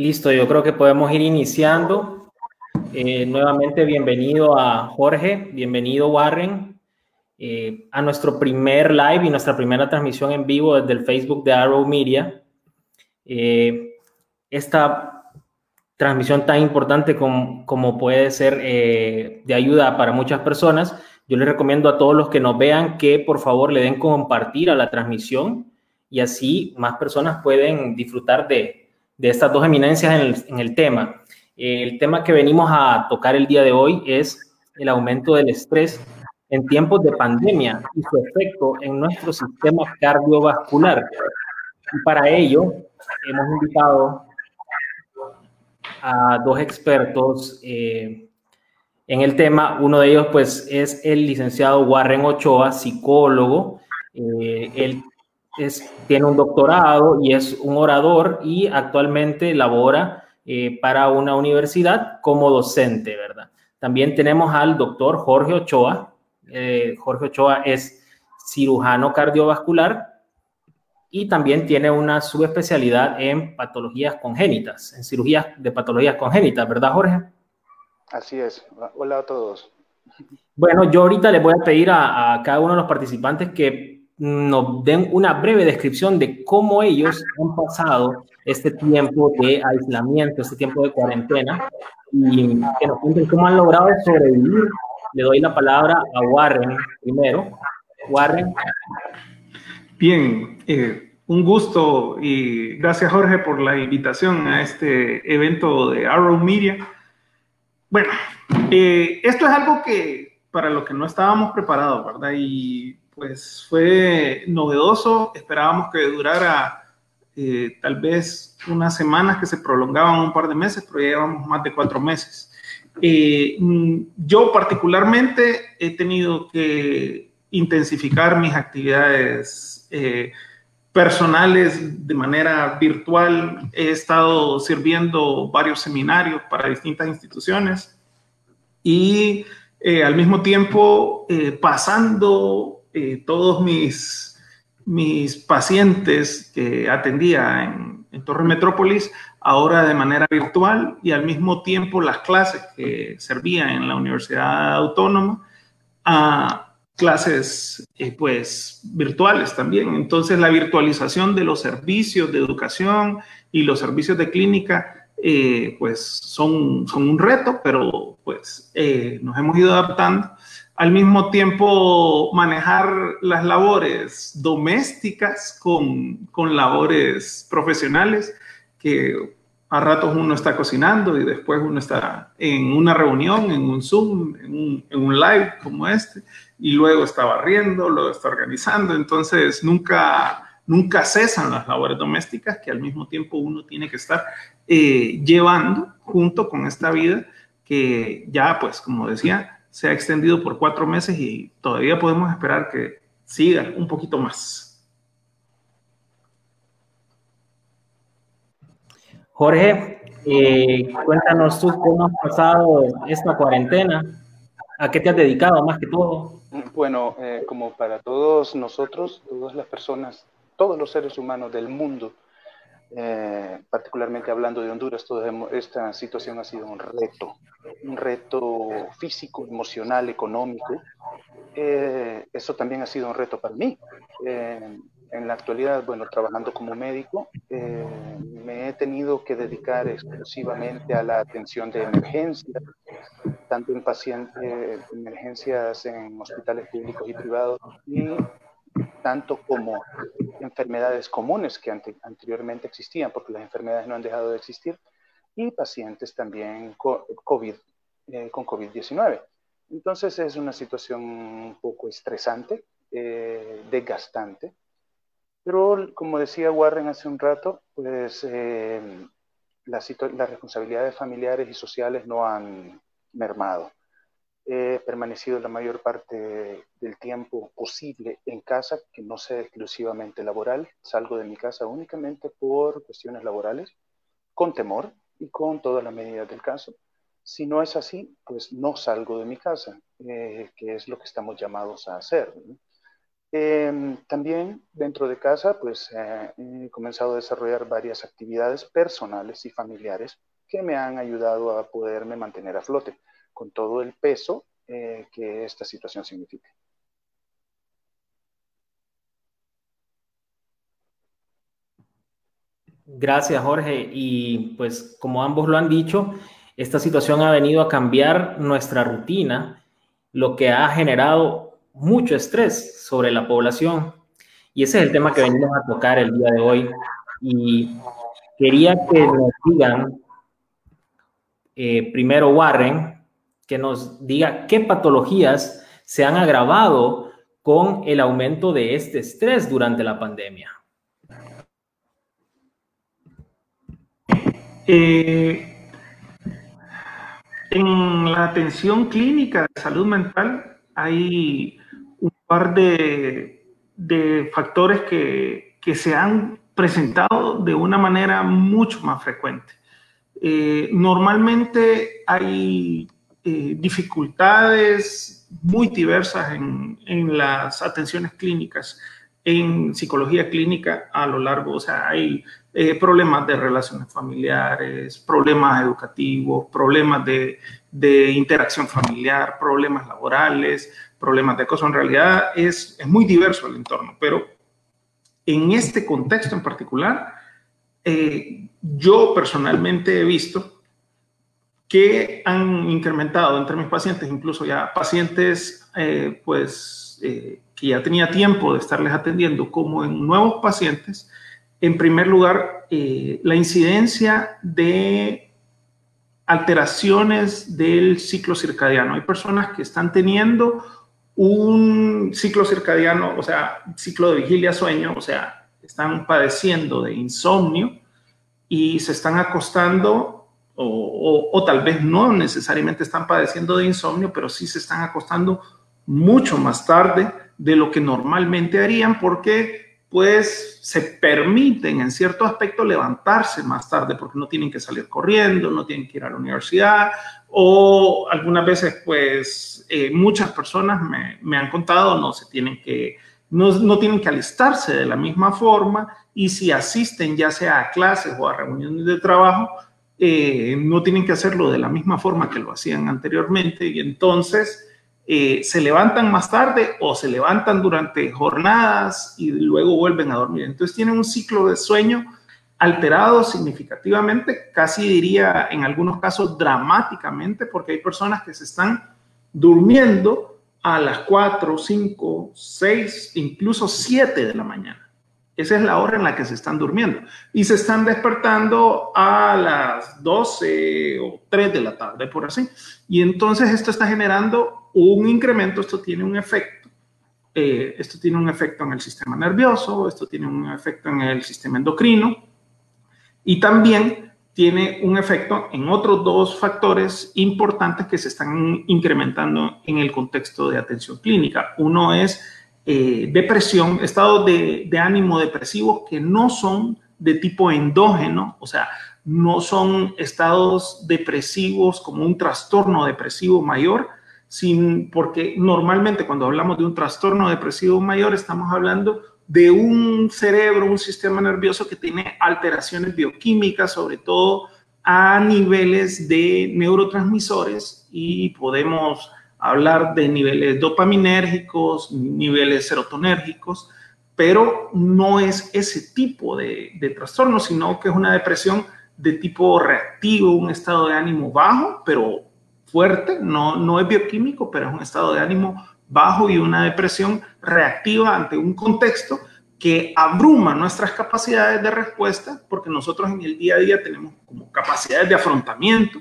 [0.00, 2.32] Listo, yo creo que podemos ir iniciando.
[2.94, 6.80] Eh, nuevamente, bienvenido a Jorge, bienvenido Warren,
[7.36, 11.52] eh, a nuestro primer live y nuestra primera transmisión en vivo desde el Facebook de
[11.52, 12.42] Arrow Media.
[13.26, 13.90] Eh,
[14.48, 15.34] esta
[15.98, 20.98] transmisión tan importante como, como puede ser de ayuda para muchas personas,
[21.28, 24.70] yo les recomiendo a todos los que nos vean que por favor le den compartir
[24.70, 25.70] a la transmisión
[26.08, 28.79] y así más personas pueden disfrutar de,
[29.20, 31.22] de estas dos eminencias en el, tema.
[31.54, 36.02] El tema que venimos a tocar el día de hoy es el aumento del estrés
[36.48, 41.04] en tiempos de pandemia y su efecto en nuestro sistema cardiovascular.
[41.92, 42.72] Y para ello
[43.28, 44.24] hemos invitado
[46.00, 48.26] a dos expertos eh,
[49.06, 49.80] en el tema.
[49.82, 53.82] Uno de ellos pues es el licenciado Warren Ochoa, psicólogo.
[54.14, 55.02] Eh,
[56.06, 62.50] tiene un doctorado y es un orador y actualmente labora eh, para una universidad como
[62.50, 63.50] docente, ¿verdad?
[63.78, 66.14] También tenemos al doctor Jorge Ochoa.
[66.48, 68.04] Eh, Jorge Ochoa es
[68.46, 70.20] cirujano cardiovascular
[71.10, 77.22] y también tiene una subespecialidad en patologías congénitas, en cirugías de patologías congénitas, ¿verdad, Jorge?
[78.12, 78.64] Así es.
[78.94, 79.70] Hola a todos.
[80.54, 83.89] Bueno, yo ahorita les voy a pedir a cada uno de los participantes que
[84.20, 90.56] nos den una breve descripción de cómo ellos han pasado este tiempo de aislamiento, este
[90.56, 91.70] tiempo de cuarentena,
[92.12, 94.68] y que nos cuenten cómo han logrado sobrevivir.
[95.14, 97.58] Le doy la palabra a Warren primero.
[98.10, 98.54] Warren.
[99.98, 106.36] Bien, eh, un gusto y gracias Jorge por la invitación a este evento de Arrow
[106.36, 106.86] Media.
[107.88, 108.10] Bueno,
[108.70, 112.32] eh, esto es algo que para lo que no estábamos preparados, ¿verdad?
[112.36, 115.32] Y pues fue novedoso.
[115.34, 116.84] Esperábamos que durara
[117.36, 121.46] eh, tal vez unas semanas que se prolongaban un par de meses, pero ya llevamos
[121.46, 122.50] más de cuatro meses.
[123.02, 130.32] Eh, mm, yo particularmente he tenido que intensificar mis actividades eh,
[130.90, 133.68] personales de manera virtual.
[133.74, 137.98] He estado sirviendo varios seminarios para distintas instituciones
[138.82, 139.44] y
[140.04, 141.26] al mismo tiempo
[141.60, 144.38] pasando eh, todos mis,
[144.84, 152.00] mis pacientes que atendía en, Torre Metrópolis, ahora de manera virtual y al mismo tiempo
[152.00, 155.46] las clases que servía en la Universidad Autónoma
[156.04, 159.94] a clases eh, pues virtuales también.
[159.94, 163.20] Entonces la virtualización de los servicios de educación
[163.52, 168.72] y los servicios de clínica eh, pues son, son un reto, pero pues
[169.22, 170.30] nos hemos ido adaptando
[170.80, 178.34] al mismo tiempo manejar las labores domésticas con, con, labores profesionales,
[178.78, 179.14] que
[179.68, 184.34] a ratos uno está cocinando y después uno está en una reunión, en un Zoom,
[184.40, 186.22] en un, live como este,
[186.58, 192.70] y luego está barriendo, luego está organizando, entonces nunca nunca cesan las labores domésticas que
[192.70, 194.24] al mismo tiempo uno tiene que estar
[194.66, 197.26] eh, llevando junto con esta vida
[197.66, 202.68] que ya, pues, como decía, se ha extendido por cuatro meses y todavía podemos esperar
[202.70, 204.66] que siga un poquito más.
[209.32, 214.02] Jorge, eh, cuéntanos tú cómo has pasado esta cuarentena.
[214.78, 216.40] ¿A qué te has dedicado más que todo?
[216.74, 220.26] Bueno, eh, como para todos nosotros, todas las personas,
[220.56, 222.12] todos los seres humanos del mundo,
[222.96, 227.34] eh, particularmente hablando de Honduras, toda esta situación ha sido un reto,
[227.84, 228.68] un reto
[228.98, 230.82] físico, emocional, económico.
[231.54, 233.78] Eh, eso también ha sido un reto para mí.
[234.26, 234.78] Eh,
[235.12, 241.18] en la actualidad, bueno, trabajando como médico, me he tenido que dedicar exclusivamente a la
[241.18, 242.60] atención de emergencia,
[243.48, 247.58] tanto en pacientes, emergencias en hospitales públicos y privados,
[249.00, 249.82] tanto como
[250.40, 254.78] enfermedades comunes que anteriormente existían, porque las enfermedades no han dejado de existir,
[255.36, 257.54] y pacientes también COVID,
[258.08, 259.22] eh, con COVID-19.
[259.70, 264.54] Entonces es una situación un poco estresante, eh, desgastante,
[265.44, 268.80] pero como decía Warren hace un rato, pues eh,
[269.64, 272.80] las responsabilidades familiares y sociales no han
[273.12, 273.70] mermado.
[274.46, 280.68] He permanecido la mayor parte del tiempo posible en casa, que no sea exclusivamente laboral.
[280.82, 283.70] Salgo de mi casa únicamente por cuestiones laborales,
[284.34, 286.74] con temor y con todas las medidas del caso.
[287.22, 291.04] Si no es así, pues no salgo de mi casa, eh, que es lo que
[291.04, 292.34] estamos llamados a hacer.
[293.32, 299.50] Em, también dentro de casa, pues eh, he comenzado a desarrollar varias actividades personales y
[299.50, 302.98] familiares que me han ayudado a poderme mantener a flote
[303.32, 306.48] con todo el peso eh, que esta situación significa.
[312.86, 313.88] Gracias, Jorge.
[313.92, 316.14] Y pues como ambos lo han dicho,
[316.56, 319.64] esta situación ha venido a cambiar nuestra rutina,
[320.12, 323.94] lo que ha generado mucho estrés sobre la población.
[324.54, 326.70] Y ese es el tema que venimos a tocar el día de hoy.
[327.20, 327.76] Y
[328.38, 330.00] quería que nos digan,
[331.54, 332.99] eh, primero Warren,
[333.50, 337.10] que nos diga qué patologías se han agravado
[337.42, 340.52] con el aumento de este estrés durante la pandemia.
[344.68, 345.68] Eh,
[347.50, 351.58] en la atención clínica de salud mental hay
[351.98, 353.42] un par de,
[354.32, 359.54] factores que, se han presentado de una manera mucho más frecuente.
[360.22, 362.86] Eh, normalmente hay
[363.24, 368.80] eh, dificultades muy diversas en, en, las atenciones clínicas,
[369.24, 375.62] en psicología clínica a lo largo, o sea, hay eh, problemas de relaciones familiares, problemas
[375.62, 377.38] educativos, problemas de,
[377.70, 381.66] de, interacción familiar, problemas laborales, problemas de acoso.
[381.66, 384.26] En realidad es, es, muy diverso el entorno, pero
[385.26, 387.14] en este contexto en particular,
[387.84, 390.59] eh, yo personalmente he visto
[391.70, 398.52] que han incrementado entre mis pacientes, incluso ya pacientes, eh, pues, que ya tenía tiempo
[398.52, 401.08] de estarles atendiendo, como en nuevos pacientes,
[401.60, 405.30] en primer lugar, eh, la incidencia de
[406.26, 408.94] alteraciones del ciclo circadiano.
[408.94, 410.64] Hay personas que están teniendo
[411.16, 417.78] un ciclo circadiano, o sea, ciclo de vigilia-sueño, o sea, están padeciendo de insomnio
[418.48, 420.19] y se están acostando,
[420.62, 425.40] o, tal vez no necesariamente están padeciendo de insomnio, pero sí se están acostando
[425.86, 432.64] mucho más tarde de lo que normalmente harían porque pues se permiten en cierto aspecto
[432.64, 436.16] levantarse más tarde porque no tienen que salir corriendo, no tienen que ir a la
[436.16, 436.92] universidad
[437.28, 440.80] o algunas veces pues eh, muchas personas
[441.22, 442.98] me, han contado no se tienen que
[443.30, 448.14] no, tienen que alistarse de la misma forma y si asisten ya sea a clases
[448.18, 449.48] o a reuniones de trabajo
[450.02, 454.66] eh, no tienen que hacerlo de la misma forma que lo hacían anteriormente y entonces
[455.06, 460.44] eh, se levantan más tarde o se levantan durante jornadas y luego vuelven a dormir.
[460.44, 462.16] Entonces tienen un ciclo de sueño
[462.56, 468.94] alterado significativamente, casi diría en algunos casos dramáticamente, porque hay personas que se están
[469.32, 474.89] durmiendo a las 4, 5, 6, incluso 7 de la mañana.
[475.40, 477.00] Esa es la hora en la que se están durmiendo.
[477.32, 482.48] Y se están despertando a las 12 o 3 de la tarde, por así.
[482.88, 486.68] Y entonces esto está generando un incremento, esto tiene un efecto.
[487.34, 491.22] Eh, esto tiene un efecto en el sistema nervioso, esto tiene un efecto en el
[491.22, 492.16] sistema endocrino
[493.24, 499.78] y también tiene un efecto en otros dos factores importantes que se están incrementando en
[499.78, 501.54] el contexto de atención clínica.
[501.58, 502.20] Uno es
[502.66, 508.68] eh, depresión, estados de, de ánimo depresivos que no son de tipo endógeno, o sea,
[509.04, 513.88] no son estados depresivos como un trastorno depresivo mayor,
[514.28, 520.66] sin, porque normalmente cuando hablamos de un trastorno depresivo mayor estamos hablando de un cerebro,
[520.66, 524.48] un sistema nervioso que tiene alteraciones bioquímicas, sobre todo
[524.82, 533.70] a niveles de neurotransmisores y podemos hablar de niveles dopaminérgicos, niveles serotonérgicos,
[534.14, 538.66] pero no es ese tipo de, trastorno, sino que es una depresión
[538.96, 542.24] de tipo reactivo, un estado de ánimo bajo, pero
[542.66, 547.22] fuerte, no, no es bioquímico, pero es un estado de ánimo bajo y una depresión
[547.40, 549.18] reactiva ante un contexto
[549.58, 554.50] que abruma nuestras capacidades de respuesta, porque nosotros en el día a día tenemos como
[554.50, 556.00] capacidades de afrontamiento,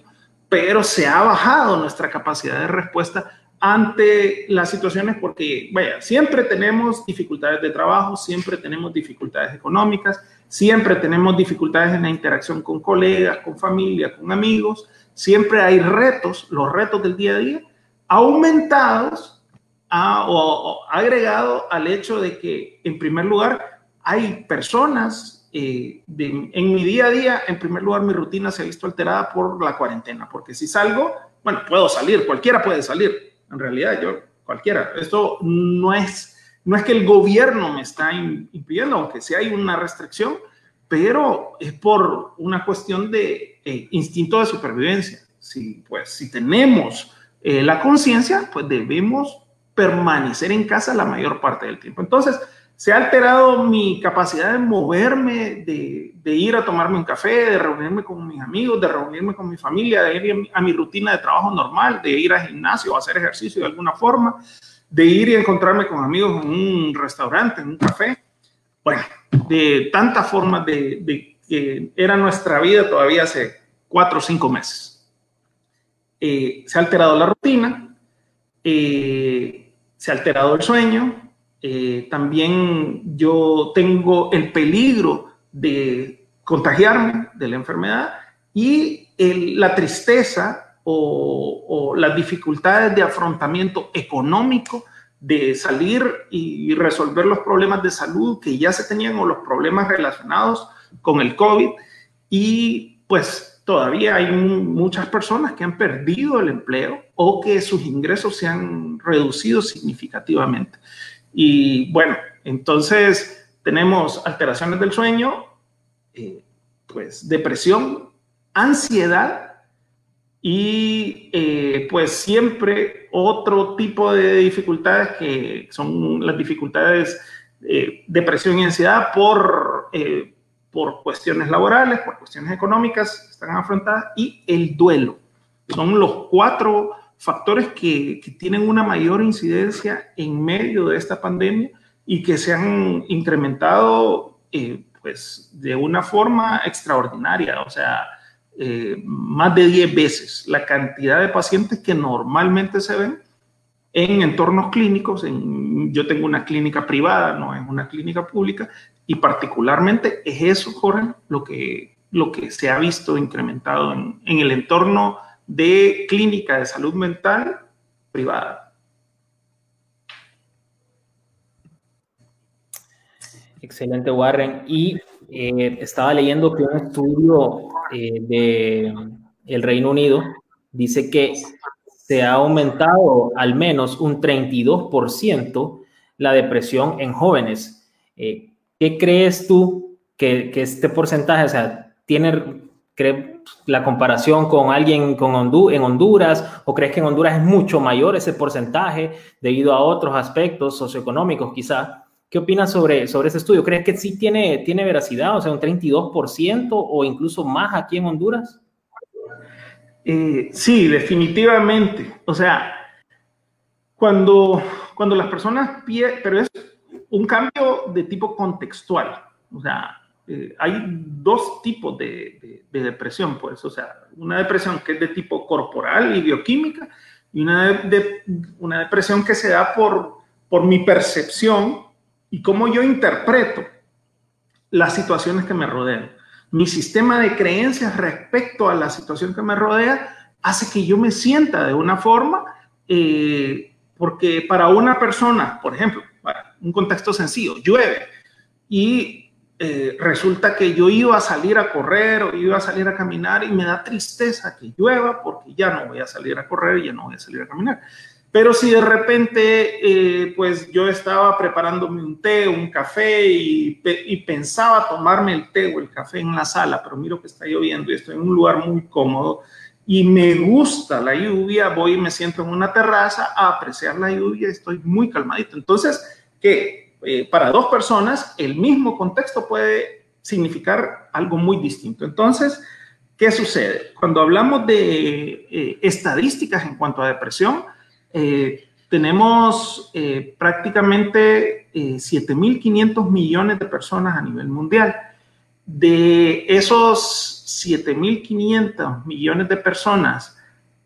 [0.49, 7.05] pero se ha bajado nuestra capacidad de respuesta ante las situaciones porque, vaya, siempre tenemos
[7.05, 13.39] dificultades de trabajo, siempre tenemos dificultades económicas, siempre tenemos dificultades en la interacción con colegas,
[13.43, 17.61] con familia, con amigos, siempre hay retos, los retos del día a día,
[18.07, 19.43] aumentados
[19.91, 27.07] o, agregado al hecho de que, en primer lugar, hay personas eh, en mi día
[27.07, 30.53] a día, en primer lugar, mi rutina se ha visto alterada por la cuarentena, porque
[30.53, 31.13] si salgo,
[31.43, 36.83] bueno, puedo salir, cualquiera puede salir, en realidad yo, cualquiera, esto no es no es
[36.83, 40.37] que el gobierno me está impidiendo, aunque sí hay una restricción,
[40.87, 45.19] pero es por una cuestión de eh, instinto de supervivencia.
[45.39, 49.41] Si, pues, si tenemos eh, la conciencia, pues debemos
[49.73, 52.01] permanecer en casa la mayor parte del tiempo.
[52.01, 52.39] Entonces,
[52.79, 58.05] se ha alterado mi capacidad de moverme, de, ir a tomarme un café, de reunirme
[58.05, 61.51] con mis amigos, de reunirme con mi familia, de ir a mi rutina de trabajo
[61.53, 64.41] normal, de ir al gimnasio o hacer ejercicio de alguna forma,
[64.89, 68.17] de ir y encontrarme con amigos en un restaurante, en un café.
[68.81, 69.01] Bueno,
[69.49, 73.55] de tantas formas de, que era nuestra vida todavía hace
[73.89, 75.05] cuatro o cinco meses.
[76.21, 77.93] Eh, se ha alterado la rutina,
[78.63, 81.28] eh, se ha alterado el sueño,
[81.61, 88.13] eh, también yo tengo el peligro de contagiarme de la enfermedad
[88.53, 94.85] y la tristeza o, las dificultades de afrontamiento económico
[95.19, 99.89] de salir y resolver los problemas de salud que ya se tenían o los problemas
[99.89, 100.69] relacionados
[101.01, 101.69] con el COVID.
[102.29, 108.37] Y pues todavía hay muchas personas que han perdido el empleo o que sus ingresos
[108.37, 110.79] se han reducido significativamente.
[111.33, 115.45] Y bueno, entonces tenemos alteraciones del sueño,
[116.13, 116.43] eh,
[116.87, 118.09] pues depresión,
[118.53, 119.49] ansiedad
[120.41, 127.19] y eh, pues siempre otro tipo de dificultades que son las dificultades
[127.59, 130.33] de depresión y ansiedad por, eh,
[130.71, 135.19] por cuestiones laborales, por cuestiones económicas están afrontadas y el duelo.
[135.67, 141.69] Son los cuatro factores que, tienen una mayor incidencia en medio de esta pandemia
[142.05, 148.05] y que se han incrementado eh, pues de una forma extraordinaria, o sea,
[148.57, 153.19] eh, más de 10 veces la cantidad de pacientes que normalmente se ven
[153.91, 155.23] en entornos clínicos.
[155.25, 158.69] En, yo tengo una clínica privada, no es una clínica pública,
[159.05, 164.39] y particularmente es eso, Jorge, lo que, lo que se ha visto incrementado en, en
[164.39, 167.59] el entorno de clínica de salud mental
[168.11, 168.71] privada.
[173.59, 174.63] Excelente, Warren.
[174.67, 174.95] Y
[175.27, 178.93] eh, estaba leyendo que un estudio eh, de
[179.47, 180.21] el Reino Unido
[180.71, 181.33] dice que
[181.97, 185.81] se ha aumentado al menos un 32%
[186.17, 187.91] la depresión en jóvenes.
[188.15, 192.61] Eh, ¿Qué crees tú que, que, este porcentaje, o sea, tiene,
[193.65, 195.35] la comparación con alguien con
[195.71, 200.15] en Honduras o crees que en Honduras es mucho mayor ese porcentaje debido a otros
[200.15, 202.05] aspectos socioeconómicos quizá?
[202.29, 203.63] ¿Qué opinas sobre, sobre ese estudio?
[203.63, 208.05] ¿Crees que sí tiene, tiene veracidad, o sea, un 32% o incluso más aquí en
[208.05, 208.61] Honduras?
[210.05, 212.21] Eh, sí, definitivamente.
[212.25, 212.73] O sea,
[213.95, 214.61] cuando,
[214.95, 216.49] cuando las personas pierden, pero es
[217.09, 219.23] un cambio de tipo contextual.
[219.53, 219.98] O sea,
[220.31, 225.47] eh, hay dos tipos de, depresión, pues, o sea, una depresión que es de tipo
[225.47, 226.87] corporal y bioquímica
[227.33, 228.21] y una, de,
[228.59, 231.79] una depresión que se da por, por mi percepción
[232.29, 233.65] y cómo yo interpreto
[234.69, 236.11] las situaciones que me rodean.
[236.51, 241.09] Mi sistema de creencias respecto a la situación que me rodea hace que yo me
[241.09, 242.45] sienta de una forma,
[242.87, 246.03] eh, porque para una persona, por ejemplo,
[246.61, 248.05] un contexto sencillo, llueve
[248.67, 249.28] y
[249.61, 253.43] eh, resulta que yo iba a salir a correr o iba a salir a caminar
[253.43, 256.85] y me da tristeza que llueva porque ya no voy a salir a correr y
[256.85, 257.81] ya no voy a salir a caminar.
[258.31, 264.17] Pero si de repente, eh, pues yo estaba preparándome un té, un café y, y,
[264.17, 267.91] pensaba tomarme el té o el café en la sala, pero miro que está lloviendo
[267.91, 269.41] y estoy en un lugar muy cómodo
[269.85, 274.11] y me gusta la lluvia, voy y me siento en una terraza a apreciar la
[274.11, 275.57] lluvia, estoy muy calmadito.
[275.57, 275.99] Entonces,
[276.39, 276.88] ¿qué?
[277.01, 282.03] Eh, para dos personas, el mismo contexto puede significar algo muy distinto.
[282.05, 282.61] Entonces,
[283.15, 283.93] ¿qué sucede?
[283.97, 287.63] Cuando hablamos de eh, estadísticas en cuanto a depresión,
[288.11, 289.91] eh, tenemos
[290.39, 294.95] prácticamente 7.500 millones de personas a nivel mundial.
[295.63, 300.35] De esos 7.500 millones de personas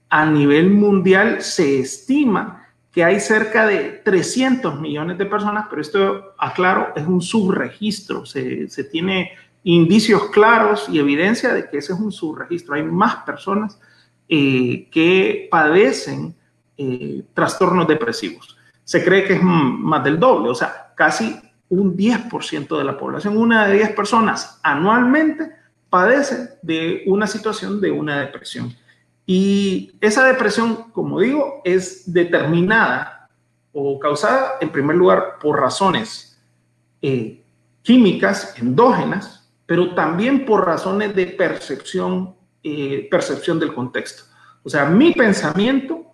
[0.09, 2.62] a nivel mundial, se estima
[2.93, 8.25] que hay cerca de 300 millones de personas, pero esto, aclaro, es un subregistro.
[8.25, 9.31] Se, se, tiene
[9.63, 12.75] indicios claros y evidencia de que ese es un subregistro.
[12.75, 13.79] Hay más personas
[14.29, 16.35] eh, que padecen
[16.77, 18.57] eh, trastornos depresivos.
[18.83, 23.37] Se cree que es más del doble, o sea, casi un 10% de la población,
[23.37, 25.51] una de 10 personas anualmente
[25.89, 28.75] padece de una situación de una depresión.
[29.25, 33.29] Y esa depresión, como digo, es determinada
[33.71, 36.39] o causada en primer lugar por razones
[37.01, 37.41] eh,
[37.81, 44.23] químicas endógenas, pero también por razones de percepción, eh, percepción del contexto.
[44.63, 46.13] O sea, mi pensamiento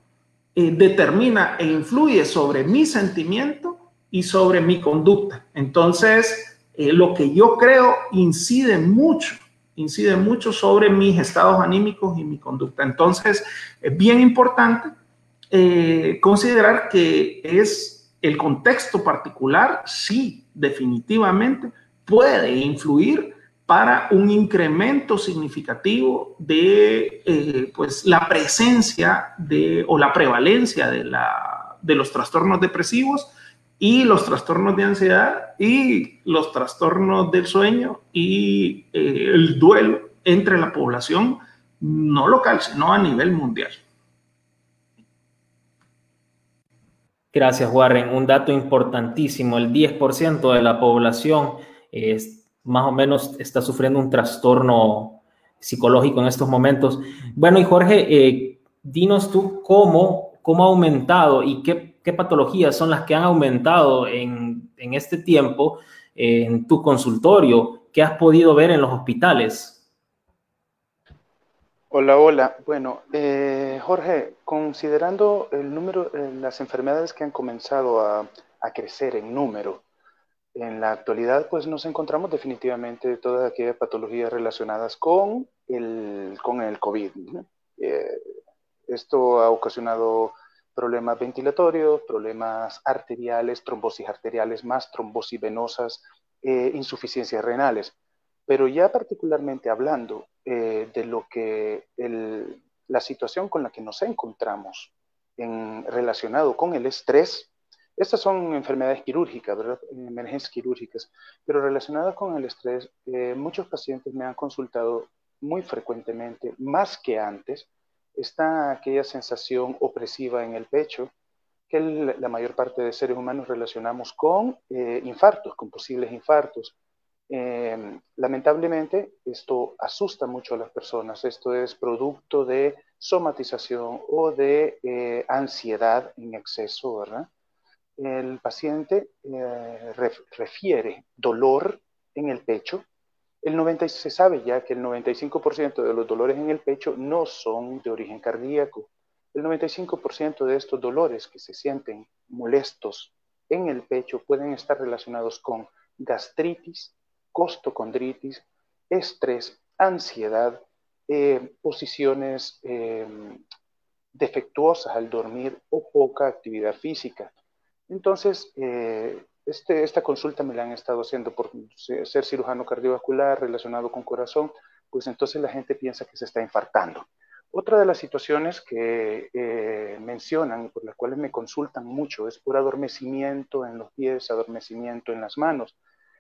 [0.56, 5.46] eh, determina e influye sobre mi sentimiento y sobre mi conducta.
[5.54, 6.46] Entonces,
[6.78, 9.36] lo que yo creo incide mucho,
[9.82, 12.84] incide mucho sobre mis estados anímicos y mi conducta.
[12.84, 13.44] Entonces,
[13.82, 14.90] es bien importante
[15.50, 21.72] eh, considerar que es el contexto particular, sí, definitivamente
[22.04, 23.34] puede influir
[23.66, 31.78] para un incremento significativo de eh, pues, la presencia de, o la prevalencia de, la,
[31.82, 33.28] de los trastornos depresivos
[33.80, 40.60] y los trastornos de ansiedad y los trastornos del sueño y eh, el duelo entre
[40.60, 41.40] la población
[41.80, 43.72] no local, sino a nivel mundial.
[47.32, 48.10] Gracias, Warren.
[48.10, 51.54] Un dato importantísimo, el 10% de la población
[51.92, 55.22] es, más o menos está sufriendo un trastorno
[55.58, 57.00] psicológico en estos momentos.
[57.36, 63.04] Bueno, y Jorge, eh, dinos tú cómo, cómo ha aumentado y qué, patologías son las
[63.04, 65.80] que han aumentado en, en este tiempo
[66.16, 69.80] en tu consultorio, qué has podido ver en los hospitales.
[71.92, 72.56] Hola, hola.
[72.66, 78.28] Bueno, eh, Jorge, considerando el número, eh, las enfermedades que han comenzado a,
[78.76, 79.82] crecer en número,
[80.54, 86.78] en la actualidad, pues nos encontramos definitivamente todas aquellas patologías relacionadas con el, con el
[86.80, 87.12] COVID.
[87.78, 88.22] Eh,
[88.88, 90.34] esto ha ocasionado
[90.80, 96.02] problemas ventilatorios, problemas arteriales, trombosis arteriales más trombosis venosas,
[96.42, 97.94] insuficiencias renales.
[98.46, 101.90] Pero ya particularmente hablando eh, de lo que
[102.88, 104.94] la situación con la que nos encontramos
[105.36, 107.52] en, relacionado con el estrés,
[107.98, 109.80] estas son enfermedades quirúrgicas, ¿verdad?
[109.92, 111.12] emergencias quirúrgicas,
[111.46, 115.10] pero relacionadas con el estrés, eh, muchos pacientes me han consultado
[115.42, 117.68] muy frecuentemente, más que antes,
[118.20, 121.12] está aquella sensación opresiva en el pecho
[121.68, 126.76] que la mayor parte de seres humanos relacionamos con eh, infartos, con posibles infartos,
[127.32, 131.24] Em, lamentablemente, esto asusta mucho a las personas.
[131.26, 137.30] Esto es producto de somatización o de eh, ansiedad en exceso, ¿verdad?
[137.98, 139.94] El paciente eh,
[140.38, 141.80] refiere dolor
[142.16, 142.84] en el pecho.
[143.42, 147.26] El 90, se sabe ya que el 95% de los dolores en el pecho no
[147.26, 148.90] son de origen cardíaco.
[149.34, 153.14] El 95% de estos dolores que se sienten molestos
[153.48, 156.96] en el pecho pueden estar relacionados con gastritis,
[157.32, 158.44] costocondritis,
[158.90, 160.62] estrés, ansiedad,
[161.08, 163.44] eh, posiciones em,
[164.12, 167.32] defectuosas al dormir o poca actividad física.
[167.88, 173.92] Entonces, eh, este, esta consulta me la han estado haciendo por ser cirujano cardiovascular relacionado
[173.92, 174.52] con corazón,
[174.90, 177.08] pues entonces la gente piensa que se está infartando.
[177.52, 182.38] Otra de las situaciones que eh, mencionan y por las cuales me consultan mucho es
[182.40, 185.76] por adormecimiento en los pies, adormecimiento en las manos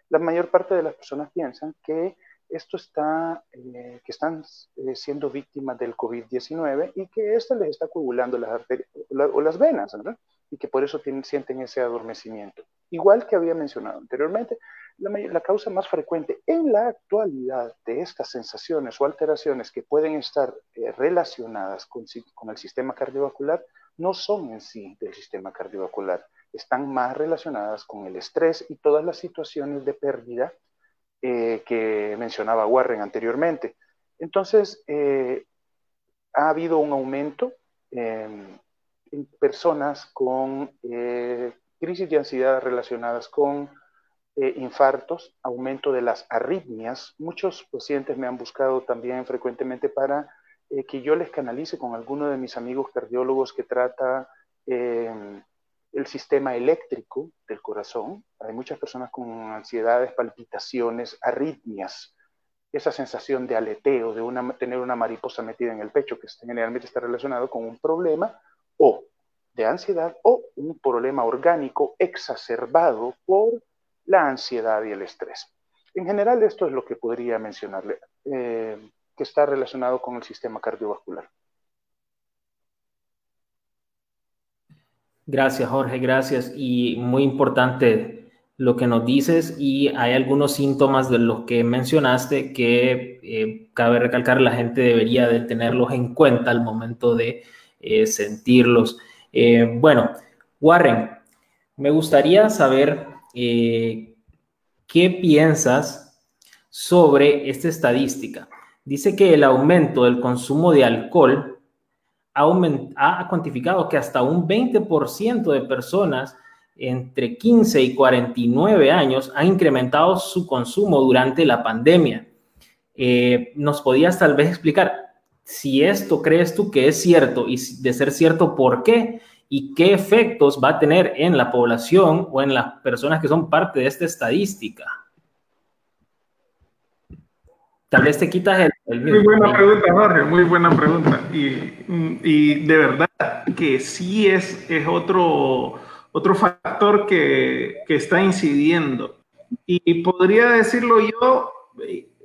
[0.09, 2.17] la mayor parte de las personas piensan que
[2.49, 4.43] esto está, eh, que están
[4.75, 9.59] eh, siendo víctimas del COVID-19 y que esto les está coagulando las arterias o las
[9.59, 10.17] venas, ¿verdad?
[10.49, 12.63] Y que por eso tienen, sienten ese adormecimiento.
[12.91, 14.57] Igual que había mencionado anteriormente,
[14.97, 20.15] la, la, causa más frecuente en la actualidad de estas sensaciones o alteraciones que pueden
[20.15, 23.63] estar eh, relacionadas con, con el sistema cardiovascular
[23.99, 29.03] no son en sí del sistema cardiovascular, están más relacionadas con el estrés y todas
[29.03, 30.53] las situaciones de pérdida
[31.21, 33.75] eh, que mencionaba Warren anteriormente.
[34.17, 35.45] Entonces, eh,
[36.33, 37.53] ha habido un aumento
[37.91, 38.59] en
[39.39, 43.69] personas con eh, crisis de ansiedad relacionadas con
[44.35, 47.13] infartos, aumento de las arritmias.
[47.17, 50.29] Muchos pacientes me han buscado también frecuentemente para
[50.87, 54.29] que yo les canalice con alguno de mis amigos cardiólogos que trata
[54.65, 58.23] el sistema eléctrico del corazón.
[58.39, 62.15] Hay muchas personas con ansiedades, palpitaciones, arritmias,
[62.71, 66.85] esa sensación de aleteo, de una, tener una mariposa metida en el pecho, que generalmente
[66.85, 68.39] está relacionado con un problema
[68.77, 69.03] o
[69.59, 73.61] de ansiedad o un problema orgánico exacerbado por
[74.05, 75.53] la ansiedad y el estrés.
[75.93, 78.77] En general, esto es lo que podría mencionarle, eh,
[79.17, 81.29] que está relacionado con el sistema cardiovascular.
[85.25, 86.53] Gracias, Jorge, gracias.
[86.55, 92.53] Y muy importante lo que nos dices y hay algunos síntomas de los que mencionaste
[92.53, 97.43] que eh, cabe recalcar la gente debería de tenerlos en cuenta al momento de
[97.81, 98.97] eh, sentirlos.
[99.31, 100.11] Eh, bueno,
[100.59, 101.11] Warren,
[101.77, 104.13] Me gustaría saber eh,
[104.85, 106.19] qué piensas
[106.69, 108.49] sobre esta estadística.
[108.83, 111.59] Dice que el aumento del consumo de alcohol
[112.33, 116.35] ha, cuantificado que hasta un 20% de personas
[116.75, 122.27] entre 15 y 49 años han incrementado su consumo durante la pandemia.
[122.95, 125.08] Eh, ¿Nos podías tal vez explicar
[125.49, 129.19] si esto crees tú que es cierto y de ser cierto, por qué?
[129.49, 133.49] y qué efectos va a tener en la población o en las personas que son
[133.49, 134.85] parte de esta estadística.
[137.89, 139.01] Tal vez te quitas el...
[139.01, 141.21] muy buena pregunta, Jorge, muy buena pregunta.
[141.33, 143.09] Y, de verdad
[143.57, 145.79] que sí es, es otro,
[146.11, 149.17] otro factor que, que está incidiendo.
[149.65, 151.51] Y podría decirlo yo,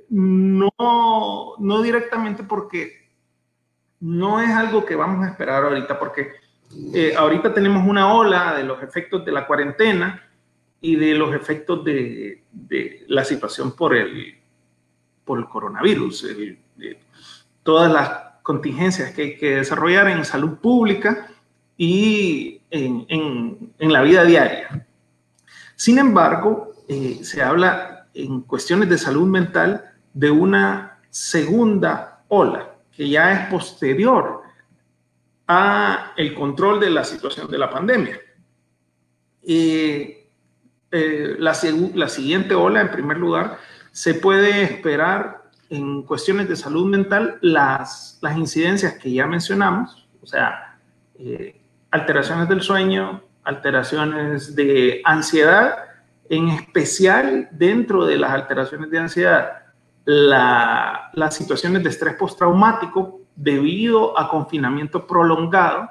[0.09, 0.71] no,
[1.57, 3.04] no directamente porque
[4.05, 6.33] no es algo que vamos a esperar ahorita, porque
[6.93, 10.21] eh, ahorita tenemos una ola de los efectos de la cuarentena
[10.79, 12.43] y de los efectos de,
[13.07, 14.35] la situación por el,
[15.23, 16.27] por el coronavirus,
[17.63, 18.09] todas las
[18.43, 21.27] contingencias que hay que desarrollar en salud pública
[21.75, 24.85] y en, la vida diaria.
[25.75, 33.09] Sin embargo, eh, se habla en cuestiones de salud mental de una segunda ola que
[33.09, 34.41] ya es posterior
[35.47, 38.19] a el control de la situación de la pandemia.
[39.43, 40.17] Y
[40.91, 41.55] eh, la,
[41.93, 43.59] la, siguiente ola, en primer lugar,
[43.91, 50.27] se puede esperar en cuestiones de salud mental las, las incidencias que ya mencionamos, o
[50.27, 50.77] sea,
[51.19, 55.77] eh, alteraciones del sueño, alteraciones de ansiedad,
[56.29, 59.64] en especial dentro de las alteraciones de ansiedad,
[60.05, 65.89] la, las situaciones de estrés postraumático debido a confinamiento prolongado,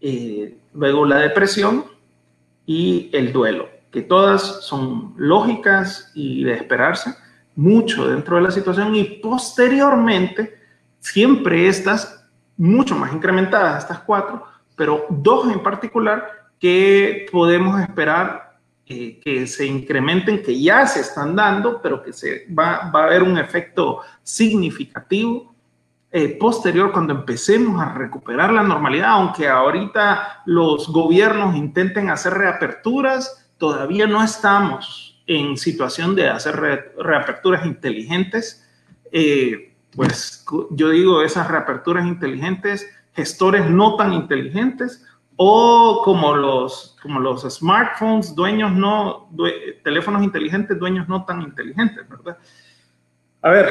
[0.00, 1.84] eh, luego la depresión
[2.64, 7.14] y el duelo, que todas son lógicas y de esperarse
[7.56, 10.58] mucho dentro de la situación y posteriormente
[11.00, 12.24] siempre estas
[12.56, 14.44] mucho más incrementadas, estas cuatro,
[14.76, 18.43] pero dos en particular que podemos esperar
[18.86, 23.06] eh, que se incrementen, que ya se están dando, pero que se va, va a
[23.06, 25.54] haber un efecto significativo
[26.16, 33.50] eh, posterior, cuando empecemos a recuperar la normalidad, aunque ahorita los gobiernos intenten hacer reaperturas,
[33.58, 36.54] todavía no estamos en situación de hacer
[36.96, 38.64] reaperturas inteligentes.
[39.10, 45.04] Eh, pues yo digo esas reaperturas inteligentes, gestores no tan inteligentes
[45.36, 49.30] o como los, como los smartphones, dueños no,
[49.82, 52.38] teléfonos inteligentes, dueños no tan inteligentes, ¿verdad?
[53.42, 53.68] A ver,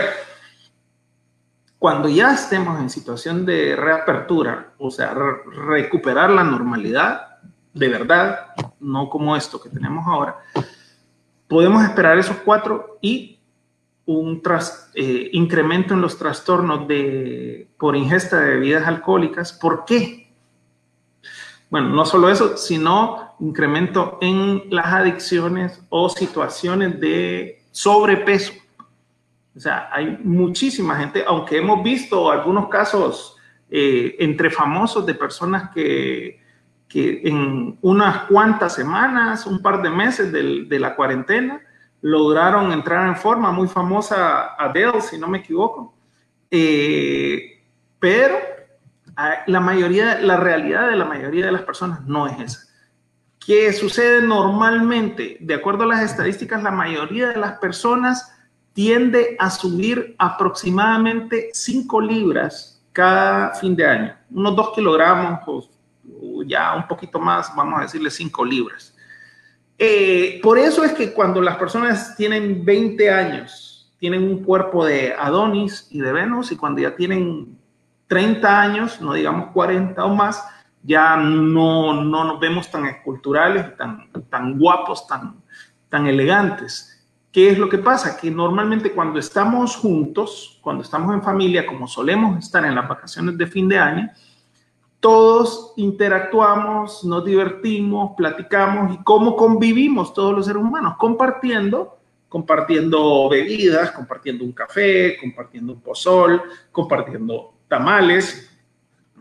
[1.79, 7.39] cuando ya estemos en situación de reapertura, o sea, recuperar la normalidad
[7.73, 8.47] de verdad,
[8.79, 10.37] no como esto que tenemos ahora,
[11.47, 13.39] podemos esperar esos cuatro y
[14.05, 14.41] un
[14.95, 19.53] eh, incremento en los trastornos de, por ingesta de bebidas alcohólicas.
[19.53, 20.22] ¿Por qué?
[21.73, 28.53] Bueno, no solo eso, sino incremento en las adicciones o situaciones de sobrepeso
[29.55, 33.37] o sea, hay muchísima gente, aunque hemos visto algunos casos
[33.71, 36.39] eh, entre famosos de personas que,
[36.87, 41.59] que, en unas cuantas semanas, un par de meses de, de la cuarentena,
[42.01, 45.95] lograron entrar en forma, muy famosa Adele, si no me equivoco.
[46.51, 47.63] Eh,
[47.97, 48.52] pero
[49.47, 52.67] la mayoría, la realidad de la mayoría de las personas no es esa.
[53.45, 55.37] ¿Qué sucede normalmente?
[55.41, 58.33] De acuerdo a las estadísticas, la mayoría de las personas
[58.73, 66.75] tiende a subir aproximadamente 5 libras cada fin de año, unos 2 kilogramos o, ya
[66.75, 68.95] un poquito más, vamos a decirle 5 libras.
[69.77, 75.13] Eh, por eso es que cuando las personas tienen 20 años, tienen un cuerpo de
[75.13, 77.57] Adonis y de Venus, y cuando ya tienen
[78.13, 80.47] 30 años, no digamos 40 o más,
[80.83, 85.41] ya no, no nos vemos tan esculturales, tan, tan guapos, tan,
[85.89, 87.03] tan elegantes.
[87.31, 88.15] ¿Qué es lo que pasa?
[88.15, 93.35] Que normalmente cuando estamos juntos, cuando estamos en familia, como solemos estar en las vacaciones
[93.35, 94.11] de fin de año,
[94.99, 101.97] todos interactuamos, nos divertimos, platicamos y cómo convivimos todos los seres humanos, compartiendo,
[102.29, 108.49] compartiendo bebidas, compartiendo un café, compartiendo un pozol, compartiendo tamales,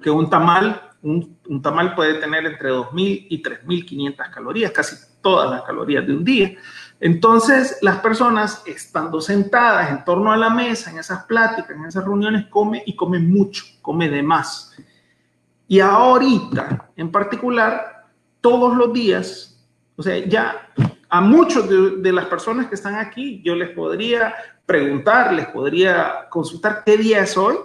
[0.03, 5.51] que un tamal, un, un tamal puede tener entre 2.000 y 3.500 calorías, casi todas
[5.51, 6.57] las calorías de un día.
[7.01, 12.05] Entonces, las personas estando sentadas en torno a la mesa, en esas pláticas, en esas
[12.05, 14.77] reuniones, come y come mucho, come de más.
[15.67, 18.07] Y ahorita, en particular,
[18.41, 19.49] todos los días
[19.97, 20.69] O sea, ya
[21.09, 26.83] a muchos de, las personas que están aquí, yo les podría preguntar, les podría consultar
[26.85, 27.57] qué día es hoy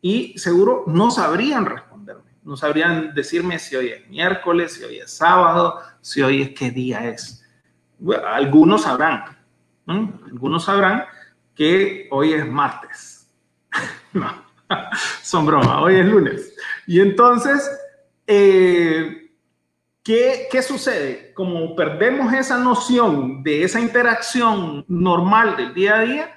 [0.00, 5.16] y seguro no sabrían responderme, no sabrían decirme si hoy es miércoles, si hoy es
[5.16, 7.44] sábado, si hoy es qué día es.
[8.26, 9.36] algunos sabrán,
[9.86, 11.04] algunos sabrán
[11.54, 13.28] que hoy es martes.
[14.12, 14.30] no,
[15.22, 16.54] son bromas, hoy es lunes.
[16.86, 17.68] Y entonces,
[18.26, 19.22] eh,
[20.06, 21.34] ¿Qué, ¿Qué, sucede?
[21.34, 26.36] Como perdemos esa noción de esa interacción normal del día a día,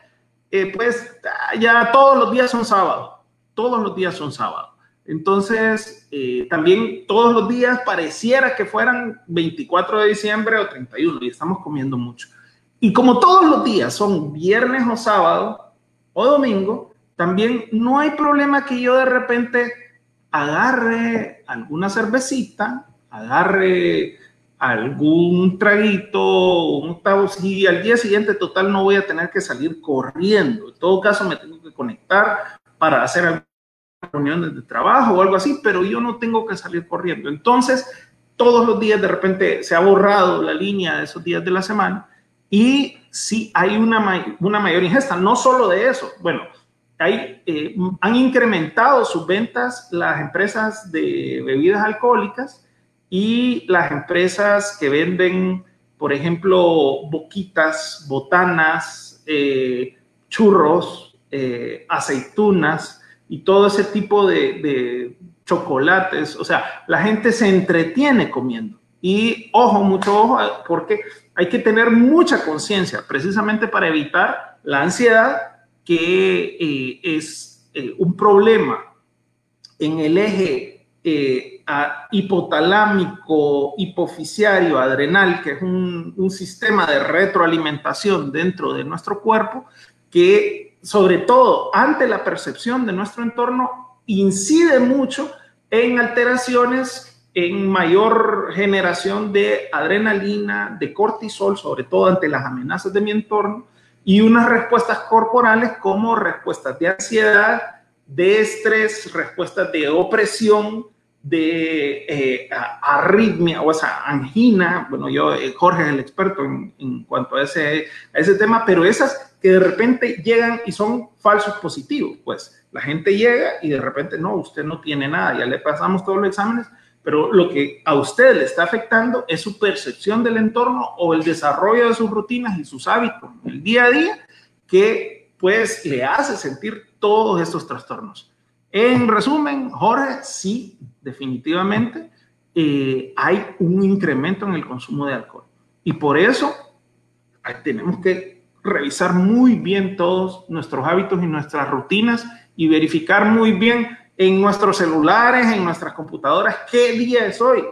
[0.50, 1.16] eh, pues
[1.60, 3.19] ya todos los días son sábado,
[3.60, 4.70] todos los días son sábado.
[5.04, 11.28] Entonces, eh, también todos los días pareciera que fueran 24 de diciembre o 31 y
[11.28, 12.30] estamos comiendo mucho.
[12.80, 15.74] Y como todos los días son viernes o sábado
[16.14, 19.74] o domingo, también no hay problema que yo de repente
[20.32, 24.20] agarre alguna cervecita agarre
[24.58, 29.82] algún traguito, un octavo, y al día siguiente total no voy a tener que salir
[29.82, 30.70] corriendo.
[30.70, 33.49] En todo caso me tengo que conectar para hacer
[34.02, 37.30] reuniones de trabajo o algo así, pero yo no tengo que salir corriendo.
[37.30, 37.86] Entonces,
[38.36, 41.62] todos los días de repente se ha borrado la línea de esos días de la
[41.62, 42.08] semana
[42.50, 46.42] y sí hay una, una mayor ingesta, no solo de eso, bueno,
[46.98, 52.66] hay, eh, han incrementado sus ventas las empresas de bebidas alcohólicas,
[53.10, 55.64] y las empresas que venden,
[55.98, 59.98] por ejemplo, boquitas, botanas, eh,
[60.30, 62.99] churros, eh, aceitunas
[63.30, 65.16] y todo ese tipo de,
[65.46, 66.36] chocolates.
[66.36, 68.78] O sea, la gente se entretiene comiendo.
[69.02, 70.38] Y ojo, mucho ojo,
[70.68, 71.00] porque
[71.34, 75.38] hay que tener mucha conciencia precisamente para evitar la ansiedad,
[75.86, 78.78] que eh, es un problema
[79.80, 80.80] en el eje
[82.12, 89.66] hipotalámico, hipoficiario, adrenal, que es un, sistema de retroalimentación dentro de nuestro cuerpo,
[90.10, 95.32] que sobre todo ante la percepción de nuestro entorno incide mucho
[95.70, 103.02] en alteraciones en mayor generación de adrenalina, de cortisol, sobre todo ante las amenazas de
[103.02, 103.68] mi entorno,
[104.04, 107.62] y unas respuestas corporales como respuestas de ansiedad,
[108.08, 110.88] de estrés, respuestas de opresión,
[111.22, 112.50] de eh,
[112.82, 117.44] arritmia o esa angina, bueno, yo, eh, Jorge es el experto en, en, cuanto a
[117.44, 122.66] ese, a ese tema, pero esas que de repente llegan y son falsos positivos, pues
[122.72, 126.20] la gente llega y de repente no, usted no tiene nada, ya le pasamos todos
[126.20, 126.68] los exámenes,
[127.02, 131.24] pero lo que a usted le está afectando es su percepción del entorno o el
[131.24, 134.20] desarrollo de sus rutinas y sus hábitos en el día a día
[134.68, 138.32] que pues le hace sentir todos estos trastornos.
[138.72, 142.12] En resumen, Jorge, sí, definitivamente
[142.54, 145.46] eh, hay un incremento en el consumo de alcohol.
[145.84, 146.54] Y por eso
[147.64, 153.98] tenemos que revisar muy bien todos nuestros hábitos y nuestras rutinas y verificar muy bien
[154.18, 157.64] en nuestros celulares, en nuestras computadoras, qué día es hoy.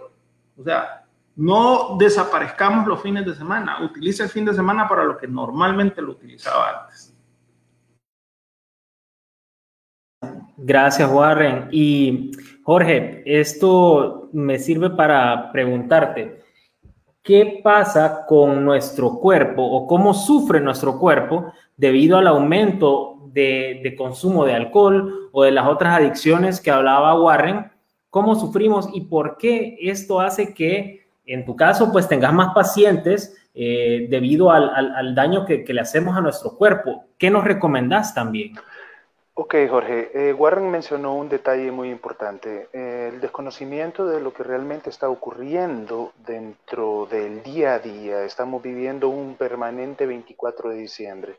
[0.58, 3.84] O sea, no desaparezcamos los fines de semana.
[3.84, 7.14] Utilice el fin de semana para lo que normalmente lo utilizaba antes.
[10.58, 11.68] Gracias, Warren.
[11.72, 12.32] Y
[12.64, 16.42] Jorge, esto me sirve para preguntarte,
[17.28, 24.46] ¿qué pasa con nuestro cuerpo o cómo sufre nuestro cuerpo debido al aumento de, consumo
[24.46, 27.70] de alcohol o de las otras adicciones que hablaba Warren?
[28.10, 33.36] ¿Cómo sufrimos y por qué esto hace que, en tu caso, pues tengas más pacientes
[33.54, 37.08] eh, debido al, daño que, que, le hacemos a nuestro cuerpo?
[37.18, 38.54] ¿Qué nos recomendás también?
[39.40, 40.10] Ok, Jorge.
[40.16, 45.10] Eh, Warren mencionó un detalle muy importante, eh, el desconocimiento de lo que realmente está
[45.10, 48.24] ocurriendo dentro del día a día.
[48.24, 51.38] Estamos viviendo un permanente 24 de diciembre.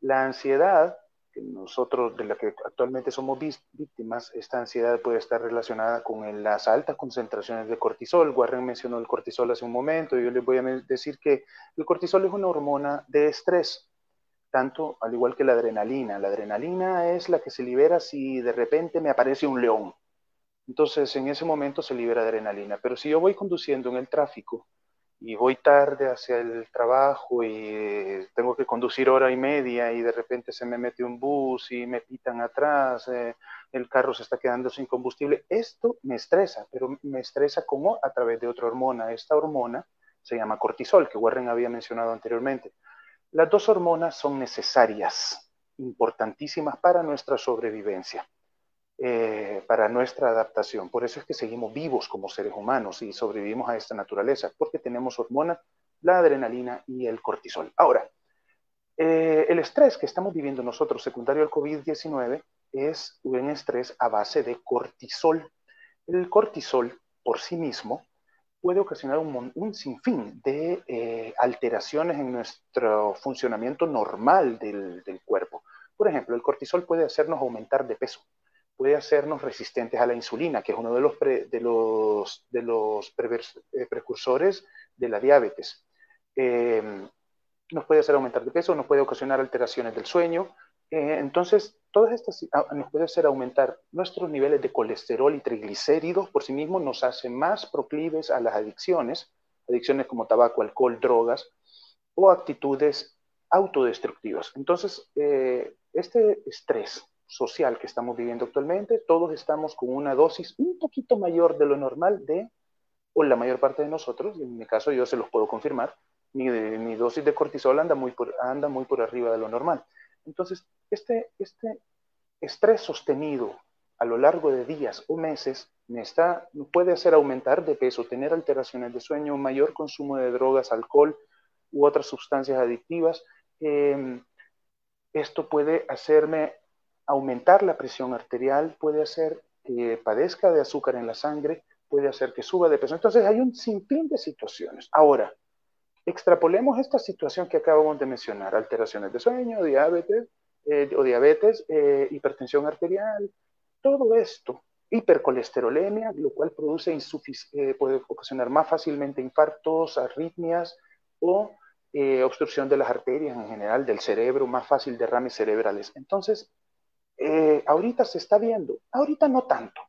[0.00, 0.96] La ansiedad,
[1.32, 6.68] que nosotros de la que actualmente somos víctimas, esta ansiedad puede estar relacionada con las
[6.68, 8.30] altas concentraciones de cortisol.
[8.30, 11.44] Warren mencionó el cortisol hace un momento y yo les voy a decir que
[11.76, 13.91] el cortisol es una hormona de estrés
[14.52, 16.18] tanto al igual que la adrenalina.
[16.20, 19.94] La adrenalina es la que se libera si de repente me aparece un león.
[20.68, 22.78] Entonces en ese momento se libera adrenalina.
[22.80, 24.68] Pero si yo voy conduciendo en el tráfico
[25.20, 30.12] y voy tarde hacia el trabajo y tengo que conducir hora y media y de
[30.12, 33.34] repente se me mete un bus y me pitan atrás, eh,
[33.72, 38.12] el carro se está quedando sin combustible, esto me estresa, pero me estresa como a
[38.12, 39.12] través de otra hormona.
[39.12, 39.86] Esta hormona
[40.20, 42.72] se llama cortisol, que Warren había mencionado anteriormente.
[43.32, 48.26] Las dos hormonas son necesarias, importantísimas para nuestra sobrevivencia.
[48.98, 50.88] eh, para nuestra adaptación.
[50.88, 54.78] Por eso es que seguimos vivos como seres humanos y sobrevivimos a esta naturaleza, porque
[54.78, 55.58] tenemos hormonas,
[56.02, 57.72] la adrenalina y el cortisol.
[57.76, 58.08] Ahora,
[58.96, 62.42] eh, el estrés que estamos viviendo nosotros secundario al COVID-19
[62.72, 65.50] es un estrés a base de cortisol.
[66.06, 68.04] El cortisol por sí mismo
[68.62, 75.64] puede ocasionar un, sinfín de eh, alteraciones en nuestro funcionamiento normal del, cuerpo.
[75.96, 78.20] Por ejemplo, el cortisol puede hacernos aumentar de peso,
[78.76, 83.12] puede hacernos resistentes a la insulina, que es uno de los, de los, de los
[83.72, 84.64] eh, precursores
[84.96, 85.84] de la diabetes.
[86.36, 87.08] Eh,
[87.72, 90.54] nos puede hacer aumentar de peso, nos puede ocasionar alteraciones del sueño,
[90.92, 96.28] eh, entonces, todas estas ah, nos puede hacer aumentar nuestros niveles de colesterol y triglicéridos
[96.28, 99.32] por sí mismos, nos hace más proclives a las adicciones,
[99.66, 101.48] adicciones como tabaco, alcohol, drogas
[102.14, 104.52] o actitudes autodestructivas.
[104.54, 110.78] Entonces, eh, este estrés social que estamos viviendo actualmente, todos estamos con una dosis un
[110.78, 112.50] poquito mayor de lo normal de,
[113.14, 115.94] o la mayor parte de nosotros, en mi caso yo se los puedo confirmar,
[116.34, 119.84] mi, dosis de cortisol anda muy, anda muy por arriba de lo normal.
[120.24, 121.80] Entonces, este, este
[122.40, 123.56] estrés sostenido
[123.98, 128.32] a lo largo de días o meses me está, puede hacer aumentar de peso, tener
[128.32, 131.16] alteraciones de sueño, mayor consumo de drogas, alcohol
[131.70, 133.22] u otras sustancias adictivas.
[133.60, 134.24] Em,
[135.12, 136.54] esto puede hacerme
[137.06, 142.32] aumentar la presión arterial, puede hacer que padezca de azúcar en la sangre, puede hacer
[142.32, 142.94] que suba de peso.
[142.94, 144.88] Entonces hay un sinfín de situaciones.
[144.92, 145.32] Ahora,
[146.04, 150.28] Extrapolemos esta situación que acabamos de mencionar, alteraciones de sueño, diabetes
[150.64, 153.28] eh, o diabetes, eh, hipertensión arterial,
[153.80, 156.96] todo esto, hipercolesterolemia, lo cual produce
[157.52, 160.76] eh, puede ocasionar más fácilmente infartos, arritmias
[161.20, 161.56] o
[162.24, 165.92] obstrucción de las arterias en general, del cerebro, más fácil derrames cerebrales.
[165.94, 166.50] Entonces,
[167.66, 169.82] ahorita se está viendo, ahorita no tanto,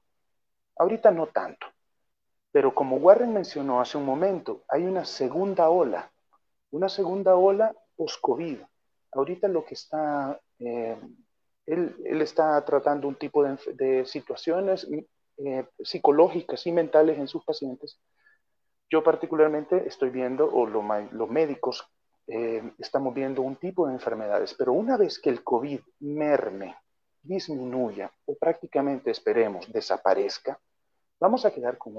[0.75, 1.65] ahorita no tanto,
[2.53, 6.11] pero como Warren mencionó hace un momento, hay una segunda ola,
[6.69, 8.59] una segunda ola post-COVID.
[9.11, 10.95] Ahorita lo que está, eh,
[11.65, 14.87] él, está tratando un tipo de, situaciones
[15.37, 17.99] eh, psicológicas y mentales en sus pacientes.
[18.87, 21.83] Yo particularmente estoy viendo, o los médicos
[22.27, 26.75] eh, estamos viendo un tipo de enfermedades, pero una vez que el COVID merme,
[27.23, 30.59] disminuya o prácticamente esperemos desaparezca,
[31.23, 31.95] vamos a quedar con,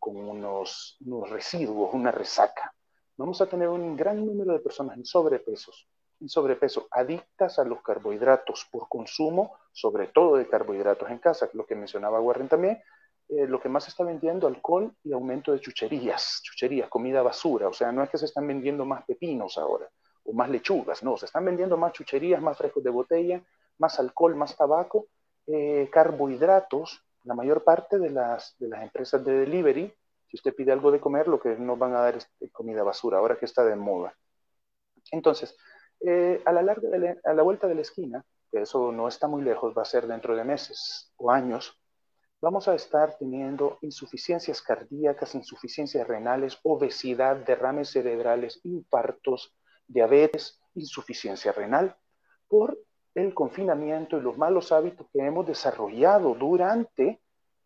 [0.00, 0.96] unos,
[1.28, 2.72] residuos, una resaca.
[3.16, 5.88] Vamos a tener un gran número de personas en sobrepesos,
[6.20, 11.66] en sobrepeso, adictas a los carbohidratos por consumo, sobre todo de carbohidratos en casa, lo
[11.66, 12.80] que mencionaba Warren también,
[13.28, 17.66] eh, lo que más se está vendiendo, alcohol y aumento de chucherías, chucherías, comida basura,
[17.66, 19.90] o sea, no es que se están vendiendo más pepinos ahora,
[20.22, 23.42] o más lechugas, no, se están vendiendo más chucherías, más frescos de botella,
[23.78, 25.08] más alcohol, más tabaco,
[25.48, 29.94] eh, carbohidratos, la mayor parte de las, de las empresas de delivery,
[30.26, 33.18] si usted pide algo de comer, lo que nos van a dar es comida basura,
[33.18, 34.14] ahora que está de moda.
[35.10, 35.56] Entonces,
[36.00, 36.88] eh, a, la larga
[37.24, 40.36] a la vuelta de la esquina, eso no está muy lejos, va a ser dentro
[40.36, 41.80] de meses o años,
[42.40, 49.54] vamos a estar teniendo insuficiencias cardíacas, insuficiencias renales, obesidad, derrames cerebrales, infartos,
[49.86, 51.96] diabetes, insuficiencia renal,
[52.46, 52.78] por
[53.22, 57.20] el confinamiento y los malos hábitos que hemos desarrollado durante,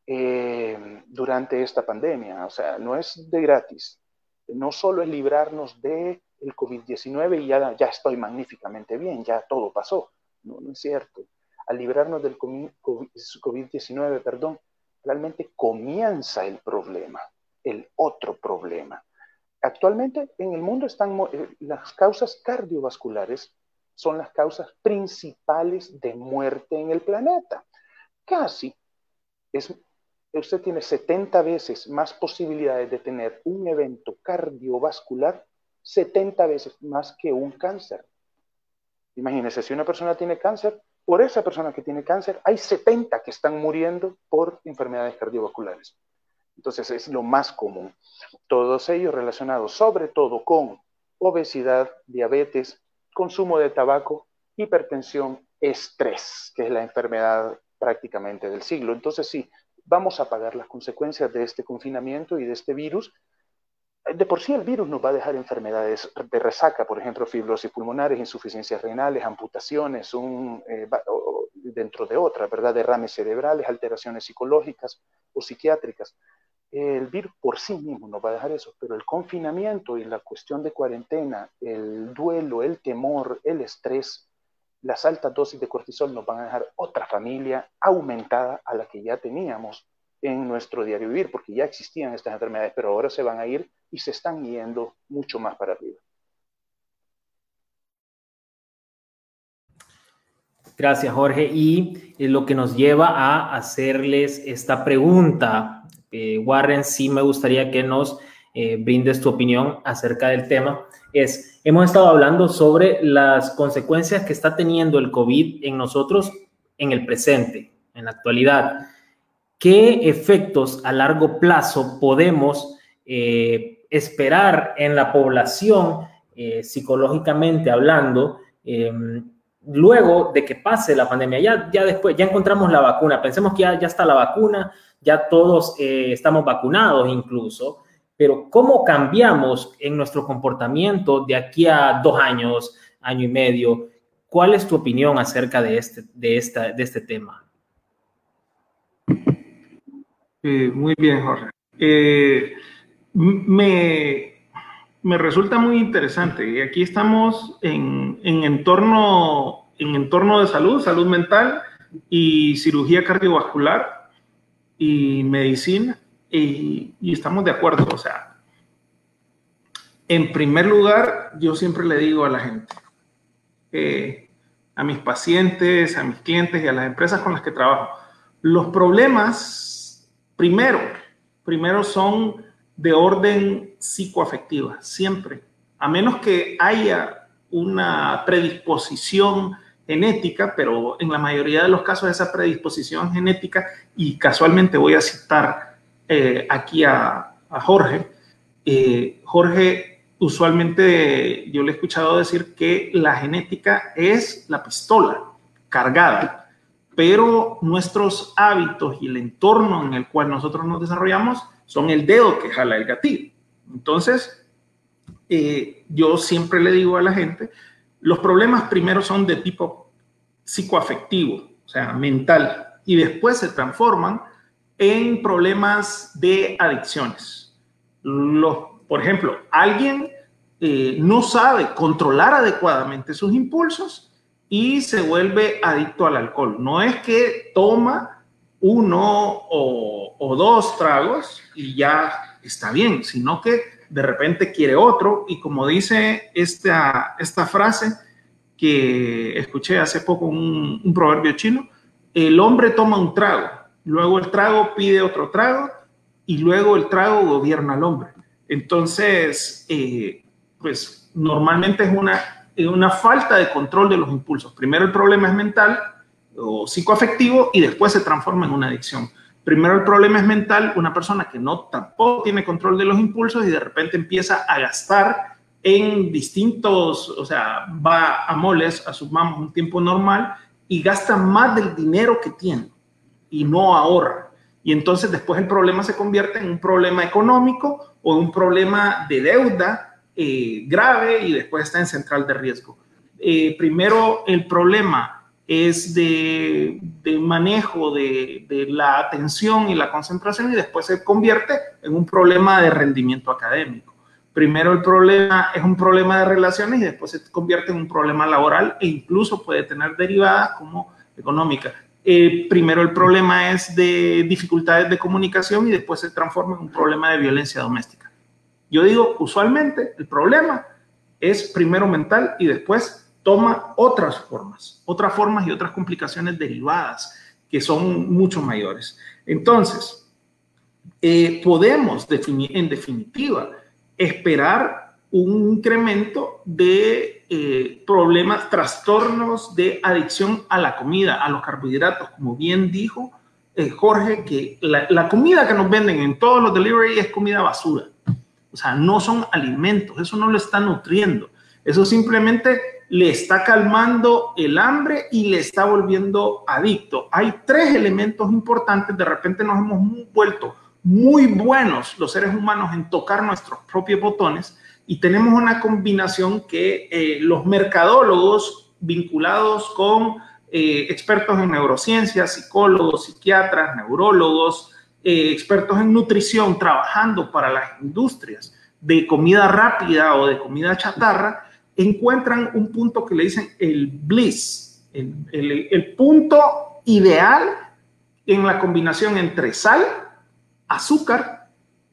[0.07, 2.47] eh, durante esta pandemia.
[2.47, 4.01] O sea, no es de gratis.
[4.49, 9.73] No solo es librarnos del el COVID-19 y ya, ya estoy magníficamente bien, ya todo
[9.73, 10.11] pasó.
[10.43, 11.23] No, no es cierto.
[11.69, 14.59] Al librarnos del COVID-19, perdón,
[15.05, 17.21] realmente comienza el problema,
[17.63, 19.03] el otro problema.
[19.61, 23.55] Actualmente en el mundo están eh, las causas cardiovasculares
[23.95, 27.65] son las causas principales de muerte en el planeta.
[28.25, 28.75] Casi
[29.53, 29.73] es,
[30.33, 35.45] usted tiene 70 veces más posibilidades de tener un evento cardiovascular,
[35.83, 38.07] 70 veces más que un cáncer.
[39.17, 43.31] Imagínese, si una persona tiene cáncer, por esa persona que tiene cáncer, hay 70 que
[43.31, 45.97] están muriendo por enfermedades cardiovasculares.
[46.57, 47.95] Entonces es lo más común.
[48.47, 50.81] Todos ellos relacionados sobre todo con
[51.19, 52.82] obesidad, diabetes,
[53.13, 58.93] consumo de tabaco, hipertensión, estrés, que es la enfermedad prácticamente del siglo.
[58.93, 59.51] Entonces sí,
[59.85, 63.13] vamos a pagar las consecuencias de este confinamiento y de este virus.
[64.15, 67.71] De por sí el virus nos va a dejar enfermedades de resaca, por ejemplo, fibrosis
[67.71, 70.13] pulmonares, insuficiencias renales, amputaciones,
[70.69, 70.89] eh,
[71.55, 72.75] dentro de otras, ¿verdad?
[72.75, 75.01] Derrames cerebrales, alteraciones psicológicas
[75.33, 76.17] o psiquiátricas.
[76.73, 80.21] El virus por sí mismo no va a dejar eso, pero el confinamiento y la
[80.21, 84.29] cuestión de cuarentena, el duelo, el temor, el estrés,
[84.81, 89.03] las altas dosis de cortisol nos van a dejar otra familia aumentada a la que
[89.03, 89.87] ya teníamos
[90.23, 93.71] en nuestro diario vivir, porque ya existían estas enfermedades, pero ahora se van a ir
[93.91, 95.99] y se están yendo mucho más para arriba.
[100.77, 101.51] Gracias, Jorge.
[101.53, 105.83] Y eh, lo que nos lleva a hacerles esta pregunta,
[106.13, 108.19] eh, Warren, sí me gustaría que nos
[108.55, 114.33] eh, brindes tu opinión acerca del tema, es, hemos estado hablando sobre las consecuencias que
[114.33, 116.31] está teniendo el COVID en nosotros
[116.79, 118.89] en el presente, en la actualidad.
[119.59, 126.07] ¿Qué efectos a largo plazo podemos esperar en la población,
[126.63, 129.23] psicológicamente hablando, em,
[129.67, 133.63] luego de que pase la pandemia, ya, ya después, ya encontramos la vacuna, pensemos que
[133.63, 134.73] ya, ya está la vacuna,
[135.03, 137.83] ya todos eh, estamos vacunados incluso,
[138.17, 143.89] pero ¿cómo cambiamos en nuestro comportamiento de aquí a dos años, año y medio?
[144.29, 147.45] ¿Cuál es tu opinión acerca de este, de esta, de este tema?
[150.43, 151.51] Eh, muy bien, Jorge.
[151.79, 152.53] Eh,
[153.13, 154.33] me,
[155.03, 156.49] me resulta muy interesante.
[156.49, 161.61] Y aquí estamos en, en, entorno, en entorno de salud, salud mental
[162.09, 164.02] y cirugía cardiovascular
[164.83, 165.97] y medicina.
[166.29, 167.87] Y, estamos de acuerdo.
[167.93, 168.37] O sea,
[170.09, 172.75] en primer lugar, yo siempre le digo a la gente,
[173.71, 174.29] eh,
[174.75, 177.97] a mis pacientes, a mis clientes y a las empresas con las que trabajo,
[178.41, 180.81] los problemas, primero,
[181.45, 182.45] primero son
[182.77, 185.45] de orden psicoafectiva, siempre.
[185.79, 189.53] A menos que haya una predisposición
[189.93, 195.01] genética, pero en la mayoría de los casos esa predisposición genética, y casualmente voy a
[195.01, 195.77] citar
[196.09, 198.11] eh, aquí a, Jorge,
[198.65, 205.21] eh, Jorge usualmente yo le he escuchado decir que la genética es la pistola
[205.69, 206.51] cargada,
[206.95, 212.39] pero nuestros hábitos y el entorno en el cual nosotros nos desarrollamos son el dedo
[212.39, 213.31] que jala el gatillo.
[213.71, 214.47] Entonces,
[215.29, 217.51] eh, yo siempre le digo a la gente,
[218.01, 219.82] los problemas primero son de tipo
[220.53, 224.21] psicoafectivo, o sea, mental, y después se transforman
[224.77, 227.57] en problemas de adicciones.
[228.03, 230.11] Por ejemplo, alguien
[230.61, 234.13] eh, no sabe controlar adecuadamente sus impulsos
[234.51, 236.57] y se vuelve adicto al alcohol.
[236.59, 238.23] No es que toma
[238.61, 245.41] uno o, dos tragos y ya está bien, sino que de repente quiere otro y
[245.41, 247.95] como dice esta, esta frase
[248.57, 251.69] que escuché hace poco un, un proverbio chino,
[252.15, 253.49] el hombre toma un trago,
[253.85, 255.71] luego el trago pide otro trago
[256.27, 258.11] y luego el trago gobierna al hombre.
[258.49, 260.25] Entonces, eh,
[260.59, 264.53] pues normalmente es una, una falta de control de los impulsos.
[264.53, 265.79] Primero el problema es mental
[266.37, 269.11] o psicoafectivo y después se transforma en una adicción.
[269.45, 273.45] Primero el problema es mental, una persona que no tampoco tiene control de los impulsos
[273.45, 275.32] y de repente empieza a gastar
[275.63, 280.35] en distintos, o sea, va a moles, asumamos un tiempo normal
[280.69, 282.69] y gasta más del dinero que tiene
[283.31, 284.31] y no ahorra.
[284.65, 289.21] Y entonces después el problema se convierte en un problema económico o un problema de
[289.21, 292.79] deuda eh, grave y después está en central de riesgo.
[293.19, 296.81] Eh, primero el problema es de,
[297.21, 302.71] manejo de, la atención y la concentración y después se convierte en un problema de
[302.71, 303.92] rendimiento académico.
[304.33, 308.27] Primero el problema es un problema de relaciones y después se convierte en un problema
[308.27, 311.73] laboral e incluso puede tener derivadas como económica.
[312.05, 316.73] Eh, primero el problema es de dificultades de comunicación y después se transforma en un
[316.73, 318.11] problema de violencia doméstica.
[318.71, 320.67] Yo digo, usualmente el problema
[321.21, 327.15] es primero mental y después toma otras formas, otras formas y otras complicaciones derivadas
[327.49, 328.99] que son mucho mayores.
[329.27, 330.11] Entonces,
[331.01, 333.51] eh, podemos definir, en definitiva
[334.03, 342.11] esperar un incremento de eh, problemas, trastornos de adicción a la comida, a los carbohidratos,
[342.11, 343.13] como bien dijo
[343.55, 347.87] eh, Jorge, que la, comida que nos venden en todos los delivery es comida basura.
[348.51, 351.31] O sea, no son alimentos, eso no lo está nutriendo.
[351.65, 357.09] Eso simplemente le está calmando el hambre y le está volviendo adicto.
[357.13, 362.91] Hay tres elementos importantes, de repente nos hemos vuelto muy buenos los seres humanos en
[362.91, 370.17] tocar nuestros propios botones y tenemos una combinación que eh, los mercadólogos vinculados con
[370.51, 374.73] eh, expertos en neurociencias, psicólogos, psiquiatras, neurólogos,
[375.03, 381.49] eh, expertos en nutrición, trabajando para las industrias de comida rápida o de comida chatarra,
[381.77, 386.39] encuentran un punto que le dicen el bliss, el, punto
[386.85, 387.49] ideal
[388.27, 389.81] en la combinación entre sal,
[390.73, 391.49] azúcar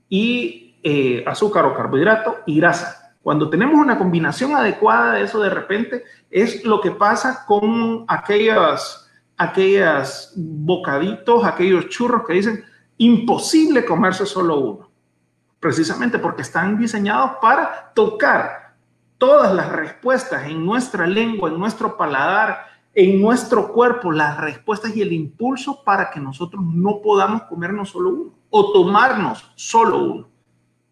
[0.07, 3.13] y eh, azúcar o carbohidrato y grasa.
[3.21, 9.09] Cuando tenemos una combinación adecuada de eso de repente, es lo que pasa con aquellos,
[9.38, 12.63] aquellos bocaditos, aquellos churros que dicen
[12.97, 14.89] imposible comerse solo uno.
[15.59, 18.73] Precisamente porque están diseñados para tocar
[19.17, 25.01] todas las respuestas en nuestra lengua, en nuestro paladar, en nuestro cuerpo, las respuestas y
[25.01, 30.30] el impulso para que nosotros no podamos comernos solo uno o tomarnos solo uno.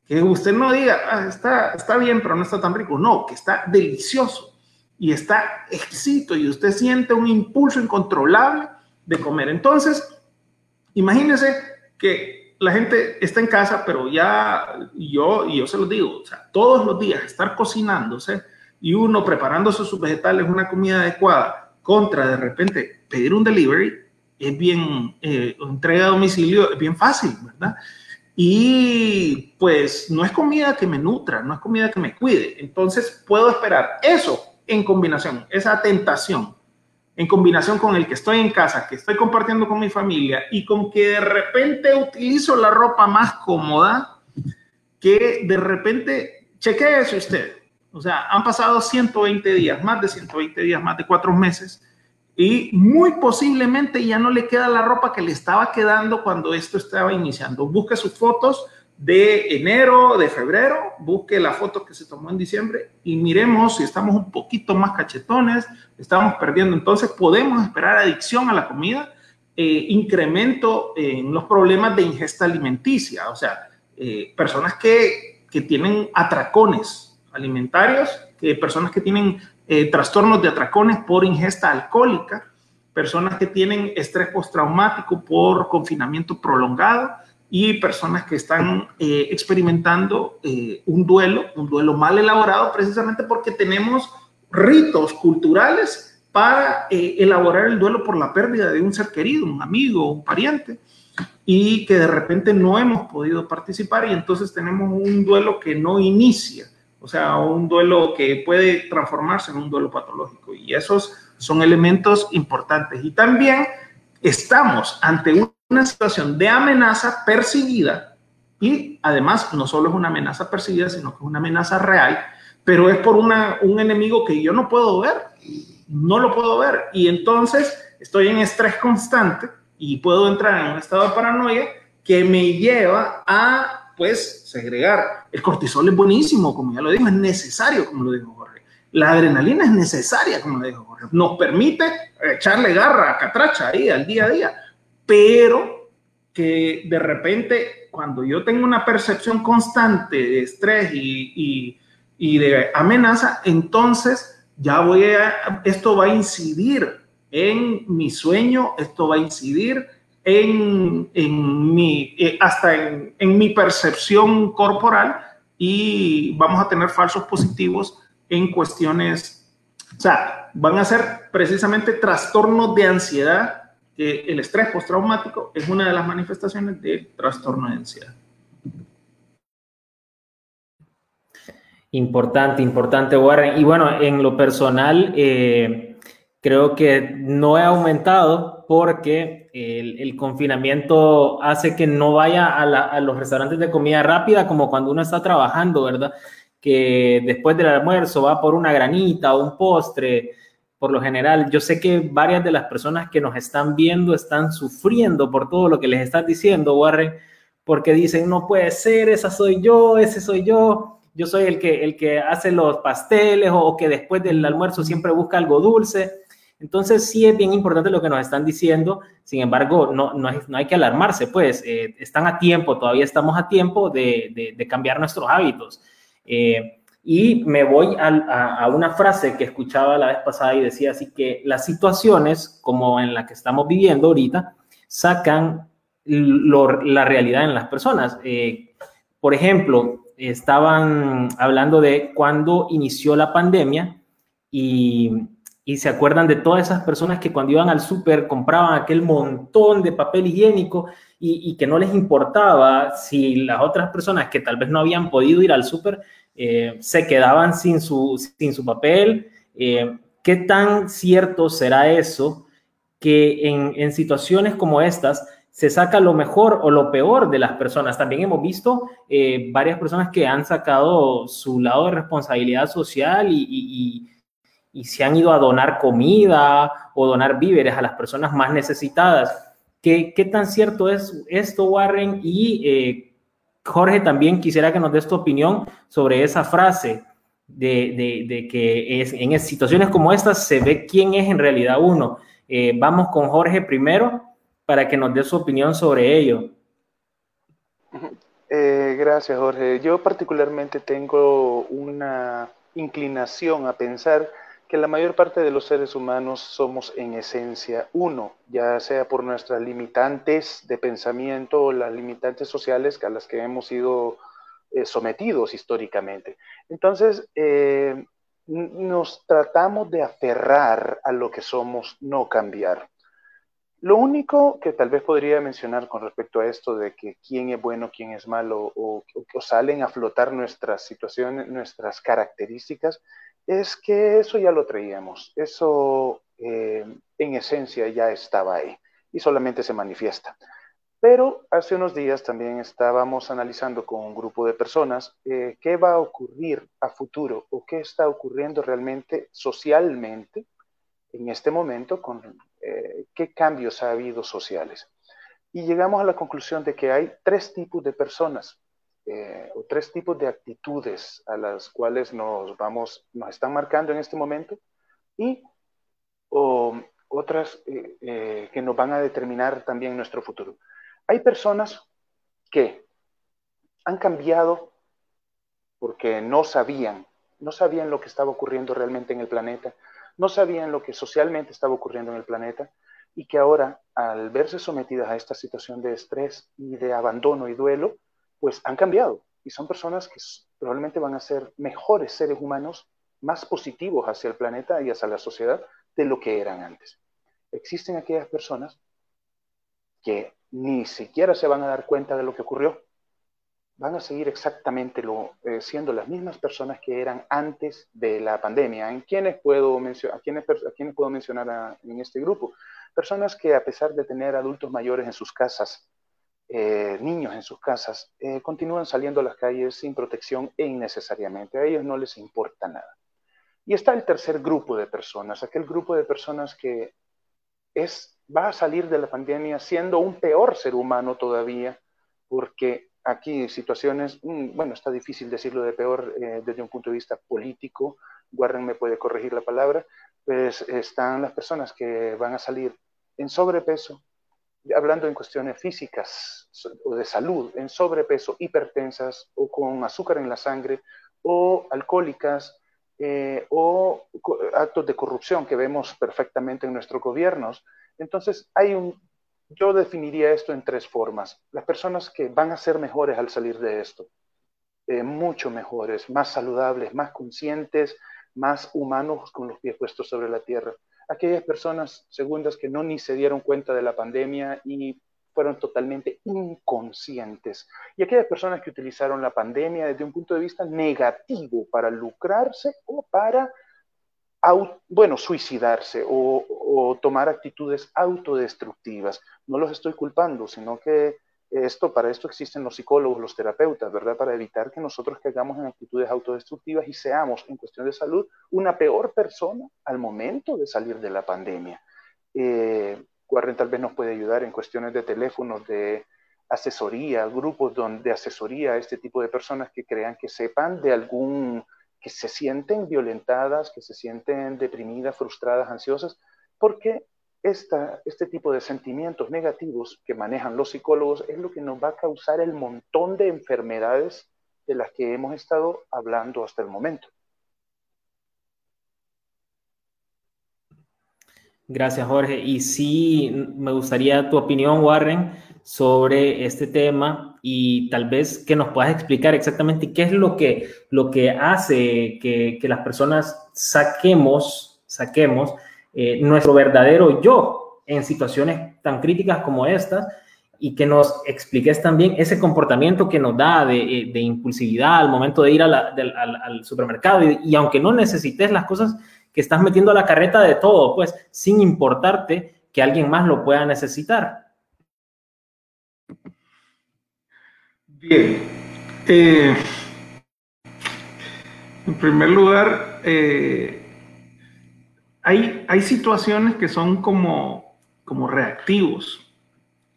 [0.05, 2.97] Que usted no diga, ah, está, está bien, pero no está tan rico.
[2.97, 4.53] No, que está delicioso
[4.97, 8.69] y está exquisito y usted siente un impulso incontrolable
[9.05, 9.49] de comer.
[9.49, 10.07] Entonces,
[10.93, 11.55] imagínese
[11.97, 16.85] que la gente está en casa, pero ya yo, yo se lo digo, o todos
[16.85, 18.41] los días estar cocinándose
[18.81, 24.06] y uno preparándose sus vegetales, una comida adecuada, contra de repente pedir un delivery,
[24.39, 27.75] es bien, eh, entrega a domicilio, es bien fácil, ¿verdad?
[28.35, 32.55] Y pues no es comida que me nutra, no es comida que me cuide.
[32.59, 36.55] Entonces puedo esperar eso en combinación, esa tentación,
[37.15, 40.63] en combinación con el que estoy en casa, que estoy compartiendo con mi familia y
[40.65, 44.19] con que de repente utilizo la ropa más cómoda,
[44.99, 47.57] que de repente, chequee eso usted.
[47.91, 51.81] O sea, han pasado 120 días, más de 120 días, más de cuatro meses,
[52.39, 56.77] y muy posiblemente ya no le queda la ropa que le estaba quedando cuando esto
[56.77, 57.65] estaba iniciando.
[57.65, 58.63] Busque sus fotos
[58.95, 63.83] de enero, de febrero, busque la foto que se tomó en diciembre y miremos si
[63.83, 65.65] estamos un poquito más cachetones,
[65.97, 66.77] estamos perdiendo.
[66.77, 69.15] Entonces podemos esperar adicción a la comida,
[69.55, 76.11] eh, incremento en los problemas de ingesta alimenticia, o sea, eh, personas que, que, tienen
[76.13, 78.09] atracones alimentarios,
[78.59, 82.51] personas que tienen eh, trastornos de atracones por ingesta alcohólica,
[82.93, 87.11] personas que tienen estrés postraumático por confinamiento prolongado,
[87.49, 93.51] y personas que están eh, experimentando eh, un duelo, un duelo mal elaborado, precisamente porque
[93.51, 94.09] tenemos
[94.51, 99.61] ritos culturales para eh, elaborar el duelo por la pérdida de un ser querido, un
[99.61, 100.79] amigo, un pariente,
[101.45, 105.99] y que de repente no hemos podido participar y entonces tenemos un duelo que no
[105.99, 106.65] inicia,
[106.99, 110.53] o sea, un duelo que puede transformarse en un duelo patológico.
[110.53, 113.03] Y esos son elementos importantes.
[113.03, 113.67] Y también
[114.21, 118.15] estamos ante un una situación de amenaza percibida
[118.59, 122.19] y además no solo es una amenaza percibida, sino que es una amenaza real,
[122.63, 125.13] pero es por una, un enemigo que yo no puedo ver,
[125.87, 130.77] no lo puedo ver y entonces estoy en estrés constante y puedo entrar en un
[130.79, 131.65] estado de paranoia
[132.03, 135.25] que me lleva a pues segregar.
[135.31, 138.61] El cortisol es buenísimo, como ya lo dijo, es necesario, como lo dijo Jorge.
[138.91, 141.07] La adrenalina es necesaria, como lo dijo Jorge.
[141.11, 141.85] Nos permite
[142.21, 144.55] echarle garra, catracha ahí al día a día
[145.07, 145.89] pero
[146.33, 151.79] que de repente cuando yo tengo una percepción constante de estrés y,
[152.19, 156.99] de amenaza, entonces ya voy a, esto va a incidir
[157.31, 159.87] en mi sueño, esto va a incidir
[160.29, 165.21] en, mi, eh, hasta en, en mi percepción corporal
[165.57, 167.97] y vamos a tener falsos positivos
[168.27, 169.49] en cuestiones,
[169.97, 175.87] o sea, van a ser precisamente trastornos de ansiedad que el estrés postraumático es una
[175.87, 178.13] de las manifestaciones del trastorno de ansiedad.
[181.91, 183.57] Importante, importante, Warren.
[183.57, 185.86] Y bueno, en lo personal, eh,
[186.47, 193.17] creo que no he aumentado porque el, confinamiento hace que no vaya a, a, los
[193.17, 196.13] restaurantes de comida rápida como cuando uno está trabajando, ¿verdad?
[196.61, 200.31] Que después del almuerzo va por una granita o un postre
[200.79, 204.53] por lo general, yo sé que varias de las personas que nos están viendo están
[204.53, 207.13] sufriendo por todo lo que les estás diciendo, Warren,
[207.65, 211.83] porque dicen, no puede ser, esa soy yo, ese soy yo, yo soy el que,
[211.83, 216.26] el que hace los pasteles o, que después del almuerzo siempre busca algo dulce.
[216.59, 220.65] Entonces sí es bien importante lo que nos están diciendo, sin embargo, no, no, hay,
[220.65, 225.27] que alarmarse, pues eh, están a tiempo, todavía estamos a tiempo de, de, cambiar nuestros
[225.29, 225.81] hábitos.
[226.25, 231.11] Eh, y me voy a, una frase que escuchaba la vez pasada y decía así
[231.13, 234.55] que las situaciones como en la que estamos viviendo ahorita
[234.87, 235.69] sacan
[236.03, 238.19] la realidad en las personas.
[238.25, 238.75] Eh,
[239.21, 244.01] por ejemplo, estaban hablando de cuando inició la pandemia
[244.51, 245.11] y,
[245.67, 249.81] y se acuerdan de todas esas personas que cuando iban al súper compraban aquel montón
[249.81, 250.87] de papel higiénico
[251.19, 255.09] y, y, que no les importaba si las otras personas que tal vez no habían
[255.09, 255.99] podido ir al súper
[256.35, 262.45] eh, se quedaban sin su, sin su papel, eh, ¿qué tan cierto será eso
[262.97, 267.97] que en, situaciones como estas se saca lo mejor o lo peor de las personas?
[267.97, 274.16] También hemos visto eh, varias personas que han sacado su lado de responsabilidad social y
[274.83, 279.55] se han ido a donar comida o donar víveres a las personas más necesitadas.
[279.81, 282.19] ¿Qué, qué tan cierto es esto, Warren?
[282.23, 283.13] Y eh,
[283.65, 287.03] Jorge, también quisiera que nos des tu opinión sobre esa frase
[287.47, 292.17] de, de, que es, en situaciones como estas se ve quién es en realidad uno.
[292.47, 294.21] Eh, vamos con Jorge primero
[294.65, 296.49] para que nos dé su opinión sobre ello.
[298.49, 299.79] Eh, gracias, Jorge.
[299.79, 304.29] Yo particularmente tengo una inclinación a pensar
[304.67, 309.23] que la mayor parte de los seres humanos somos en esencia uno, ya sea por
[309.23, 314.17] nuestras limitantes de pensamiento o las limitantes sociales a las que hemos sido
[314.71, 316.37] eh, sometidos históricamente.
[316.69, 318.05] Entonces, eh,
[318.47, 322.89] nos tratamos de aferrar a lo que somos, no cambiar.
[323.79, 327.61] Lo único que tal vez podría mencionar con respecto a esto de que quién es
[327.61, 329.03] bueno, quién es malo, o,
[329.33, 333.01] o salen a flotar nuestras situaciones, nuestras características,
[333.47, 336.85] es que eso ya lo traíamos, eso eh,
[337.17, 338.77] en esencia ya estaba ahí
[339.11, 340.37] y solamente se manifiesta.
[340.99, 345.93] Pero hace unos días también estábamos analizando con un grupo de personas eh, qué va
[345.93, 350.45] a ocurrir a futuro o qué está ocurriendo realmente socialmente
[351.13, 354.89] en este momento, con eh, qué cambios ha habido sociales.
[355.53, 358.59] Y llegamos a la conclusión de que hay tres tipos de personas
[359.09, 363.99] eh, o tres tipos de actitudes a las cuales nos vamos, nos están marcando en
[363.99, 364.59] este momento
[365.15, 365.41] y
[366.29, 370.57] otras eh, eh, que nos van a determinar también nuestro futuro.
[371.07, 371.81] Hay personas
[372.51, 372.85] que
[373.85, 374.73] han cambiado
[375.79, 377.07] porque no sabían,
[377.39, 379.73] no sabían lo que estaba ocurriendo realmente en el planeta,
[380.17, 382.69] no sabían lo que socialmente estaba ocurriendo en el planeta
[383.15, 387.53] y que ahora, al verse sometidas a esta situación de estrés y de abandono y
[387.53, 387.95] duelo,
[388.39, 390.19] pues han cambiado y son personas que
[390.59, 392.89] probablemente van a ser mejores seres humanos,
[393.21, 395.65] más positivos hacia el planeta y hacia la sociedad
[395.95, 396.99] de lo que eran antes.
[397.51, 398.79] Existen aquellas personas
[400.03, 402.81] que ni siquiera se van a dar cuenta de lo que ocurrió,
[403.77, 408.41] van a seguir exactamente lo, eh, siendo las mismas personas que eran antes de la
[408.41, 408.91] pandemia.
[408.91, 412.53] ¿En quiénes puedo, a quiénes, a quiénes puedo mencionar en este grupo?
[412.93, 415.87] Personas que a pesar de tener adultos mayores en sus casas,
[416.49, 421.57] eh, niños en sus casas eh, continúan saliendo a las calles sin protección e innecesariamente.
[421.57, 422.97] A ellos no les importa nada.
[423.65, 426.93] Y está el tercer grupo de personas, aquel grupo de personas que
[427.73, 431.77] es, va a salir de la pandemia siendo un peor ser humano todavía,
[432.29, 436.95] porque aquí situaciones, mm, bueno, está difícil decirlo de peor eh, desde un punto de
[436.95, 437.97] vista político,
[438.31, 439.85] Warren me puede corregir la palabra,
[440.23, 442.73] pues están las personas que van a salir
[443.17, 444.01] en sobrepeso,
[444.75, 446.49] hablando en cuestiones físicas
[446.85, 450.81] o de salud, en sobrepeso, hipertensas o con azúcar en la sangre
[451.21, 452.59] o alcohólicas
[452.99, 454.07] eh, o
[454.55, 457.63] actos de corrupción que vemos perfectamente en nuestros gobiernos.
[457.97, 458.99] Entonces, hay un,
[459.49, 461.41] yo definiría esto en tres formas.
[461.51, 464.07] Las personas que van a ser mejores al salir de esto,
[464.87, 467.97] eh, mucho mejores, más saludables, más conscientes,
[468.35, 470.73] más humanos con los pies puestos sobre la tierra
[471.07, 475.01] aquellas personas segundas que no ni se dieron cuenta de la pandemia y
[475.33, 477.67] fueron totalmente inconscientes.
[477.95, 482.75] Y aquellas personas que utilizaron la pandemia desde un punto de vista negativo para lucrarse
[482.85, 483.53] o para,
[484.87, 489.21] bueno, suicidarse o, o tomar actitudes autodestructivas.
[489.45, 491.17] No los estoy culpando, sino que
[491.49, 494.17] esto, para esto existen los psicólogos, los terapeutas, ¿verdad?
[494.17, 498.77] Para evitar que nosotros caigamos en actitudes autodestructivas y seamos, en cuestión de salud, una
[498.77, 501.81] peor persona al momento de salir de la pandemia.
[502.33, 503.01] Eh,
[503.57, 506.05] tal vez nos puede ayudar en cuestiones de teléfonos, de
[506.49, 507.73] asesoría, grupos
[508.03, 511.63] de asesoría a este tipo de personas que crean que sepan de algún,
[511.99, 516.19] que se sienten violentadas, que se sienten deprimidas, frustradas, ansiosas,
[516.57, 517.05] porque
[517.47, 521.95] este tipo de sentimientos negativos que manejan los psicólogos es lo que nos va a
[521.95, 524.29] causar el montón de enfermedades
[524.67, 527.07] de las que hemos estado hablando hasta el momento.
[531.69, 532.39] Gracias, Jorge.
[532.39, 535.33] Y sí, me gustaría tu opinión, Warren,
[535.63, 540.69] sobre este tema y tal vez que nos puedas explicar exactamente qué es lo que,
[540.91, 545.55] lo que hace que, que las personas saquemos, saquemos
[545.93, 550.05] eh, nuestro verdadero yo en situaciones tan críticas como estas
[550.59, 555.43] y que nos expliques también ese comportamiento que nos da de, eh, impulsividad al momento
[555.43, 558.95] de ir al, supermercado y, aunque no necesites las cosas
[559.31, 563.43] que estás metiendo a la carreta de todo, pues, sin importarte que alguien más lo
[563.43, 564.47] pueda necesitar.
[567.87, 568.39] Bien.
[569.07, 569.55] Eh,
[571.85, 573.01] en primer lugar,
[575.27, 577.75] hay, situaciones que son como,
[578.29, 579.23] reactivos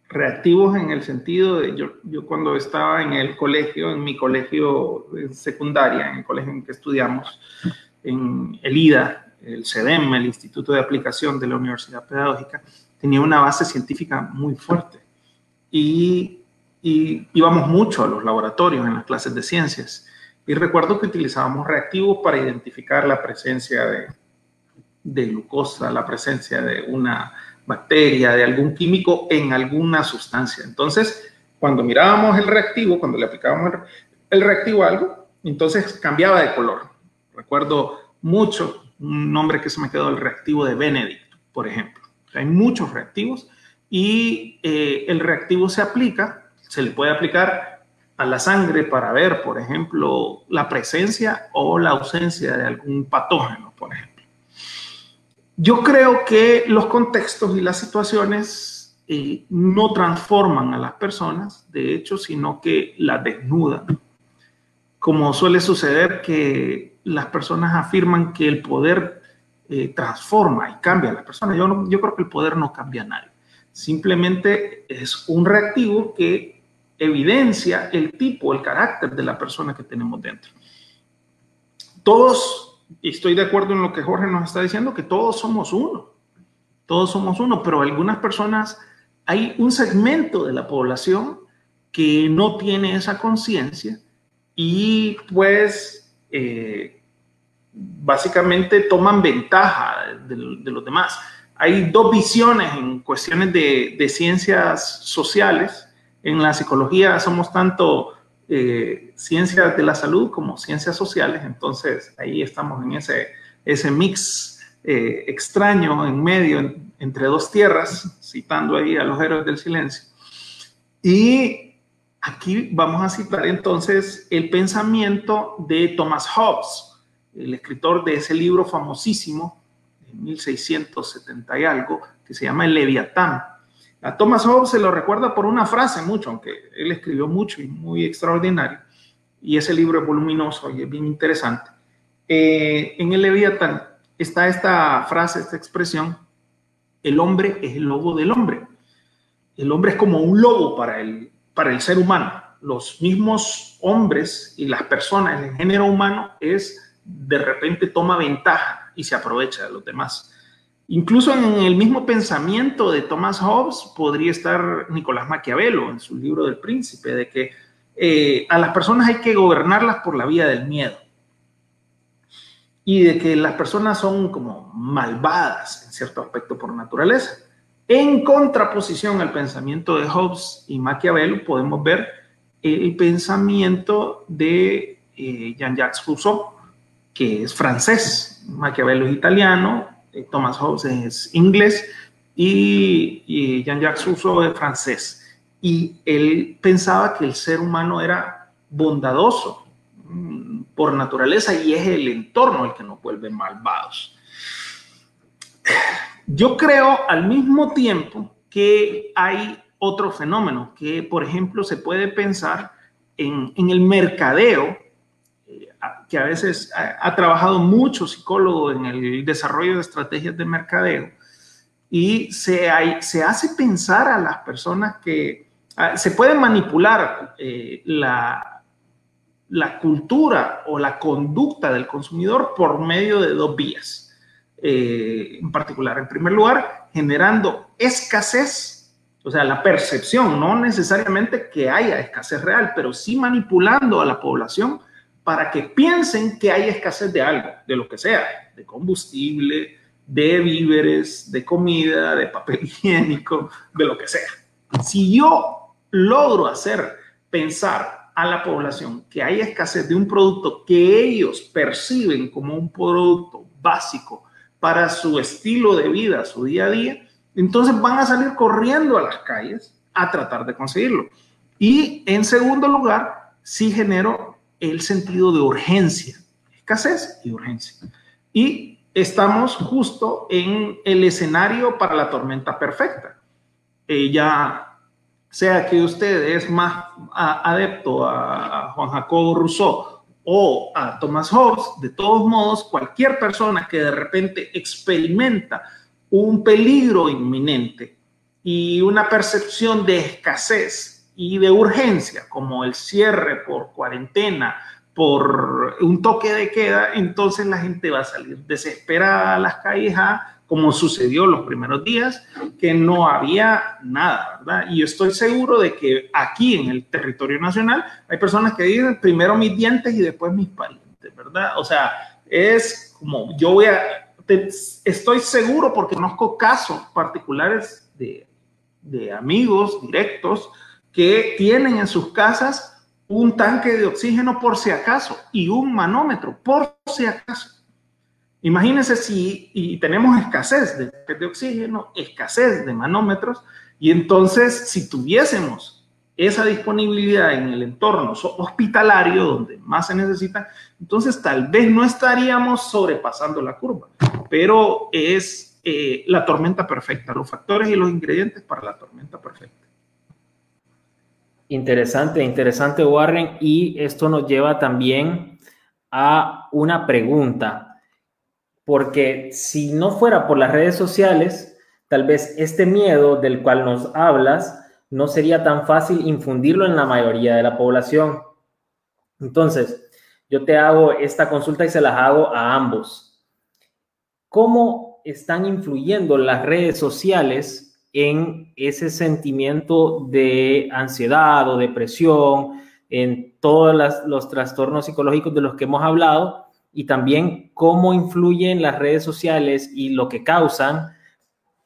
[0.08, 5.06] reactivos en el sentido de yo, yo cuando estaba en el colegio, en mi colegio
[5.30, 7.38] secundaria, en el colegio en que estudiamos,
[8.02, 12.60] en el IDA, el CEDEM, el Instituto de Aplicación de la Universidad Pedagógica,
[12.98, 14.98] tenía una base científica muy fuerte.
[15.70, 16.40] Y
[16.82, 20.08] íbamos mucho a los laboratorios en las clases de ciencias.
[20.44, 24.08] Y recuerdo que utilizábamos reactivos para identificar la presencia de,
[25.02, 27.32] de glucosa, la presencia de una
[27.66, 30.64] bacteria, de algún químico en alguna sustancia.
[30.64, 33.72] Entonces, cuando mirábamos el reactivo, cuando le aplicábamos
[34.30, 36.82] el reactivo a algo, entonces cambiaba de color.
[37.34, 42.02] Recuerdo mucho un nombre que se me quedó, el reactivo de Benedict, por ejemplo.
[42.34, 43.48] Hay muchos reactivos
[43.88, 47.84] y eh, el reactivo se aplica, se le puede aplicar
[48.16, 53.72] a la sangre para ver, por ejemplo, la presencia o la ausencia de algún patógeno,
[53.76, 54.09] por ejemplo.
[55.62, 61.94] Yo creo que los contextos y las situaciones eh, no transforman a las personas, de
[61.94, 64.00] hecho, sino que las desnudan.
[64.98, 69.20] Como suele suceder que las personas afirman que el poder
[69.68, 71.58] eh, transforma y cambia a las personas.
[71.58, 73.30] Yo, yo creo que el poder no cambia a nadie.
[73.70, 76.62] Simplemente es un reactivo que
[76.98, 80.52] evidencia el tipo, el carácter de la persona que tenemos dentro.
[82.02, 82.69] Todos
[83.02, 86.10] y estoy de acuerdo en lo que Jorge nos está diciendo, que todos somos uno,
[86.86, 88.78] todos somos uno, pero algunas personas,
[89.26, 91.40] hay un segmento de la población
[91.92, 94.00] que no tiene esa conciencia
[94.54, 97.02] y pues eh,
[97.72, 101.18] básicamente toman ventaja de, de, los demás.
[101.54, 105.88] Hay dos visiones en cuestiones de, de ciencias sociales.
[106.22, 108.14] En la psicología somos tanto
[108.52, 111.42] eh, ciencias de la salud como ciencias sociales.
[111.44, 113.28] Entonces, ahí estamos en ese,
[113.64, 119.56] ese mix eh, extraño en medio entre dos tierras, citando ahí a los héroes del
[119.56, 120.02] silencio.
[121.00, 121.76] Y
[122.20, 126.96] aquí vamos a citar entonces el pensamiento de Thomas Hobbes,
[127.36, 129.62] el escritor de ese libro famosísimo,
[130.00, 133.44] de 1670 y algo, que se llama El Leviatán.
[134.02, 137.66] A Thomas Hobbes se lo recuerda por una frase mucho, aunque él escribió mucho y
[137.66, 138.78] muy extraordinario.
[139.42, 141.70] Y ese libro es voluminoso y es bien interesante.
[142.26, 143.82] Eh, en el Leviatán
[144.16, 146.16] está esta frase, esta expresión,
[147.02, 148.66] el hombre es el lobo del hombre.
[149.56, 152.32] El hombre es como un lobo para el, para el ser humano.
[152.62, 159.04] Los mismos hombres y las personas, el género humano, es de repente toma ventaja y
[159.04, 160.29] se aprovecha de los demás.
[160.92, 166.46] Incluso en el mismo pensamiento de Thomas Hobbes podría estar Nicolás Maquiavelo en su libro
[166.46, 167.52] del príncipe, de que
[167.94, 170.96] eh, a las personas hay que gobernarlas por la vía del miedo
[172.84, 177.36] y de que las personas son como malvadas en cierto aspecto por naturaleza.
[177.86, 182.08] En contraposición al pensamiento de Hobbes y Maquiavelo podemos ver
[182.62, 186.46] el pensamiento de eh, Jean-Jacques Rousseau,
[187.14, 189.89] que es francés, Maquiavelo es italiano,
[190.30, 191.84] Thomas Hobbes es inglés
[192.34, 195.38] y, Jean-Jacques Rousseau es francés.
[195.60, 199.66] Y él pensaba que el ser humano era bondadoso
[200.04, 204.16] mm, por naturaleza y es el entorno el que nos vuelve malvados.
[206.26, 212.72] Yo creo al mismo tiempo que hay otro fenómeno que, por ejemplo, se puede pensar
[213.16, 214.78] en, en el mercadeo
[216.10, 221.10] que a veces ha, trabajado mucho psicólogo en el desarrollo de estrategias de mercadeo
[221.88, 222.68] y se,
[223.00, 225.48] se hace pensar a las personas que
[225.94, 228.62] se puede manipular eh, la,
[229.50, 234.12] la cultura o la conducta del consumidor por medio de dos vías.
[234.60, 238.92] Eh, en particular, en primer lugar, generando escasez,
[239.22, 244.20] o sea, la percepción, no necesariamente que haya escasez real, pero sí manipulando a la
[244.20, 244.80] población
[245.24, 250.40] para que piensen que hay escasez de algo, de lo que sea, de combustible, de
[250.40, 254.28] víveres, de comida, de papel higiénico, de lo que sea.
[254.82, 256.96] Si yo logro hacer
[257.28, 262.70] pensar a la población que hay escasez de un producto que ellos perciben como un
[262.70, 264.24] producto básico
[264.58, 269.02] para su estilo de vida, su día a día, entonces van a salir corriendo a
[269.02, 271.08] las calles a tratar de conseguirlo.
[271.58, 276.18] Y en segundo lugar, si genero el sentido de urgencia,
[276.54, 277.90] escasez y urgencia.
[278.32, 283.16] Y estamos justo en el escenario para la tormenta perfecta.
[283.88, 284.66] ya
[285.30, 291.90] sea que usted es más adepto a, Juan Jacobo Rousseau o a Thomas Hobbes, de
[291.90, 295.62] todos modos, cualquier persona que de repente experimenta
[296.10, 297.96] un peligro inminente
[298.42, 304.56] y una percepción de escasez y de urgencia, como el cierre por cuarentena,
[304.94, 309.94] por un toque de queda, entonces la gente va a salir desesperada a las calles
[310.46, 312.26] como sucedió los primeros días,
[312.58, 314.70] que no había nada, ¿verdad?
[314.70, 318.98] Y yo estoy seguro de que aquí en el territorio nacional hay personas que dicen
[318.98, 321.58] primero mis dientes y después mis parientes, ¿verdad?
[321.58, 321.92] O sea,
[322.24, 324.14] es como yo voy a,
[324.86, 328.26] estoy seguro porque conozco casos particulares de,
[328.80, 330.50] de amigos directos
[330.92, 336.38] que tienen en sus casas un tanque de oxígeno por si acaso y un manómetro
[336.42, 337.50] por si acaso.
[338.42, 343.42] Imagínense si y tenemos escasez de, de oxígeno, escasez de manómetros,
[343.78, 345.80] y entonces si tuviésemos
[346.16, 352.70] esa disponibilidad en el entorno hospitalario donde más se necesita, entonces tal vez no estaríamos
[352.70, 353.88] sobrepasando la curva,
[354.28, 359.69] pero es eh, la tormenta perfecta, los factores y los ingredientes para la tormenta perfecta.
[361.50, 365.40] Interesante, interesante Warren, y esto nos lleva también
[365.90, 367.82] a una pregunta
[368.64, 373.90] porque si no fuera por las redes sociales, tal vez este miedo del cual nos
[373.96, 378.22] hablas no sería tan fácil infundirlo en la mayoría de la población.
[379.18, 379.90] Entonces,
[380.28, 383.20] yo te hago esta consulta y se las hago a ambos.
[384.28, 393.74] ¿Cómo están influyendo las redes sociales en ese sentimiento de ansiedad o depresión, en todos
[394.06, 396.50] los trastornos psicológicos de los que hemos hablado?
[396.72, 400.92] y también cómo influyen las redes sociales y lo que causan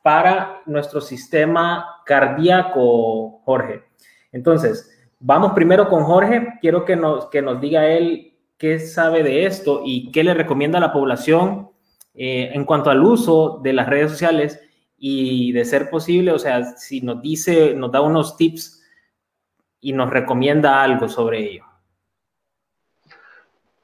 [0.02, 3.82] para nuestro sistema cardíaco, Jorge.
[4.32, 6.54] Entonces, vamos primero con Jorge.
[6.60, 10.78] Quiero que nos, que nos diga él qué sabe de esto y qué le recomienda
[10.78, 11.70] a la población
[12.14, 14.60] eh, en cuanto al uso de las redes sociales
[15.06, 18.82] y de ser posible, o sea, si nos dice, nos da unos tips
[19.78, 21.64] y nos recomienda algo sobre ello.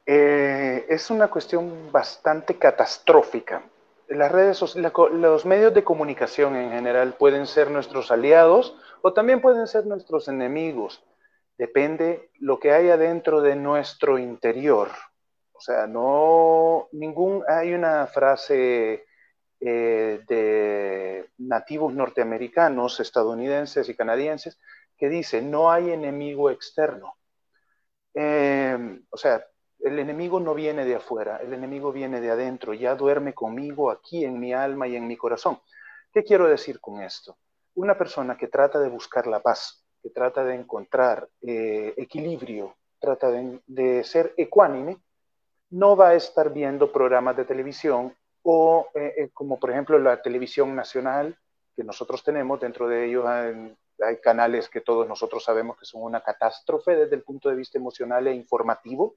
[0.07, 3.63] Eh, es una cuestión bastante catastrófica.
[4.09, 9.67] Las redes los medios de comunicación en general pueden ser nuestros aliados o también pueden
[9.67, 11.05] ser nuestros enemigos.
[11.59, 14.89] Depende lo que haya dentro de nuestro interior.
[15.53, 19.05] O sea, no ningún hay una frase
[19.61, 24.59] eh, de nativos norteamericanos, estadounidenses y canadienses
[24.97, 27.15] que dice no hay enemigo externo.
[28.15, 29.45] Eh, o sea,
[29.81, 34.25] el enemigo no viene de afuera, el enemigo viene de adentro, ya duerme conmigo aquí
[34.25, 35.59] en mi alma y en mi corazón.
[36.13, 37.39] ¿Qué quiero decir con esto?
[37.75, 43.31] Una persona que trata de buscar la paz, que trata de encontrar eh, equilibrio, trata
[43.31, 44.99] de, ser ecuánime,
[45.71, 50.23] no va a estar viendo programas de televisión o eh, eh, como por ejemplo la
[50.23, 51.37] televisión nacional
[51.77, 56.03] que nosotros tenemos, dentro de ellos hay, hay canales que todos nosotros sabemos que son
[56.03, 59.17] una catástrofe desde el punto de vista emocional e informativo,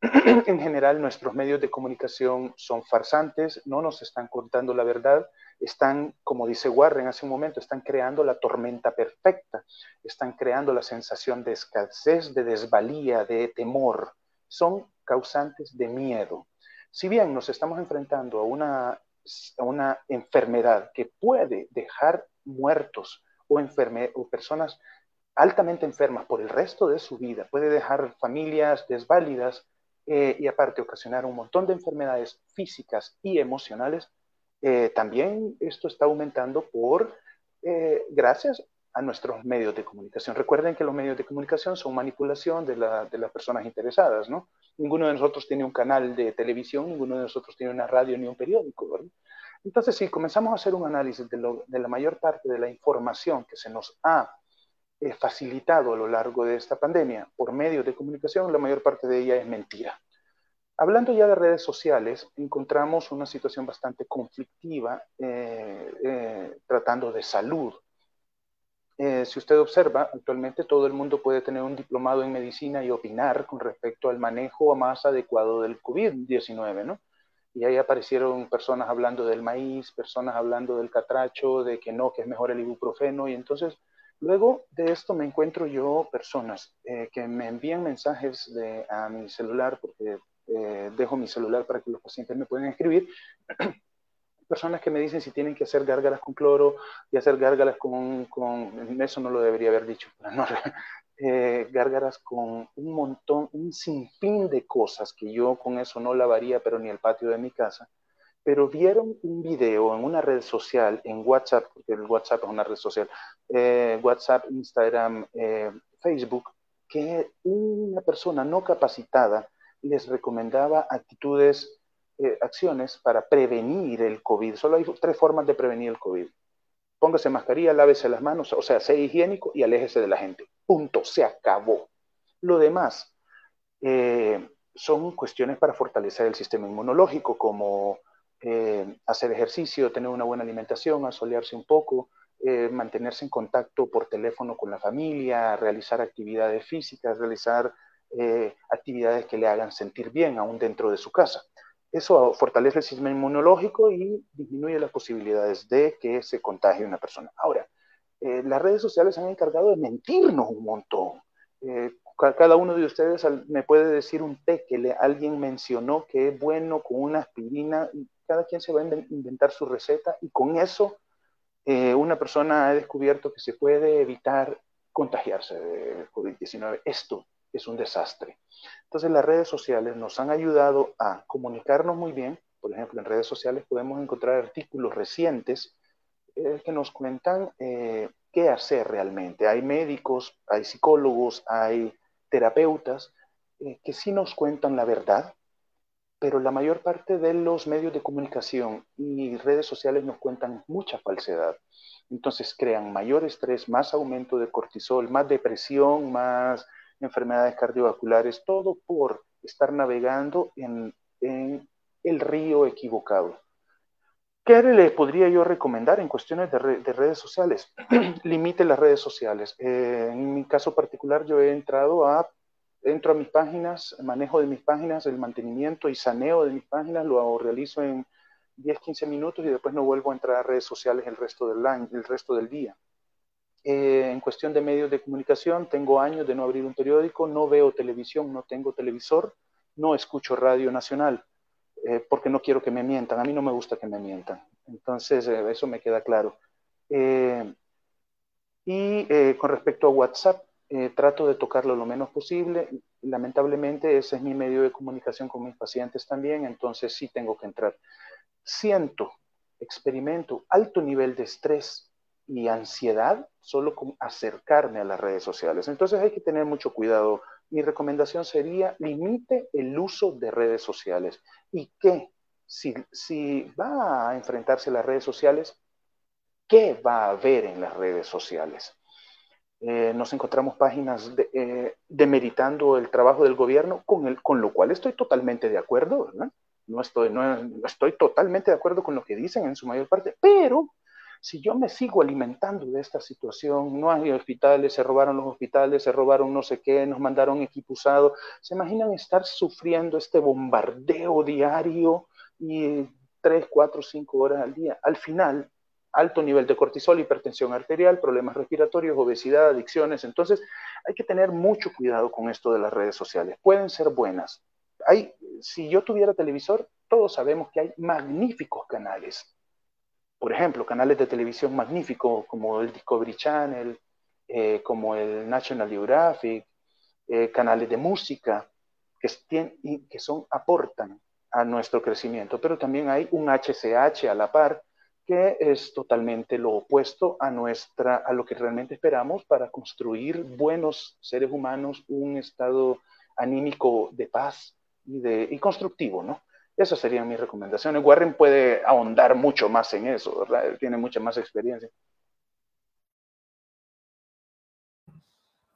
[0.00, 5.28] en general nuestros medios de comunicación son farsantes, no nos están contando la verdad,
[5.58, 9.64] están, como dice Warren hace un momento, están creando la tormenta perfecta,
[10.04, 14.12] están creando la sensación de escasez, de desvalía, de temor,
[14.46, 16.46] son causantes de miedo.
[16.90, 23.60] Si bien nos estamos enfrentando a una, a una enfermedad que puede dejar muertos o,
[23.60, 24.78] o personas
[25.34, 29.66] altamente enfermas por el resto de su vida, puede dejar familias desválidas,
[30.10, 34.08] eh, y aparte ocasionar un montón de enfermedades físicas y emocionales,
[34.62, 37.14] eh, también esto está aumentando por,
[37.60, 38.64] eh, gracias
[38.94, 40.34] a nuestros medios de comunicación.
[40.34, 44.48] Recuerden que los medios de comunicación son manipulación de, de, las personas interesadas, ¿no?
[44.78, 48.26] Ninguno de nosotros tiene un canal de televisión, ninguno de nosotros tiene una radio ni
[48.26, 49.10] un periódico, ¿verdad?
[49.64, 53.56] Entonces, si comenzamos a hacer un análisis de, la mayor parte de la información que
[53.56, 54.32] se nos ha
[55.00, 59.06] eh, facilitado a lo largo de esta pandemia por medios de comunicación, la mayor parte
[59.06, 60.00] de ella es mentira.
[60.76, 67.74] Hablando ya de redes sociales, encontramos una situación bastante conflictiva eh, eh, tratando de salud.
[68.98, 73.46] Si usted observa, actualmente todo el mundo puede tener un diplomado en medicina y opinar
[73.46, 77.00] con respecto al manejo más adecuado del COVID-19, ¿no?
[77.54, 82.22] Y ahí aparecieron personas hablando del maíz, personas hablando del catracho, de que no, que
[82.22, 83.78] es mejor el ibuprofeno, y entonces
[84.20, 89.28] Luego de esto me encuentro yo personas eh, que me envían mensajes de, a mi
[89.28, 90.18] celular porque
[90.48, 93.08] eh, dejo mi celular para que los pacientes me puedan escribir.
[94.48, 96.76] Personas que me dicen si tienen que hacer gárgaras con cloro
[97.10, 100.46] y hacer gárgaras con, con eso no lo debería haber dicho, no,
[101.18, 106.60] eh, gárgaras con un montón, un sinfín de cosas que yo con eso no lavaría,
[106.60, 107.88] pero ni el patio de mi casa.
[108.42, 112.64] Pero vieron un video en una red social, en WhatsApp, porque el WhatsApp es una
[112.64, 113.10] red social,
[113.50, 115.26] eh, WhatsApp, Instagram,
[116.00, 116.50] Facebook,
[116.88, 119.48] que una persona no capacitada
[119.82, 121.77] les recomendaba actitudes,
[122.20, 124.56] eh, acciones para prevenir el COVID.
[124.56, 126.26] Solo hay tres formas de prevenir el COVID.
[126.98, 130.44] Póngase mascarilla, lávese las manos, o sea, sea higiénico y aléjese de la gente.
[130.66, 131.88] Punto, se acabó.
[132.40, 133.14] Lo demás
[133.80, 138.00] eh, son cuestiones para fortalecer el sistema inmunológico, como
[138.40, 142.10] eh, hacer ejercicio, tener una buena alimentación, asolearse un poco,
[142.70, 147.72] mantenerse en contacto por teléfono con la familia, realizar actividades físicas, realizar
[148.70, 151.42] actividades que le hagan sentir bien aún dentro de su casa.
[151.90, 157.30] Eso fortalece el sistema inmunológico y disminuye las posibilidades de que se contagie una persona.
[157.36, 157.66] Ahora,
[158.20, 161.22] eh, las redes sociales han encargado de mentirnos un montón.
[161.62, 166.28] Eh, cada uno de ustedes me puede decir un té que le, alguien mencionó que
[166.28, 167.88] es bueno con una aspirina.
[167.94, 170.98] Y cada quien se va a inventar su receta y con eso
[171.64, 174.58] una persona ha descubierto que se puede evitar
[174.90, 176.80] contagiarse de COVID-19.
[176.82, 178.38] Esto es un desastre.
[178.84, 182.38] Entonces las redes sociales nos han ayudado a comunicarnos muy bien.
[182.60, 185.76] Por ejemplo, en redes sociales podemos encontrar artículos recientes
[186.36, 189.46] eh, que nos cuentan eh, qué hacer realmente.
[189.46, 191.92] Hay médicos, hay psicólogos, hay
[192.28, 193.12] terapeutas
[193.60, 195.34] eh, que sí nos cuentan la verdad,
[196.18, 200.98] pero la mayor parte de los medios de comunicación y redes sociales nos cuentan mucha
[200.98, 201.56] falsedad.
[202.10, 206.66] Entonces crean mayor estrés, más aumento de cortisol, más depresión, más
[207.00, 213.40] enfermedades cardiovasculares, todo por estar navegando en, el río equivocado.
[214.44, 217.72] ¿Qué le podría yo recomendar en cuestiones de, redes sociales?
[218.22, 219.54] Limite las redes sociales.
[219.58, 222.30] Eh, en mi caso particular, yo he entrado a,
[222.82, 227.04] entro a mis páginas, manejo de mis páginas, el mantenimiento y saneo de mis páginas,
[227.04, 228.06] lo realizo en
[228.56, 231.64] 10, 15 minutos y después no vuelvo a entrar a redes sociales el resto del
[231.92, 232.76] el resto del día.
[233.64, 237.48] Eh, en cuestión de medios de comunicación, tengo años de no abrir un periódico, no
[237.48, 239.34] veo televisión, no tengo televisor,
[239.76, 241.24] no escucho radio nacional,
[241.84, 243.18] eh, porque no quiero que me mientan.
[243.20, 244.42] A mí no me gusta que me mientan.
[244.66, 246.38] Entonces, eh, eso me queda claro.
[248.64, 250.44] y con respecto a WhatsApp,
[250.94, 252.68] trato de tocarlo lo menos posible.
[253.02, 257.46] Lamentablemente, ese es mi medio de comunicación con mis pacientes también, entonces sí tengo que
[257.46, 257.76] entrar.
[258.42, 259.12] Siento,
[259.60, 261.87] experimento alto nivel de estrés
[262.28, 265.66] y ansiedad solo con acercarme a las redes sociales.
[265.68, 267.22] Entonces hay que tener mucho cuidado.
[267.50, 271.20] Mi recomendación sería limite el uso de redes sociales.
[271.50, 272.10] ¿Y qué?
[272.46, 275.58] Si, si va a enfrentarse a las redes sociales,
[276.46, 278.74] ¿qué va a haber en las redes sociales?
[279.60, 284.52] Eh, nos encontramos páginas de, eh, demeritando el trabajo del gobierno, con, el, con lo
[284.52, 286.30] cual estoy totalmente de acuerdo, ¿verdad?
[286.66, 290.14] No estoy, no, estoy totalmente de acuerdo con lo que dicen en su mayor parte,
[290.20, 290.68] pero
[291.20, 295.82] si yo me sigo alimentando de esta situación, no hay hospitales, se robaron los hospitales,
[295.82, 301.22] se robaron no sé qué, nos mandaron equipo usado, ¿se imaginan estar sufriendo este bombardeo
[301.22, 302.08] diario
[302.38, 302.86] y
[303.20, 304.78] tres, cuatro, cinco horas al día?
[304.82, 305.50] Al final,
[305.92, 310.04] alto nivel de cortisol, hipertensión arterial, problemas respiratorios, obesidad, adicciones.
[310.04, 310.40] Entonces,
[310.86, 313.36] hay que tener mucho cuidado con esto de las redes sociales.
[313.42, 314.42] Pueden ser buenas.
[314.86, 319.37] Hay, si yo tuviera televisor, todos sabemos que hay magníficos canales
[320.18, 323.78] por ejemplo, canales de televisión magníficos como el Discovery Channel,
[324.26, 326.44] eh, como el National Geographic,
[327.06, 328.46] eh, canales de música
[329.00, 331.00] que, que son, aportan
[331.30, 334.62] a nuestro crecimiento, pero también hay un HCH a la par
[335.06, 340.98] que es totalmente lo opuesto a, nuestra, a lo que realmente esperamos para construir buenos
[341.00, 342.78] seres humanos, un estado
[343.16, 344.54] anímico de paz
[344.84, 346.20] y, y constructivo, ¿no?
[346.58, 347.84] Esas serían mis recomendaciones.
[347.84, 350.44] Warren puede ahondar mucho más en eso, ¿verdad?
[350.44, 351.68] Él tiene mucha más experiencia.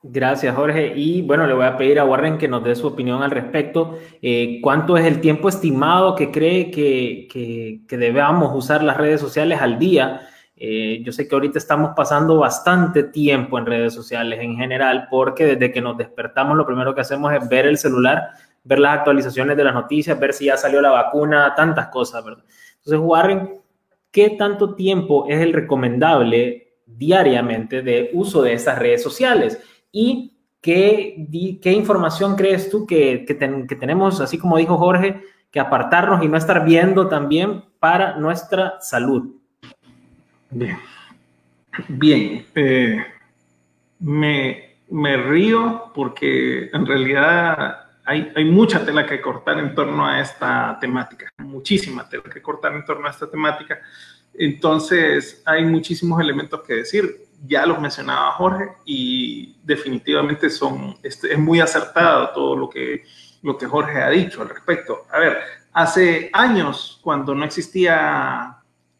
[0.04, 0.92] Gracias, Jorge.
[0.94, 3.98] Y bueno, le voy a pedir a Warren que nos dé su opinión al respecto.
[4.20, 7.26] Eh, ¿Cuánto es el tiempo estimado que cree que,
[7.88, 10.28] que, debamos usar las redes sociales al día?
[10.54, 15.46] Eh, yo sé que ahorita estamos pasando bastante tiempo en redes sociales en general, porque
[15.46, 18.30] desde que nos despertamos lo primero que hacemos es ver el celular
[18.64, 22.44] ver las actualizaciones de las noticias, ver si ya salió la vacuna, tantas cosas, ¿verdad?
[22.78, 23.60] Entonces, Warren,
[24.10, 29.60] ¿qué tanto tiempo es el recomendable diariamente de uso de estas redes sociales?
[29.90, 36.24] Y ¿qué, qué información crees tú que, que, tenemos, así como dijo Jorge, que apartarnos
[36.24, 39.36] y no estar viendo también para nuestra salud?
[40.50, 40.78] Bien.
[41.88, 42.46] Bien.
[42.54, 42.98] Eh,
[44.00, 47.76] me, me, río porque en realidad
[48.12, 52.74] hay, hay, mucha tela que cortar en torno a esta temática, muchísima tela que cortar
[52.74, 53.80] en torno a esta temática.
[54.34, 57.26] Entonces, hay muchísimos elementos que decir.
[57.44, 63.02] Ya los mencionaba Jorge y definitivamente son, este, es muy acertado todo lo que,
[63.42, 65.06] lo que Jorge ha dicho al respecto.
[65.10, 65.38] A ver,
[65.72, 68.58] hace años, cuando no existía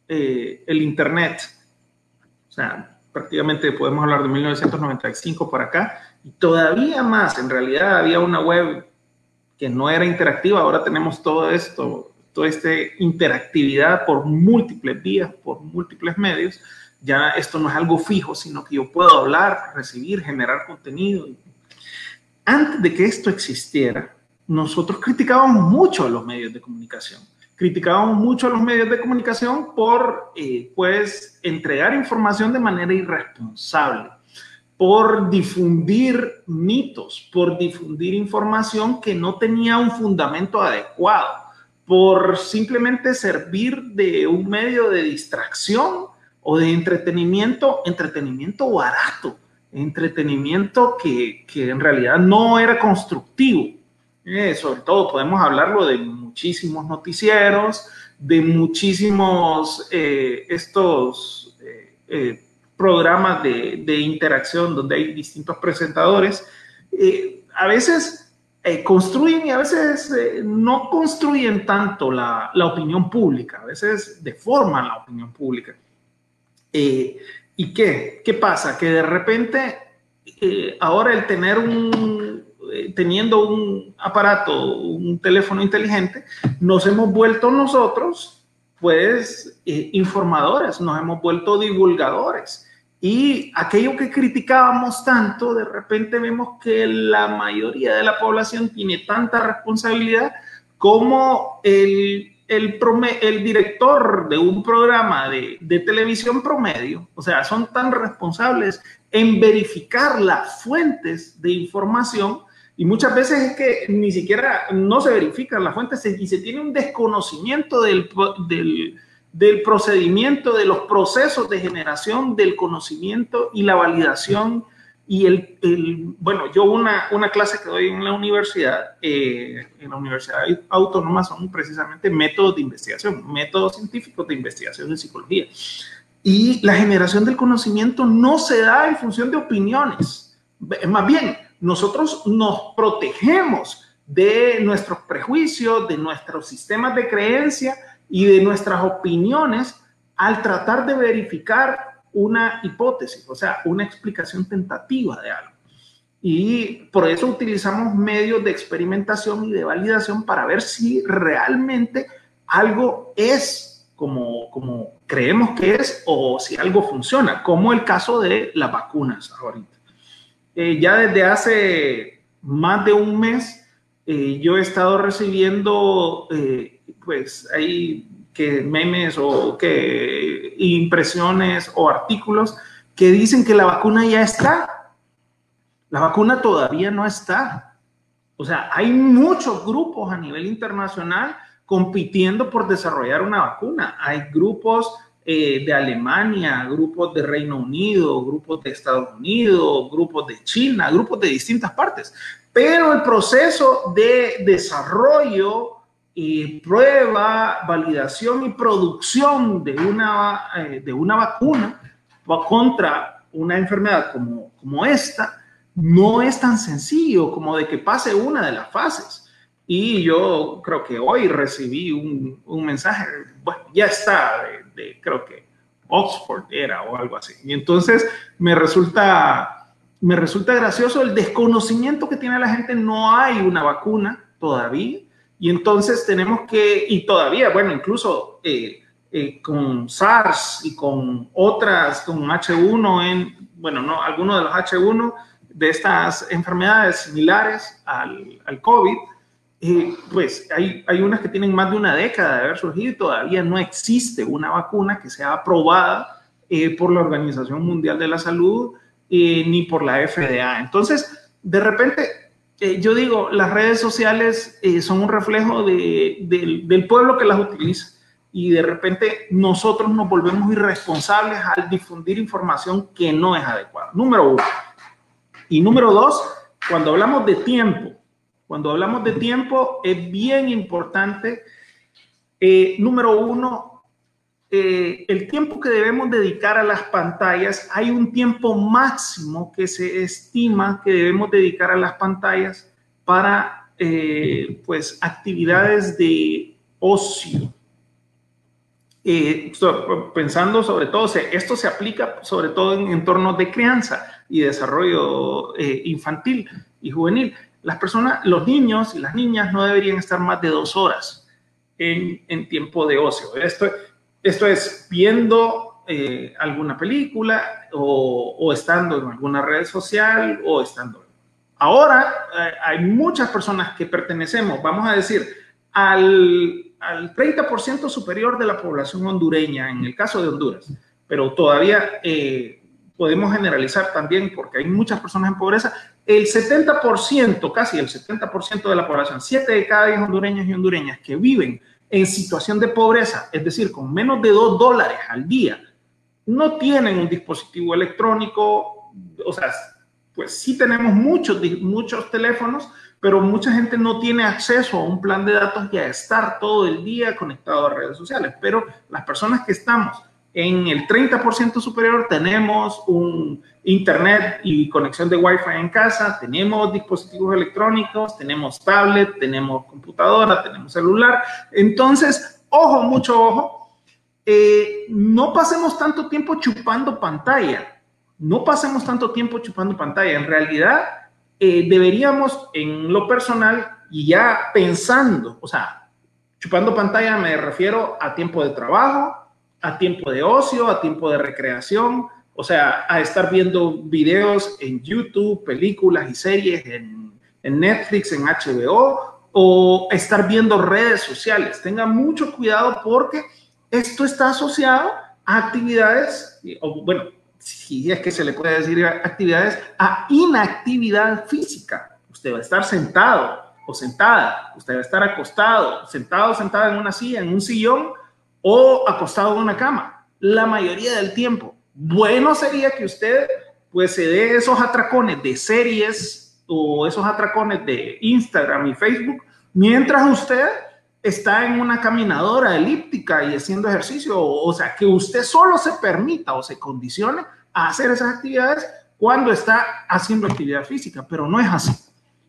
[0.08, 1.40] eh, el Internet,
[2.48, 8.18] o sea, prácticamente podemos hablar de 1995 para acá, y todavía más, en realidad había
[8.18, 8.91] una web
[9.58, 15.60] que no era interactiva, ahora tenemos todo esto, toda esta interactividad por múltiples vías, por
[15.60, 16.60] múltiples medios,
[17.00, 21.28] ya esto no es algo fijo, sino que yo puedo hablar, recibir, generar contenido.
[22.44, 24.14] Antes de que esto existiera,
[24.46, 27.20] nosotros criticábamos mucho a los medios de comunicación.
[27.56, 34.10] Criticábamos mucho a los medios de comunicación por, eh, pues, entregar información de manera irresponsable,
[34.82, 41.36] por difundir mitos, por difundir información que no tenía un fundamento adecuado,
[41.86, 46.06] por simplemente servir de un medio de distracción
[46.40, 49.38] o de entretenimiento, entretenimiento barato,
[49.70, 53.76] entretenimiento que, que en realidad no era constructivo.
[54.24, 57.86] Eh, sobre todo podemos hablarlo de muchísimos noticieros,
[58.18, 61.56] de muchísimos eh, estos
[62.08, 62.48] eh,
[62.82, 66.44] programas de, interacción donde hay distintos presentadores.
[67.54, 68.32] a veces
[68.84, 70.10] construyen y a veces
[70.44, 75.76] no construyen tanto la, opinión pública, a veces deforman la opinión pública.
[76.72, 78.22] ¿Y qué?
[78.24, 78.76] ¿Qué pasa?
[78.76, 79.78] Que de repente
[80.80, 86.24] ahora el tener un, eh, teniendo un aparato, un teléfono inteligente,
[86.58, 88.46] nos hemos vuelto nosotros,
[88.80, 92.66] pues, eh, informadores, nos hemos vuelto divulgadores.
[93.04, 98.98] Y aquello que criticábamos tanto, de repente vemos que la mayoría de la población tiene
[98.98, 100.32] tanta responsabilidad
[100.78, 102.78] como el, el,
[103.20, 107.08] el director de un programa de, de, televisión promedio.
[107.16, 108.80] O sea, son tan responsables
[109.10, 112.42] en verificar las fuentes de información
[112.76, 116.60] y muchas veces es que ni siquiera no se verifican las fuentes y se tiene
[116.60, 118.08] un desconocimiento del,
[118.48, 118.96] del,
[119.32, 124.64] del, procedimiento, de los procesos de generación del conocimiento y la validación.
[125.06, 125.58] Y el,
[126.18, 131.24] bueno, yo una, una, clase que doy en la universidad, eh, en la Universidad Autónoma,
[131.24, 135.46] son precisamente métodos de investigación, métodos científicos de investigación en psicología.
[136.22, 140.38] Y la generación del conocimiento no se da en función de opiniones.
[140.86, 147.74] Más bien, nosotros nos protegemos de nuestros prejuicios, de nuestros sistemas de creencia
[148.14, 149.74] y de nuestras opiniones
[150.16, 155.52] al tratar de verificar una hipótesis, o sea, una explicación tentativa de algo.
[156.20, 162.06] Y por eso utilizamos medios de experimentación y de validación para ver si realmente
[162.46, 168.50] algo es como, como creemos que es o si algo funciona, como el caso de
[168.54, 169.78] las vacunas ahorita.
[170.54, 173.62] Eh, ya desde hace más de un mes
[174.04, 176.71] eh, yo he estado recibiendo, eh,
[177.04, 182.56] pues, ahí que memes o que impresiones o artículos
[182.94, 184.92] que dicen que la vacuna ya está.
[185.90, 187.76] La vacuna todavía no está.
[188.36, 191.36] O sea, hay muchos grupos a nivel internacional
[191.66, 193.96] compitiendo por desarrollar una vacuna.
[194.00, 194.94] Hay grupos
[195.24, 201.20] eh, de Alemania, grupos de Reino Unido, grupos de Estados Unidos, grupos de China, grupos
[201.20, 202.12] de distintas partes.
[202.52, 205.81] Pero el proceso de desarrollo
[206.14, 211.80] y prueba, validación y producción de una, eh, de una vacuna
[212.48, 215.42] contra una enfermedad como, como esta
[215.74, 219.28] no es tan sencillo como de que pase una de las fases.
[219.66, 223.06] Y yo creo que hoy recibí un, un mensaje,
[223.42, 224.44] bueno, ya está,
[224.74, 225.46] de, creo que
[225.88, 227.34] Oxford era o algo así.
[227.44, 228.06] Y entonces
[228.38, 232.74] me resulta, me resulta gracioso el desconocimiento que tiene la gente.
[232.74, 235.00] No hay una vacuna todavía.
[235.42, 242.02] Y entonces tenemos que, y todavía, bueno, incluso eh, eh, con SARS y con otras,
[242.02, 245.12] con H1, en, bueno, no, algunos de los H1
[245.48, 248.96] de estas enfermedades similares al, al COVID,
[249.60, 252.96] eh, pues hay, hay unas que tienen más de una década de haber surgido y
[252.96, 258.18] todavía no existe una vacuna que sea aprobada eh, por la Organización Mundial de la
[258.18, 258.74] Salud
[259.10, 260.60] eh, ni por la FDA.
[260.60, 262.21] Entonces, de repente,
[262.64, 267.98] eh, yo digo, las redes sociales eh, son un reflejo del pueblo que las utiliza
[268.30, 273.90] y de repente nosotros nos volvemos irresponsables al difundir información que no es adecuada.
[273.94, 274.44] Número uno.
[275.48, 276.22] Y número dos,
[276.68, 277.94] cuando hablamos de tiempo,
[278.46, 281.42] cuando hablamos de tiempo es bien importante,
[282.38, 283.71] eh, número uno,
[284.52, 290.02] eh, el tiempo que debemos dedicar a las pantallas, hay un tiempo máximo que se
[290.02, 292.72] estima que debemos dedicar a las pantallas
[293.04, 297.52] para eh, pues actividades de ocio
[300.14, 305.82] pensando sobre todo, esto se aplica sobre todo en entornos de crianza y desarrollo eh,
[305.86, 306.48] infantil
[306.80, 307.34] y juvenil.
[307.62, 311.28] Las personas, los niños y las niñas no deberían estar más de dos horas
[311.78, 313.34] en, tiempo de ocio.
[313.36, 313.66] Esto,
[314.22, 321.04] esto es viendo eh, alguna película o, estando en alguna red social o estando.
[321.56, 325.26] Ahora eh, hay muchas personas que pertenecemos, vamos a decir,
[325.72, 330.70] al al 30% superior de la población hondureña, en el caso de Honduras,
[331.06, 332.60] pero todavía eh,
[332.96, 335.72] podemos generalizar también porque hay muchas personas en pobreza,
[336.04, 340.98] el 70%, casi el 70% de la población, 7 de cada 10 hondureños y hondureñas
[340.98, 341.60] que viven
[341.92, 345.62] en situación de pobreza, es decir, con menos de 2 dólares al día,
[346.24, 348.90] no tienen un dispositivo electrónico,
[349.24, 349.52] o sea,
[350.14, 352.66] pues sí tenemos muchos, muchos teléfonos,
[352.98, 356.66] pero mucha gente no tiene acceso a un plan de datos y a estar todo
[356.66, 358.34] el día conectado a redes sociales.
[358.40, 360.02] Pero las personas que estamos
[360.32, 367.34] en el 30% superior tenemos un internet y conexión de Wi-Fi en casa, tenemos dispositivos
[367.34, 371.22] electrónicos, tenemos tablet, tenemos computadora, tenemos celular.
[371.52, 373.68] Entonces, ojo, mucho ojo,
[374.24, 377.80] eh, no pasemos tanto tiempo chupando pantalla.
[378.18, 380.12] No pasemos tanto tiempo chupando pantalla.
[380.12, 380.84] En realidad,
[381.38, 385.88] eh, deberíamos en lo personal y ya pensando, o sea,
[386.38, 389.14] chupando pantalla me refiero a tiempo de trabajo,
[389.60, 394.82] a tiempo de ocio, a tiempo de recreación, o sea, a estar viendo videos en
[394.82, 401.60] YouTube, películas y series en, en Netflix, en HBO, o estar viendo redes sociales.
[401.62, 403.22] Tengan mucho cuidado porque
[403.70, 404.90] esto está asociado
[405.24, 407.04] a actividades, o bueno,
[407.38, 411.98] si es que se le puede decir actividades, a inactividad física.
[412.10, 416.72] Usted va a estar sentado o sentada, usted va a estar acostado, sentado o sentada
[416.72, 417.92] en una silla, en un sillón
[418.42, 421.51] o acostado en una cama, la mayoría del tiempo.
[421.74, 423.28] Bueno sería que usted
[423.70, 429.22] pues se dé esos atracones de series o esos atracones de Instagram y Facebook
[429.54, 430.48] mientras usted
[431.02, 436.34] está en una caminadora elíptica y haciendo ejercicio, o, sea, que usted solo se permita
[436.34, 441.48] o se condicione a hacer esas actividades cuando está haciendo actividad física, pero no es
[441.48, 441.72] así.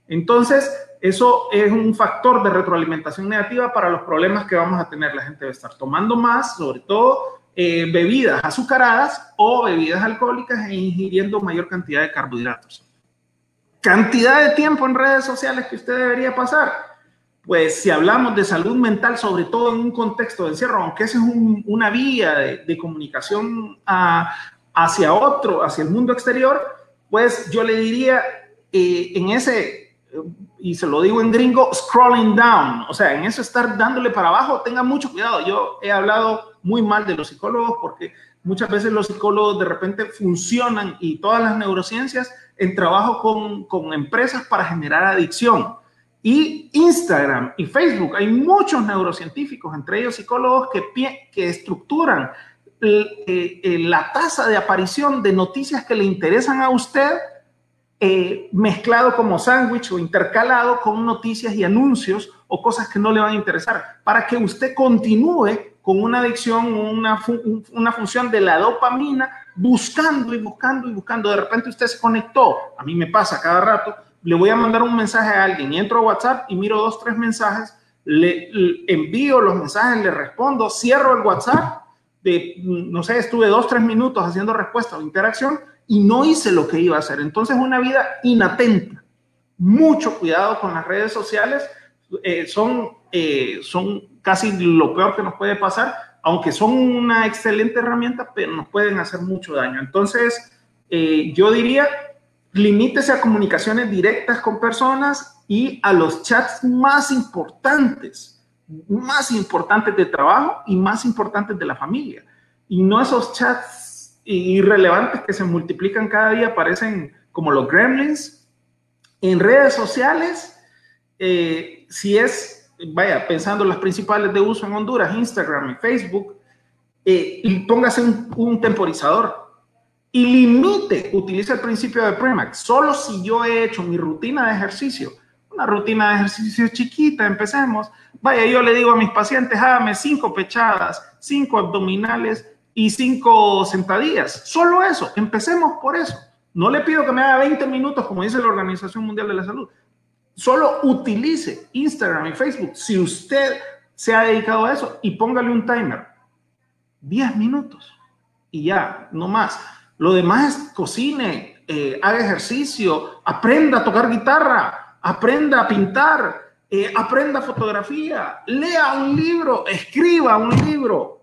[0.07, 0.71] Entonces,
[1.01, 5.13] eso es un factor de retroalimentación negativa para los problemas que vamos a tener.
[5.13, 10.69] La gente va a estar tomando más, sobre todo eh, bebidas azucaradas o bebidas alcohólicas
[10.69, 12.83] e ingiriendo mayor cantidad de carbohidratos.
[13.81, 16.93] Cantidad de tiempo en redes sociales que usted debería pasar
[17.45, 21.17] pues si hablamos de salud mental, sobre todo en un contexto de encierro, aunque esa
[21.17, 21.23] es
[21.65, 22.35] una vía
[22.65, 23.79] de, comunicación
[24.73, 26.61] hacia otro, hacia el mundo exterior,
[27.09, 28.21] pues yo le diría
[28.71, 29.82] eh, en ese,
[30.59, 34.29] y se lo digo en gringo, scrolling down, o sea, en eso estar dándole para
[34.29, 35.45] abajo, tenga mucho cuidado.
[35.45, 38.13] Yo he hablado muy mal de los psicólogos porque
[38.43, 43.93] muchas veces los psicólogos de repente funcionan y todas las neurociencias en trabajo con, con
[43.93, 45.75] empresas para generar adicción
[46.21, 48.15] y Instagram y Facebook.
[48.15, 50.83] Hay muchos neurocientíficos, entre ellos psicólogos, que,
[51.31, 52.31] que estructuran
[52.81, 57.11] eh, eh, la tasa de aparición de noticias que le interesan a usted
[58.05, 63.21] eh, mezclado como sándwich o intercalado con noticias y anuncios o cosas que no le
[63.21, 67.23] van a interesar, para que usted continúe con una adicción, una,
[67.71, 71.29] una función de la dopamina, buscando y buscando y buscando.
[71.29, 74.83] De repente usted se conectó, a mí me pasa cada rato, le voy a mandar
[74.83, 77.73] un mensaje a alguien y entro a WhatsApp y miro dos, tres mensajes,
[78.03, 78.49] le,
[78.85, 81.83] envío los mensajes, le respondo, cierro el WhatsApp,
[82.21, 85.57] de, no sé, estuve dos, tres minutos haciendo respuesta o interacción
[85.87, 87.19] y no hice lo que iba a hacer.
[87.19, 89.03] Entonces, una vida inatenta.
[89.57, 91.63] Mucho cuidado con las redes sociales,
[92.23, 95.93] eh, son, eh, son casi lo peor que nos puede pasar,
[96.23, 99.79] aunque son una excelente herramienta, pero nos pueden hacer mucho daño.
[99.79, 100.51] Entonces,
[100.89, 101.87] eh, yo diría
[102.53, 108.41] limítese a comunicaciones directas con personas y a los chats más importantes,
[108.87, 112.23] más importantes de trabajo y más importantes de la familia.
[112.69, 113.82] Y no esos chats
[114.25, 118.47] irrelevantes que se multiplican cada día, parecen como los gremlins,
[119.21, 120.57] En redes sociales,
[121.17, 126.35] eh, si es, vaya, pensando las principales de uso en Honduras, Instagram y Facebook,
[127.05, 129.51] eh, póngase un, temporizador
[130.11, 132.59] y limite, utilice el principio de Premax.
[132.59, 135.11] Solo si yo he hecho mi rutina de ejercicio,
[135.51, 137.89] una rutina de ejercicio chiquita, empecemos.
[138.21, 144.43] Vaya, yo le digo a mis pacientes, hágame cinco pechadas, cinco abdominales y cinco sentadillas.
[144.45, 146.17] Solo eso, empecemos por eso.
[146.53, 149.43] No le pido que me haga 20 minutos, como dice la Organización Mundial de la
[149.43, 149.69] Salud.
[150.35, 153.59] Solo utilice Instagram y Facebook si usted
[153.95, 156.07] se ha dedicado a eso y póngale un timer.
[157.01, 157.91] 10 minutos
[158.51, 159.59] y ya, no más.
[159.97, 167.41] Lo demás cocine, eh, haga ejercicio, aprenda a tocar guitarra, aprenda a pintar, eh, aprenda
[167.41, 171.21] fotografía, lea un libro, escriba un libro.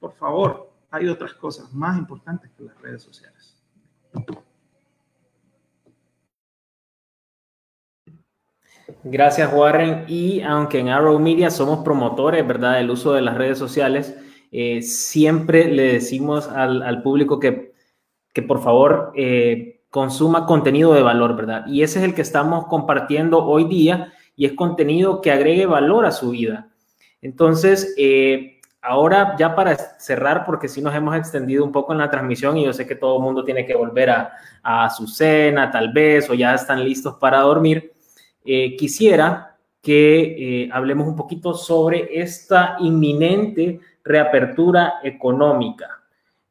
[0.00, 3.56] Por favor, hay otras cosas más importantes que las redes sociales.
[9.02, 10.04] Gracias, Warren.
[10.06, 14.16] Y aunque en Arrow Media somos promotores, ¿verdad?, del uso de las redes sociales,
[14.52, 17.72] eh, siempre le decimos al, público que,
[18.34, 21.66] que, por favor eh, consuma contenido de valor, ¿verdad?
[21.66, 26.04] Y ese es el que estamos compartiendo hoy día y es contenido que agregue valor
[26.04, 26.70] a su vida.
[27.22, 32.10] Entonces, eh, ahora ya para cerrar, porque si nos hemos extendido un poco en la
[32.10, 34.32] transmisión y yo sé que todo el mundo tiene que volver a,
[34.62, 37.92] a su cena, tal vez, o ya están listos para dormir.
[38.44, 46.02] Eh, quisiera que eh, hablemos un poquito sobre esta inminente reapertura económica.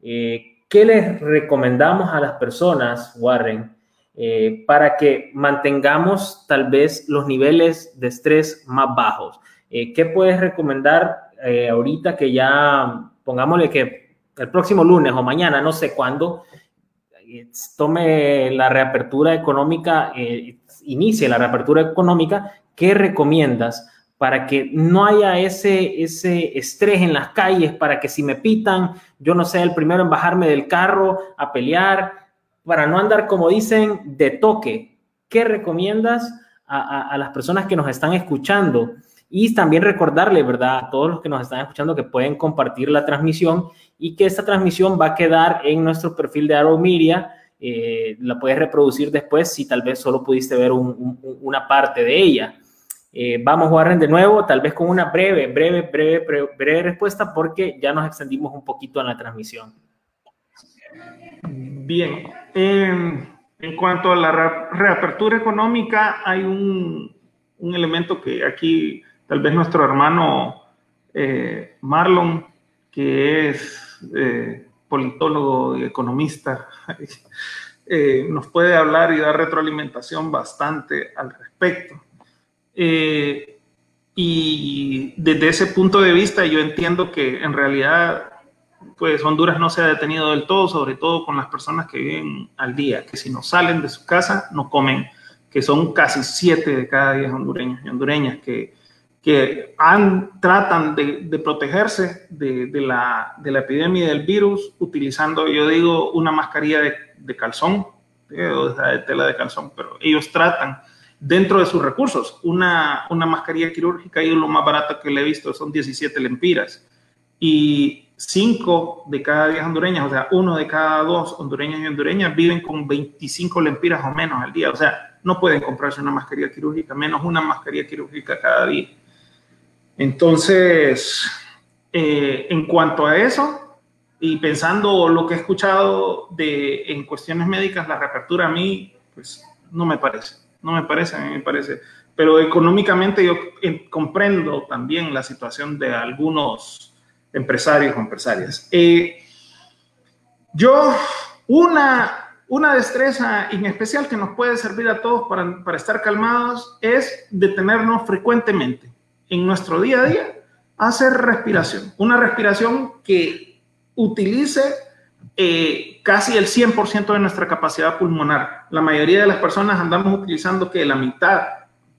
[0.01, 3.75] Eh, ¿Qué les recomendamos a las personas, Warren,
[4.65, 9.37] para que mantengamos tal vez los niveles de estrés más bajos?
[9.69, 11.30] ¿Qué puedes recomendar
[11.69, 16.43] ahorita que ya, pongámosle que el próximo lunes o mañana, no sé cuándo,
[17.77, 20.13] tome la reapertura económica
[20.83, 23.87] inicie la reapertura económica, ¿qué recomiendas
[24.17, 28.93] para que no haya ese, ese estrés en las calles, para que si me pitan,
[29.17, 32.13] yo no sea el primero en bajarme del carro a pelear,
[32.63, 34.99] para no andar, como dicen, de toque?
[35.27, 36.31] ¿Qué recomiendas
[36.67, 38.91] a, las personas que nos están escuchando?
[39.31, 43.05] Y también recordarle, ¿verdad?, a todos los que nos están escuchando que pueden compartir la
[43.05, 48.17] transmisión y que esta transmisión va a quedar en nuestro perfil de Arrow Media eh,
[48.21, 52.55] la puedes reproducir después si tal vez solo pudiste ver una parte de ella.
[53.13, 57.77] Eh, vamos, Warren, de nuevo, tal vez con una breve, breve, breve, breve, respuesta porque
[57.79, 59.75] ya nos extendimos un poquito en la transmisión.
[61.43, 62.23] Bien,
[62.55, 63.27] em,
[63.59, 67.15] en cuanto a la reapertura económica, hay un,
[67.59, 70.61] elemento que aquí tal vez nuestro hermano
[71.13, 72.45] eh, Marlon,
[72.91, 73.97] que es
[74.89, 76.67] politólogo y economista,
[77.85, 82.03] eh, nos puede hablar y dar retroalimentación bastante al respecto.
[82.75, 83.57] Eh,
[84.15, 88.33] y desde ese punto de vista yo entiendo que en realidad
[88.97, 92.49] pues Honduras no se ha detenido del todo, sobre todo con las personas que viven
[92.57, 95.07] al día, que si no salen de su casa no comen,
[95.49, 98.80] que son casi siete de cada diez hondureños y hondureñas que
[99.21, 106.11] que han, tratan de, protegerse de, la, de, la, epidemia del virus utilizando, yo digo,
[106.11, 106.81] una mascarilla
[107.17, 107.85] de, calzón,
[108.31, 110.81] eh, o de tela de calzón, pero ellos tratan
[111.19, 112.39] dentro de sus recursos.
[112.43, 116.87] Una, una mascarilla quirúrgica, y lo más barato que le he visto son 17 lempiras.
[117.39, 122.35] Y 5 de cada 10 hondureñas, o sea, uno de cada dos hondureños y hondureñas
[122.35, 124.71] viven con 25 lempiras o menos al día.
[124.71, 128.89] O sea, no pueden comprarse una mascarilla quirúrgica, menos una mascarilla quirúrgica cada día.
[129.97, 131.29] Entonces,
[131.93, 133.79] eh, en cuanto a eso,
[134.23, 139.43] y pensando lo que he escuchado de, en cuestiones médicas, la reapertura a mí, pues
[139.71, 141.81] no me parece, no me parece, a mí me parece.
[142.15, 146.93] Pero económicamente yo eh, comprendo también la situación de algunos
[147.33, 148.67] empresarios o empresarias.
[148.71, 149.23] Eh,
[150.53, 150.95] yo,
[151.47, 156.77] una, una destreza en especial que nos puede servir a todos para, para estar calmados
[156.81, 158.90] es detenernos frecuentemente
[159.31, 160.41] en nuestro día a día,
[160.77, 161.93] hacer respiración.
[161.97, 163.61] Una respiración que
[163.95, 164.61] utilice
[165.37, 168.65] eh, casi el 100% de nuestra capacidad pulmonar.
[168.71, 171.47] La mayoría de las personas andamos utilizando que la mitad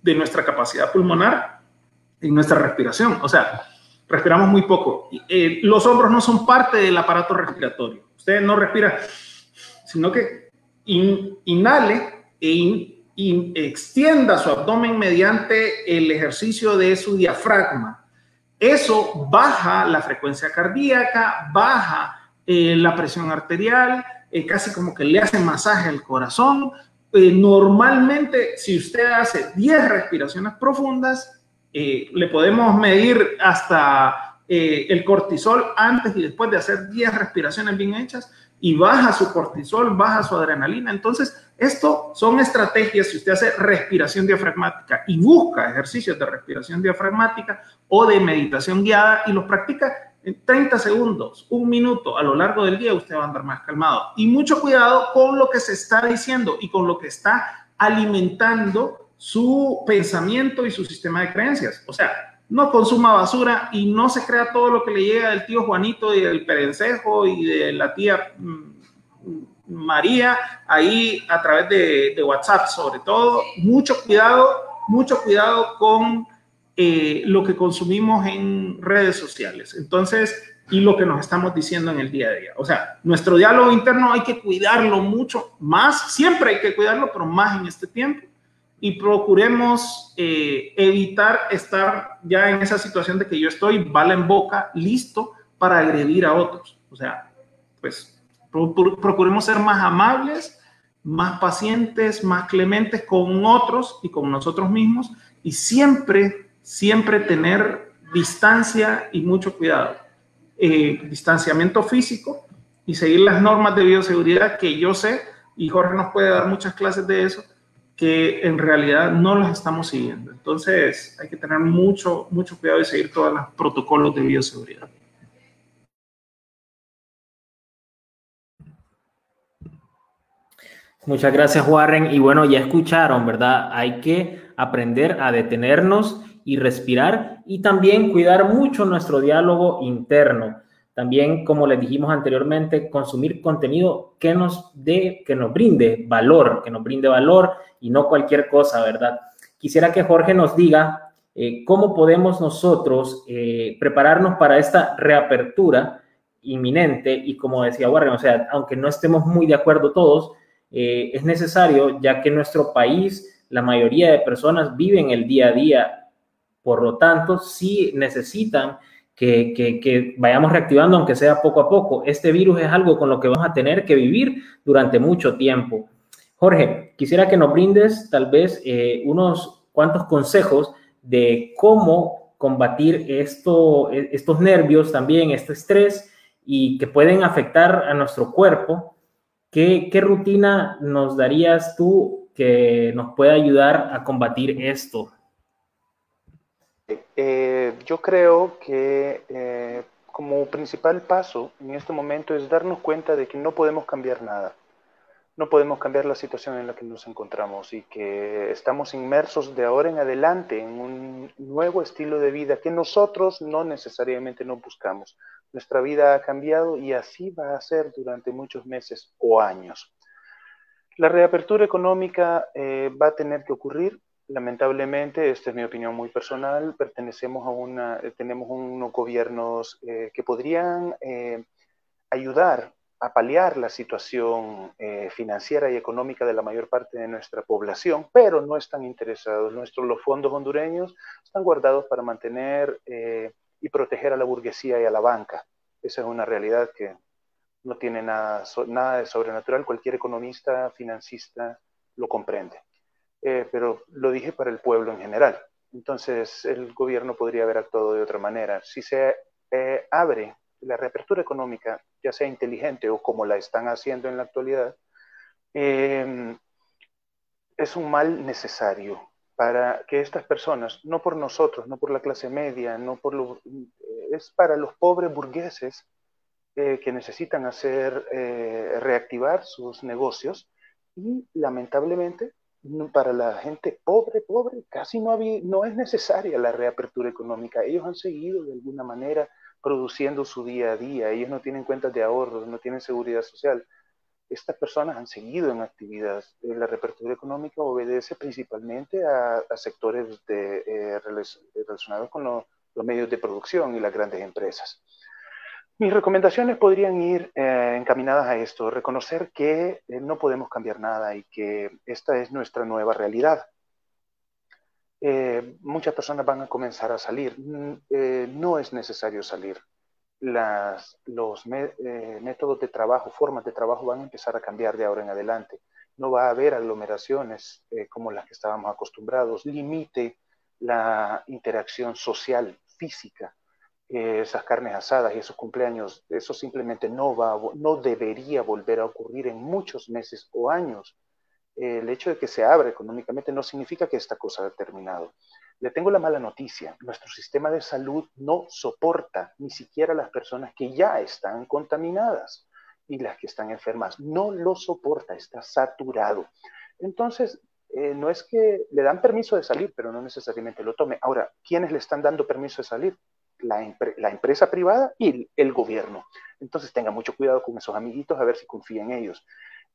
[0.02, 1.60] de nuestra capacidad pulmonar
[2.20, 3.18] en nuestra respiración.
[3.22, 3.62] O sea,
[4.06, 5.08] respiramos muy poco.
[5.26, 8.08] Eh, los hombros no son parte del aparato respiratorio.
[8.14, 8.98] Usted no respira,
[9.86, 10.50] sino que
[10.84, 18.04] inhale e in, y extienda su abdomen mediante el ejercicio de su diafragma.
[18.58, 25.18] Eso baja la frecuencia cardíaca, baja eh, la presión arterial, eh, casi como que le
[25.18, 26.70] hace masaje al corazón
[27.12, 31.38] eh, normalmente, si usted hace 10 respiraciones profundas,
[31.74, 38.30] le podemos medir hasta el cortisol antes y después de hacer 10 respiraciones bien hechas
[38.64, 40.92] y baja su cortisol, baja su adrenalina.
[40.92, 47.60] Entonces, esto son estrategias si usted hace respiración diafragmática y busca ejercicios de respiración diafragmática
[47.88, 52.64] o de meditación guiada y los practica en 30 segundos, un minuto a lo largo
[52.64, 54.12] del día, usted va a andar más calmado.
[54.16, 59.10] Y mucho cuidado con lo que se está diciendo y con lo que está alimentando
[59.16, 61.82] su pensamiento y su sistema de creencias.
[61.88, 65.46] O sea, no consuma basura y no se crea todo lo que le llega del
[65.46, 68.72] tío Juanito y del perencejo y de la tía mm,
[69.68, 73.42] María ahí a través de, de WhatsApp, sobre todo.
[73.58, 76.26] Mucho cuidado, mucho cuidado con
[76.76, 79.74] eh, lo que consumimos en redes sociales.
[79.78, 80.34] Entonces,
[80.70, 82.50] y lo que nos estamos diciendo en el día a día.
[82.56, 87.26] O sea, nuestro diálogo interno hay que cuidarlo mucho más, siempre hay que cuidarlo, pero
[87.26, 88.26] más en este tiempo.
[88.82, 94.26] Y procuremos eh, evitar estar ya en esa situación de que yo estoy bala en
[94.26, 96.78] boca, listo para agredir a otros.
[96.90, 97.32] O sea,
[97.80, 100.60] pues procuremos ser más amables,
[101.02, 105.10] más pacientes, más clementes con otros y con nosotros mismos
[105.42, 109.96] y siempre siempre tener distancia y mucho cuidado.
[110.56, 112.46] Eh, distanciamiento físico
[112.86, 115.20] y seguir las normas de bioseguridad que yo sé,
[115.56, 117.44] y Jorge nos puede dar muchas clases de eso,
[117.96, 120.30] que en realidad no las estamos siguiendo.
[120.30, 124.88] Entonces hay que tener mucho, mucho cuidado y seguir todos los protocolos de bioseguridad.
[131.04, 132.14] Muchas gracias, Warren.
[132.14, 133.70] Y bueno, ya escucharon, ¿verdad?
[133.72, 140.58] Hay que aprender a detenernos y respirar y también cuidar mucho nuestro diálogo interno.
[140.94, 146.70] También, como les dijimos anteriormente, consumir contenido que nos dé, que nos brinde valor, que
[146.70, 147.50] nos brinde valor
[147.82, 149.20] y no cualquier cosa, ¿verdad?
[149.58, 156.00] Quisiera que Jorge nos diga eh, cómo podemos nosotros eh, prepararnos para esta reapertura
[156.42, 160.32] inminente y como decía Warren, o sea, aunque no estemos muy de acuerdo todos,
[160.70, 165.52] eh, es necesario ya que nuestro país, la mayoría de personas viven el día a
[165.52, 165.98] día
[166.62, 168.78] por lo tanto, sí necesitan
[169.14, 172.02] que, vayamos reactivando, aunque sea poco a poco.
[172.04, 175.88] Este virus es algo con lo que vamos a tener que vivir durante mucho tiempo.
[176.42, 183.92] Jorge, quisiera que nos brindes tal vez eh, unos cuantos consejos de cómo combatir esto,
[183.92, 186.12] estos nervios también, este estrés
[186.44, 188.96] y que pueden afectar a nuestro cuerpo.
[189.52, 195.12] ¿Qué, qué rutina nos darías tú que nos pueda ayudar a combatir esto?
[197.14, 203.28] Eh, yo creo que eh, como principal paso en este momento es darnos cuenta de
[203.28, 204.54] que no podemos cambiar nada.
[205.36, 209.64] No podemos cambiar la situación en la que nos encontramos y que estamos inmersos de
[209.64, 215.16] ahora en adelante en un nuevo estilo de vida que nosotros no necesariamente no buscamos.
[215.52, 219.94] Nuestra vida ha cambiado y así va a ser durante muchos meses o años.
[220.98, 223.98] La reapertura económica eh, va a tener que ocurrir
[224.28, 230.22] lamentablemente, esta es mi opinión muy personal, pertenecemos a una, tenemos unos gobiernos eh, que
[230.22, 231.44] podrían eh,
[232.10, 232.72] ayudar
[233.02, 238.08] a paliar la situación eh, financiera y económica de la mayor parte de nuestra población,
[238.12, 239.52] pero no están interesados.
[239.52, 242.80] Nuestros, los fondos hondureños están guardados para mantener
[243.60, 245.44] y proteger a la burguesía y a la banca.
[245.82, 246.96] Esa es una realidad que
[247.64, 249.64] no tiene nada, nada de sobrenatural.
[249.64, 251.58] Cualquier economista, financista
[251.96, 252.60] lo comprende.
[253.20, 255.38] Eh, pero lo dije para el pueblo en general.
[255.72, 258.60] Entonces, el gobierno podría haber actuado de otra manera.
[258.64, 259.14] Si se
[259.50, 264.24] eh, abre la reapertura económica, ya sea inteligente o como la están haciendo en la
[264.24, 264.76] actualidad,
[265.54, 266.36] eh,
[267.56, 269.00] es un mal necesario
[269.36, 273.40] para que estas personas, no por nosotros, no por la clase media, no por lo,
[274.10, 275.86] es para los pobres burgueses
[276.54, 278.04] que necesitan hacer,
[278.80, 280.50] reactivar sus negocios
[280.94, 282.34] y lamentablemente
[282.92, 287.64] para la gente pobre, pobre, casi no, no es necesaria la reapertura económica.
[287.64, 289.28] Ellos han seguido de alguna manera
[289.62, 291.10] produciendo su día a día.
[291.10, 293.64] Ellos no tienen cuentas de ahorro, no tienen seguridad social.
[294.28, 296.24] Estas personas han seguido en actividad.
[296.42, 303.74] Eh, la reapertura económica obedece principalmente a, sectores eh, relacionados con los medios de producción
[303.76, 304.82] y las grandes empresas.
[305.78, 311.24] Mis recomendaciones podrían ir eh, encaminadas a esto, reconocer que no podemos cambiar nada y
[311.24, 313.44] que esta es nuestra nueva realidad.
[315.04, 317.34] Eh, muchas personas van a comenzar a salir.
[317.38, 319.58] Mm, no es necesario salir.
[320.20, 325.10] Los métodos de trabajo, formas de trabajo van a empezar a cambiar de ahora en
[325.10, 325.60] adelante.
[325.96, 330.18] no va a haber aglomeraciones eh, como las que estábamos acostumbrados, limite
[330.60, 333.34] la interacción social, física,
[333.88, 338.86] eh, esas carnes asadas y esos cumpleaños, eso simplemente no, va no debería volver a
[338.86, 340.96] ocurrir en muchos meses o años.
[341.56, 345.12] El hecho de que se abra económicamente no significa que esta cosa ha terminado.
[345.60, 350.52] Le tengo la mala noticia, nuestro sistema de salud no soporta ni siquiera las personas
[350.56, 352.48] que ya están contaminadas
[352.88, 354.00] y las que están enfermas.
[354.00, 356.28] No lo soporta, está saturado.
[356.78, 357.40] Entonces,
[357.74, 360.98] eh, no es que le dan permiso de salir, pero no necesariamente lo tome.
[361.00, 362.98] Ahora, ¿quiénes le están dando permiso de salir?
[363.38, 363.60] La,
[364.10, 366.04] empresa privada y el, gobierno.
[366.38, 369.24] Entonces, tenga mucho cuidado con esos amiguitos a ver si confía en ellos.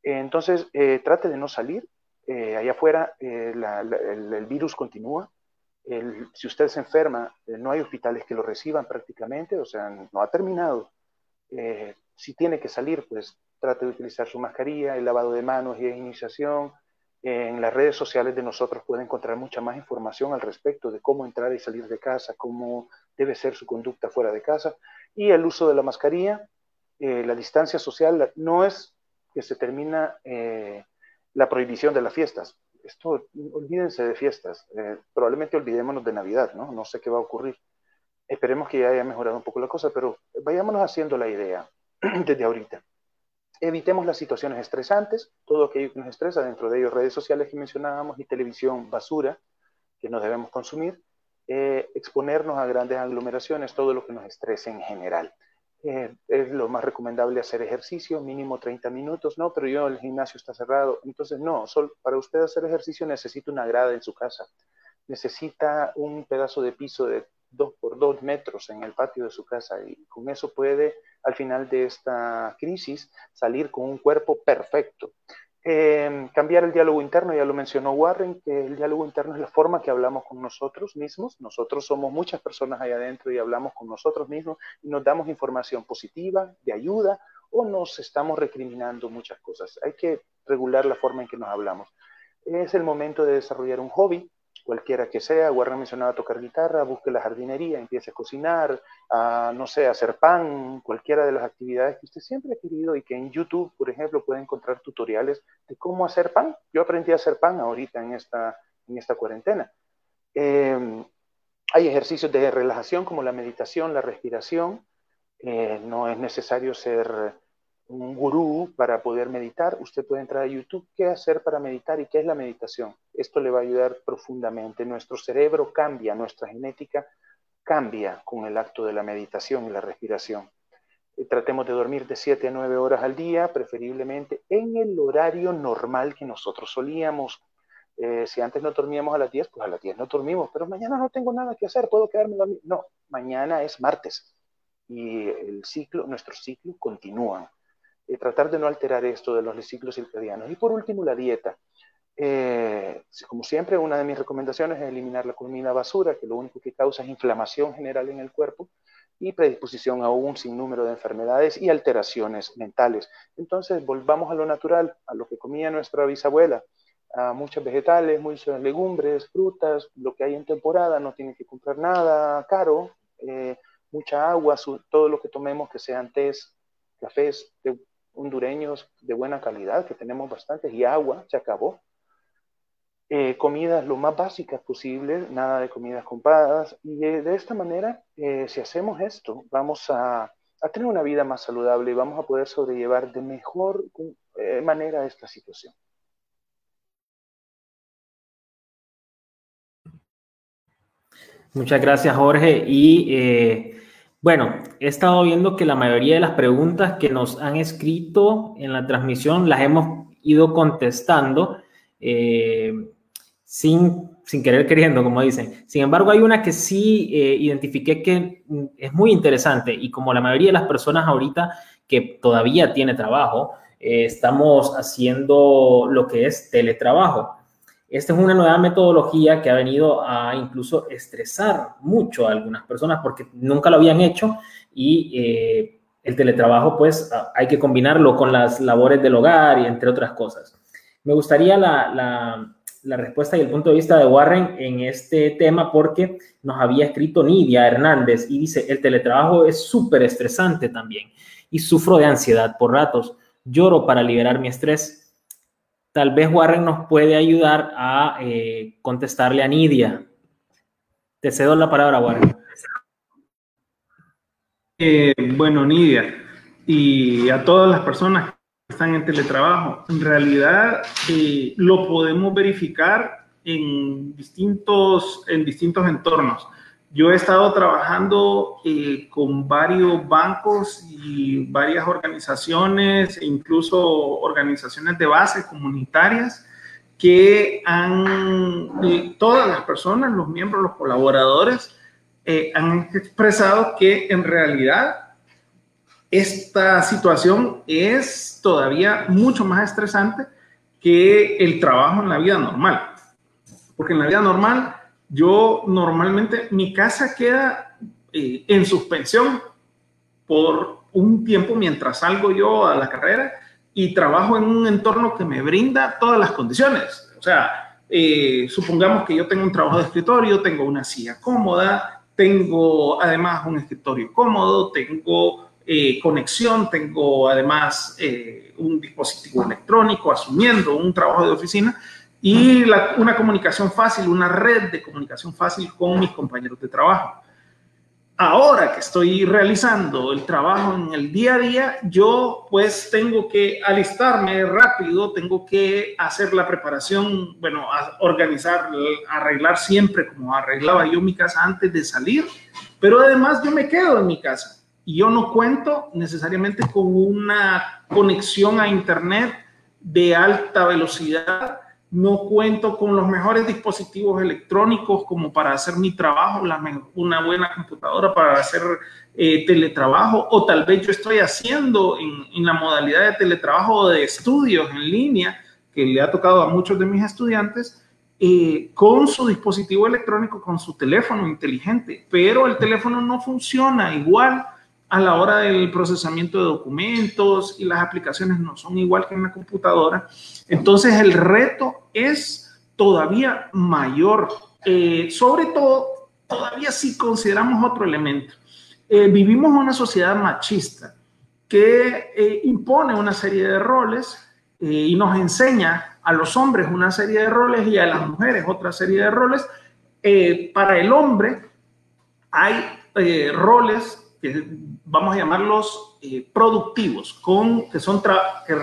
[0.03, 1.87] Entonces, eh, trate de no salir.
[2.25, 5.31] Eh, allá afuera el, virus continúa.
[6.33, 10.29] si usted se enferma, no hay hospitales que lo reciban prácticamente, o sea, no ha
[10.29, 10.91] terminado
[12.17, 15.85] si tiene que salir, pues trate de utilizar su mascarilla, el lavado de manos y
[15.85, 16.73] iniciación.
[17.23, 21.25] En las redes sociales de nosotros puede encontrar mucha más información al respecto de cómo
[21.25, 24.75] entrar y salir de casa, cómo debe ser su conducta fuera de casa.
[25.15, 26.47] Y el uso de la mascarilla,
[26.99, 28.95] eh, la distancia social, no es
[29.37, 30.83] que se termina eh,
[31.35, 32.57] la prohibición de las fiestas.
[32.83, 34.65] Esto, olvídense de fiestas.
[34.75, 36.71] Eh, probablemente olvidémonos de Navidad, ¿no?
[36.71, 37.55] No sé qué va a ocurrir.
[38.27, 41.69] Esperemos que ya haya mejorado un poco la cosa, pero vayámonos haciendo la idea.
[42.25, 42.83] desde ahorita.
[43.59, 47.57] Evitemos las situaciones estresantes, todo aquello que nos estresa, dentro de ellos redes sociales que
[47.57, 49.39] mencionábamos y televisión basura
[49.99, 51.01] que no debemos consumir,
[51.47, 55.33] eh, exponernos a grandes aglomeraciones, todo lo que nos estrese en general.
[55.89, 60.37] Eh, es lo más recomendable hacer ejercicio, mínimo 30 minutos, no, pero yo el gimnasio
[60.37, 64.45] está cerrado, entonces no, solo para usted hacer ejercicio necesita una grada en su casa,
[65.07, 69.45] necesita un pedazo de piso de 2 por 2 metros en el patio de su
[69.45, 75.13] casa y con eso puede al final de esta crisis salir con un cuerpo perfecto.
[75.69, 79.47] Em, cambiar el diálogo interno, ya lo mencionó Warren, que el diálogo interno es la
[79.47, 81.35] forma que hablamos con nosotros mismos.
[81.41, 85.83] Nosotros somos muchas personas allá adentro y hablamos con nosotros mismos y nos damos información
[85.83, 87.19] positiva, de ayuda,
[87.49, 89.77] o nos estamos recriminando muchas cosas.
[89.83, 91.93] Hay que regular la forma en que nos hablamos.
[92.45, 94.31] Es el momento de desarrollar un hobby,
[94.67, 98.83] cualquiera que sea, Warren mencionaba tocar guitarra, busque la jardinería, empiece a cocinar,
[99.55, 103.15] no sé, hacer pan, cualquiera de las actividades que usted siempre ha querido y que
[103.15, 106.53] en YouTube, por ejemplo, puede encontrar tutoriales de cómo hacer pan.
[106.73, 108.57] Yo aprendí a hacer pan ahorita en esta,
[108.89, 109.71] en esta cuarentena.
[110.33, 111.05] Em,
[111.73, 114.85] hay ejercicios de relajación como la meditación, la respiración.
[115.39, 117.35] Eh, no es necesario ser
[117.89, 122.07] un gurú para poder meditar, usted puede entrar a YouTube, qué hacer para meditar y
[122.07, 122.95] qué es la meditación.
[123.13, 124.85] Esto le va a ayudar profundamente.
[124.85, 127.07] Nuestro cerebro cambia, nuestra genética
[127.63, 130.49] cambia con el acto de la meditación y la respiración.
[131.15, 135.53] Eh, tratemos de dormir de 7 a 9 horas al día, preferiblemente en el horario
[135.53, 137.41] normal que nosotros solíamos.
[137.97, 140.67] Eh, si antes no dormíamos a las 10, pues a las 10 no dormimos, pero
[140.67, 142.61] mañana no tengo nada que hacer, puedo quedarme dormido.
[142.63, 144.35] No, mañana es martes
[144.87, 147.51] y el ciclo, nuestro ciclo continúa
[148.15, 150.49] tratar de no alterar esto de los ciclos circadianos.
[150.49, 151.57] Y por último, la dieta.
[152.15, 156.59] Eh, como siempre, una de mis recomendaciones es eliminar la comida basura, que lo único
[156.59, 158.69] que causa es inflamación general en el cuerpo
[159.19, 163.09] y predisposición a un sinnúmero de enfermedades y alteraciones mentales.
[163.35, 166.63] Entonces, volvamos a lo natural, a lo que comía nuestra bisabuela,
[167.13, 171.77] a muchos vegetales, muchas legumbres, frutas, lo que hay en temporada, no tiene que comprar
[171.77, 173.57] nada caro, eh,
[173.91, 174.55] mucha agua,
[174.89, 176.53] todo lo que tomemos que sean tés,
[176.99, 177.53] cafés,
[178.17, 181.79] hondureños de buena calidad, que tenemos bastantes, y agua, se acabó.
[183.09, 188.03] Eh, comidas lo más básicas posible, nada de comidas compradas, y eh, de esta manera,
[188.17, 190.23] eh, si hacemos esto, vamos a,
[190.61, 193.85] a, tener una vida más saludable y vamos a poder sobrellevar de mejor
[194.61, 195.73] manera esta situación.
[201.53, 202.65] Muchas gracias, Jorge.
[202.67, 203.76] Y
[204.21, 208.73] bueno, he estado viendo que la mayoría de las preguntas que nos han escrito en
[208.73, 211.57] la transmisión las hemos ido contestando
[211.99, 212.73] eh,
[213.43, 215.63] sin, sin, querer queriendo, como dicen.
[215.67, 218.43] Sin embargo, hay una que sí eh, identifiqué que
[218.77, 221.51] es muy interesante y como la mayoría de las personas ahorita
[221.87, 227.36] que todavía tiene trabajo, eh, estamos haciendo lo que es teletrabajo.
[227.89, 232.99] Esta es una nueva metodología que ha venido a incluso estresar mucho a algunas personas
[233.01, 234.37] porque nunca lo habían hecho
[234.73, 239.89] y eh, el teletrabajo pues hay que combinarlo con las labores del hogar y entre
[239.89, 240.59] otras cosas.
[241.05, 242.53] Me gustaría la,
[242.83, 246.85] la, respuesta y el punto de vista de Warren en este tema porque nos había
[246.85, 251.09] escrito Nidia Hernández y dice, el teletrabajo es súper estresante también
[251.49, 253.15] y sufro de ansiedad por ratos,
[253.45, 255.06] lloro para liberar mi estrés
[255.97, 260.05] Tal vez Warren nos puede ayudar a eh, contestarle a Nidia.
[261.19, 262.37] Te cedo la palabra, Warren.
[264.77, 266.23] Eh, bueno, Nidia,
[266.67, 268.35] y a todas las personas que
[268.69, 276.47] están en teletrabajo, en realidad eh, lo podemos verificar en distintos, en distintos entornos.
[276.91, 285.05] Yo he estado trabajando eh, con varios bancos y varias organizaciones, e incluso organizaciones de
[285.05, 286.45] base comunitarias,
[286.97, 288.71] que han,
[289.19, 291.75] todas las personas, los miembros, los colaboradores,
[292.25, 295.13] eh, han expresado que en realidad
[296.09, 300.25] esta situación es todavía mucho más estresante
[300.79, 302.91] que el trabajo en la vida normal.
[303.75, 304.76] Porque en la vida normal,
[305.09, 307.77] yo normalmente, mi casa queda
[308.11, 309.41] eh, en suspensión
[310.25, 313.31] por un tiempo mientras salgo yo a la carrera
[313.73, 317.09] y trabajo en un entorno que me brinda todas las condiciones.
[317.17, 322.03] O sea, eh, supongamos que yo tengo un trabajo de escritorio, tengo una silla cómoda,
[322.15, 327.97] tengo además un escritorio cómodo, tengo eh, conexión, tengo además
[328.57, 331.79] un dispositivo electrónico asumiendo un trabajo de oficina
[332.21, 337.21] y una comunicación fácil, una red de comunicación fácil con mis compañeros de trabajo.
[338.19, 343.61] Ahora que estoy realizando el trabajo en el día a día, yo pues tengo que
[343.63, 347.67] alistarme rápido, tengo que hacer la preparación, bueno,
[347.99, 348.71] organizar,
[349.07, 352.25] arreglar siempre como arreglaba yo mi casa antes de salir,
[352.79, 357.85] pero además yo me quedo en mi casa y yo no cuento necesariamente con una
[357.87, 359.31] conexión a internet
[359.79, 366.43] de alta velocidad no cuento con los mejores dispositivos electrónicos como para hacer mi trabajo,
[366.95, 368.61] una buena computadora para hacer
[369.15, 374.03] eh, teletrabajo, o tal vez yo estoy haciendo en, la modalidad de teletrabajo o de
[374.03, 375.41] estudios en línea,
[375.73, 377.83] que le ha tocado a muchos de mis estudiantes,
[378.19, 384.45] eh, con su dispositivo electrónico, con su teléfono inteligente, pero el teléfono no funciona igual
[384.89, 389.23] a la hora del procesamiento de documentos y las aplicaciones no son igual que en
[389.23, 390.07] la computadora.
[390.47, 394.29] Entonces el reto es todavía mayor,
[394.63, 398.33] eh, sobre todo todavía si consideramos otro elemento.
[398.87, 400.95] Eh, vivimos una sociedad machista
[401.49, 404.23] que eh, impone una serie de roles
[404.59, 408.71] y nos enseña a los hombres una serie de roles y a las mujeres otra
[408.71, 409.45] serie de roles.
[410.51, 411.43] para el hombre
[412.31, 412.65] hay
[413.33, 414.47] roles que
[414.89, 418.55] vamos a llamarlos eh, productivos, con, que son que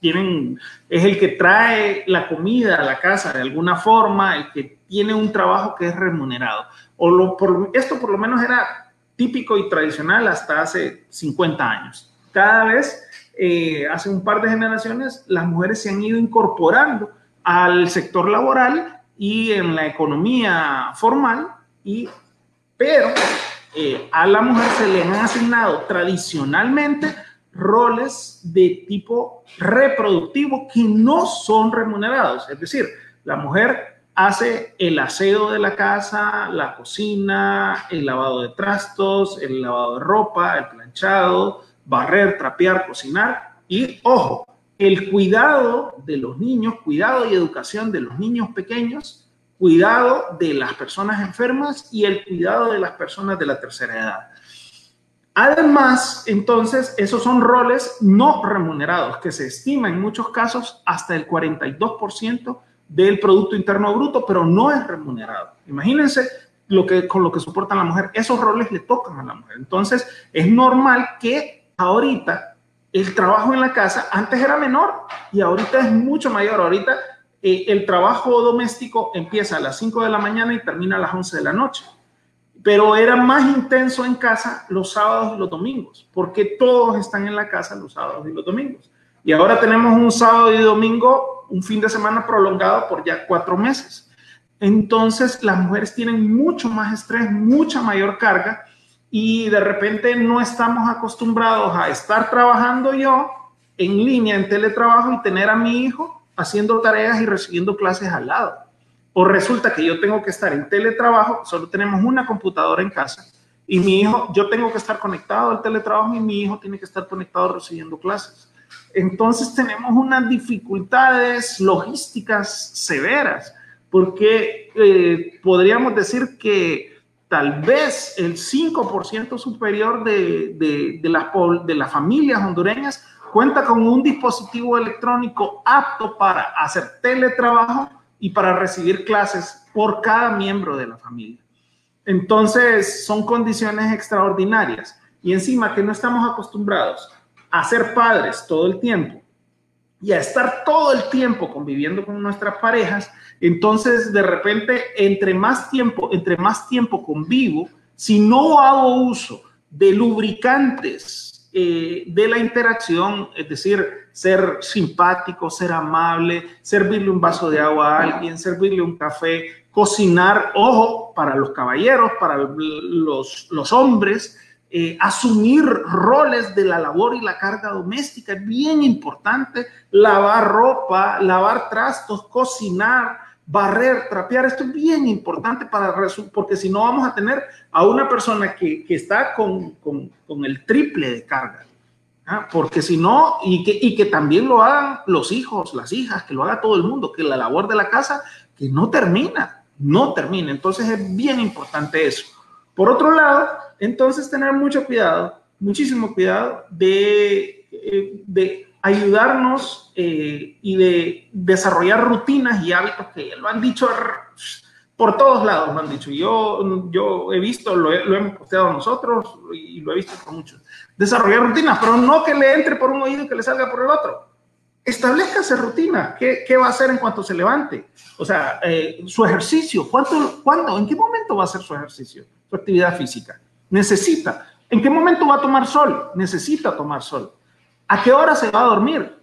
[0.00, 0.58] tienen,
[0.88, 5.12] es el que trae la comida a la casa de alguna forma, el que tiene
[5.14, 6.64] un trabajo que es remunerado.
[6.96, 12.14] O lo, por, esto por lo menos era típico y tradicional hasta hace 50 años.
[12.32, 13.04] Cada vez,
[13.36, 17.10] eh, hace un par de generaciones, las mujeres se han ido incorporando
[17.42, 21.48] al sector laboral y en la economía formal,
[21.82, 22.08] y,
[22.76, 23.08] pero
[23.80, 27.14] eh, a la mujer se le han asignado tradicionalmente
[27.52, 32.50] roles de tipo reproductivo que no son remunerados.
[32.50, 32.86] Es decir,
[33.22, 39.62] la mujer hace el aseo de la casa, la cocina, el lavado de trastos, el
[39.62, 44.44] lavado de ropa, el planchado, barrer, trapear, cocinar y, ojo,
[44.76, 49.27] el cuidado de los niños, cuidado y educación de los niños pequeños
[49.58, 54.30] cuidado de las personas enfermas y el cuidado de las personas de la tercera edad.
[55.34, 61.28] Además, entonces, esos son roles no remunerados que se estima en muchos casos hasta el
[61.28, 62.58] 42%
[62.88, 65.52] del Producto Interno Bruto, pero no es remunerado.
[65.66, 66.28] Imagínense
[66.68, 68.10] lo que, con lo que soporta la mujer.
[68.14, 69.56] Esos roles le tocan a la mujer.
[69.58, 72.56] Entonces, es normal que ahorita
[72.92, 76.60] el trabajo en la casa antes era menor y ahorita es mucho mayor.
[76.60, 76.96] Ahorita
[77.40, 81.14] eh, el trabajo doméstico empieza a las 5 de la mañana y termina a las
[81.14, 81.84] 11 de la noche.
[82.62, 87.36] Pero era más intenso en casa los sábados y los domingos, porque todos están en
[87.36, 88.90] la casa los sábados y los domingos.
[89.24, 93.56] Y ahora tenemos un sábado y domingo, un fin de semana prolongado por ya cuatro
[93.56, 94.10] meses.
[94.60, 98.64] Entonces las mujeres tienen mucho más estrés, mucha mayor carga
[99.10, 103.30] y de repente no estamos acostumbrados a estar trabajando yo
[103.76, 108.28] en línea, en teletrabajo y tener a mi hijo haciendo tareas y recibiendo clases al
[108.28, 108.56] lado.
[109.12, 113.26] O resulta que yo tengo que estar en teletrabajo, solo tenemos una computadora en casa
[113.66, 116.86] y mi hijo, yo tengo que estar conectado al teletrabajo y mi hijo tiene que
[116.86, 118.48] estar conectado recibiendo clases.
[118.94, 123.54] Entonces tenemos unas dificultades logísticas severas,
[123.90, 126.96] porque eh, podríamos decir que
[127.28, 131.26] tal vez el 5% superior de, de, de, las,
[131.66, 138.56] de las familias hondureñas cuenta con un dispositivo electrónico apto para hacer teletrabajo y para
[138.56, 141.40] recibir clases por cada miembro de la familia.
[142.04, 144.98] Entonces, son condiciones extraordinarias.
[145.22, 147.08] Y encima que no estamos acostumbrados
[147.50, 149.20] a ser padres todo el tiempo
[150.00, 153.10] y a estar todo el tiempo conviviendo con nuestras parejas,
[153.40, 159.92] entonces de repente, entre más tiempo, entre más tiempo convivo, si no hago uso de
[159.92, 167.58] lubricantes eh, de la interacción, es decir, ser simpático, ser amable, servirle un vaso de
[167.58, 174.38] agua a alguien, servirle un café, cocinar, ojo, para los caballeros, para los, hombres,
[174.70, 178.34] eh, asumir roles de la labor y la carga doméstica.
[178.34, 184.44] Es bien importante lavar ropa, lavar trastos, cocinar, barrer, trapear.
[184.44, 185.94] Esto es bien importante para
[186.32, 187.42] porque si no vamos a tener
[187.72, 191.64] a una persona que, que está con, con, con, el triple de carga.
[192.26, 192.46] ¿ah?
[192.52, 196.34] Porque si no, y que, y que también lo hagan los hijos, las hijas, que
[196.34, 198.22] lo haga todo el mundo, que la labor de la casa,
[198.54, 200.50] que no termina, no termina.
[200.50, 202.26] Entonces es bien importante eso.
[202.74, 203.48] Por otro lado,
[203.80, 212.64] entonces tener mucho cuidado, muchísimo cuidado de, eh, de ayudarnos eh, y de desarrollar rutinas
[212.64, 213.88] y hábitos que lo han dicho
[214.96, 216.10] por todos lados, lo han dicho.
[216.10, 220.62] Yo, yo he visto, lo, hemos posteado nosotros y lo he visto con muchos.
[220.96, 223.84] Desarrollar rutinas, pero no que le entre por un oído y que le salga por
[223.84, 224.28] el otro.
[224.84, 226.16] Establezcase rutina.
[226.18, 227.90] ¿Qué, ¿Qué, va a hacer en cuanto se levante?
[228.16, 229.88] O sea, eh, su ejercicio.
[229.88, 230.76] ¿Cuánto, ¿Cuándo?
[230.76, 232.24] ¿En qué momento va a hacer su ejercicio?
[232.50, 233.40] Su actividad física.
[233.70, 234.48] Necesita.
[234.68, 236.10] ¿En qué momento va a tomar sol?
[236.14, 237.32] Necesita tomar sol.
[237.90, 239.16] ¿A qué hora se va a dormir?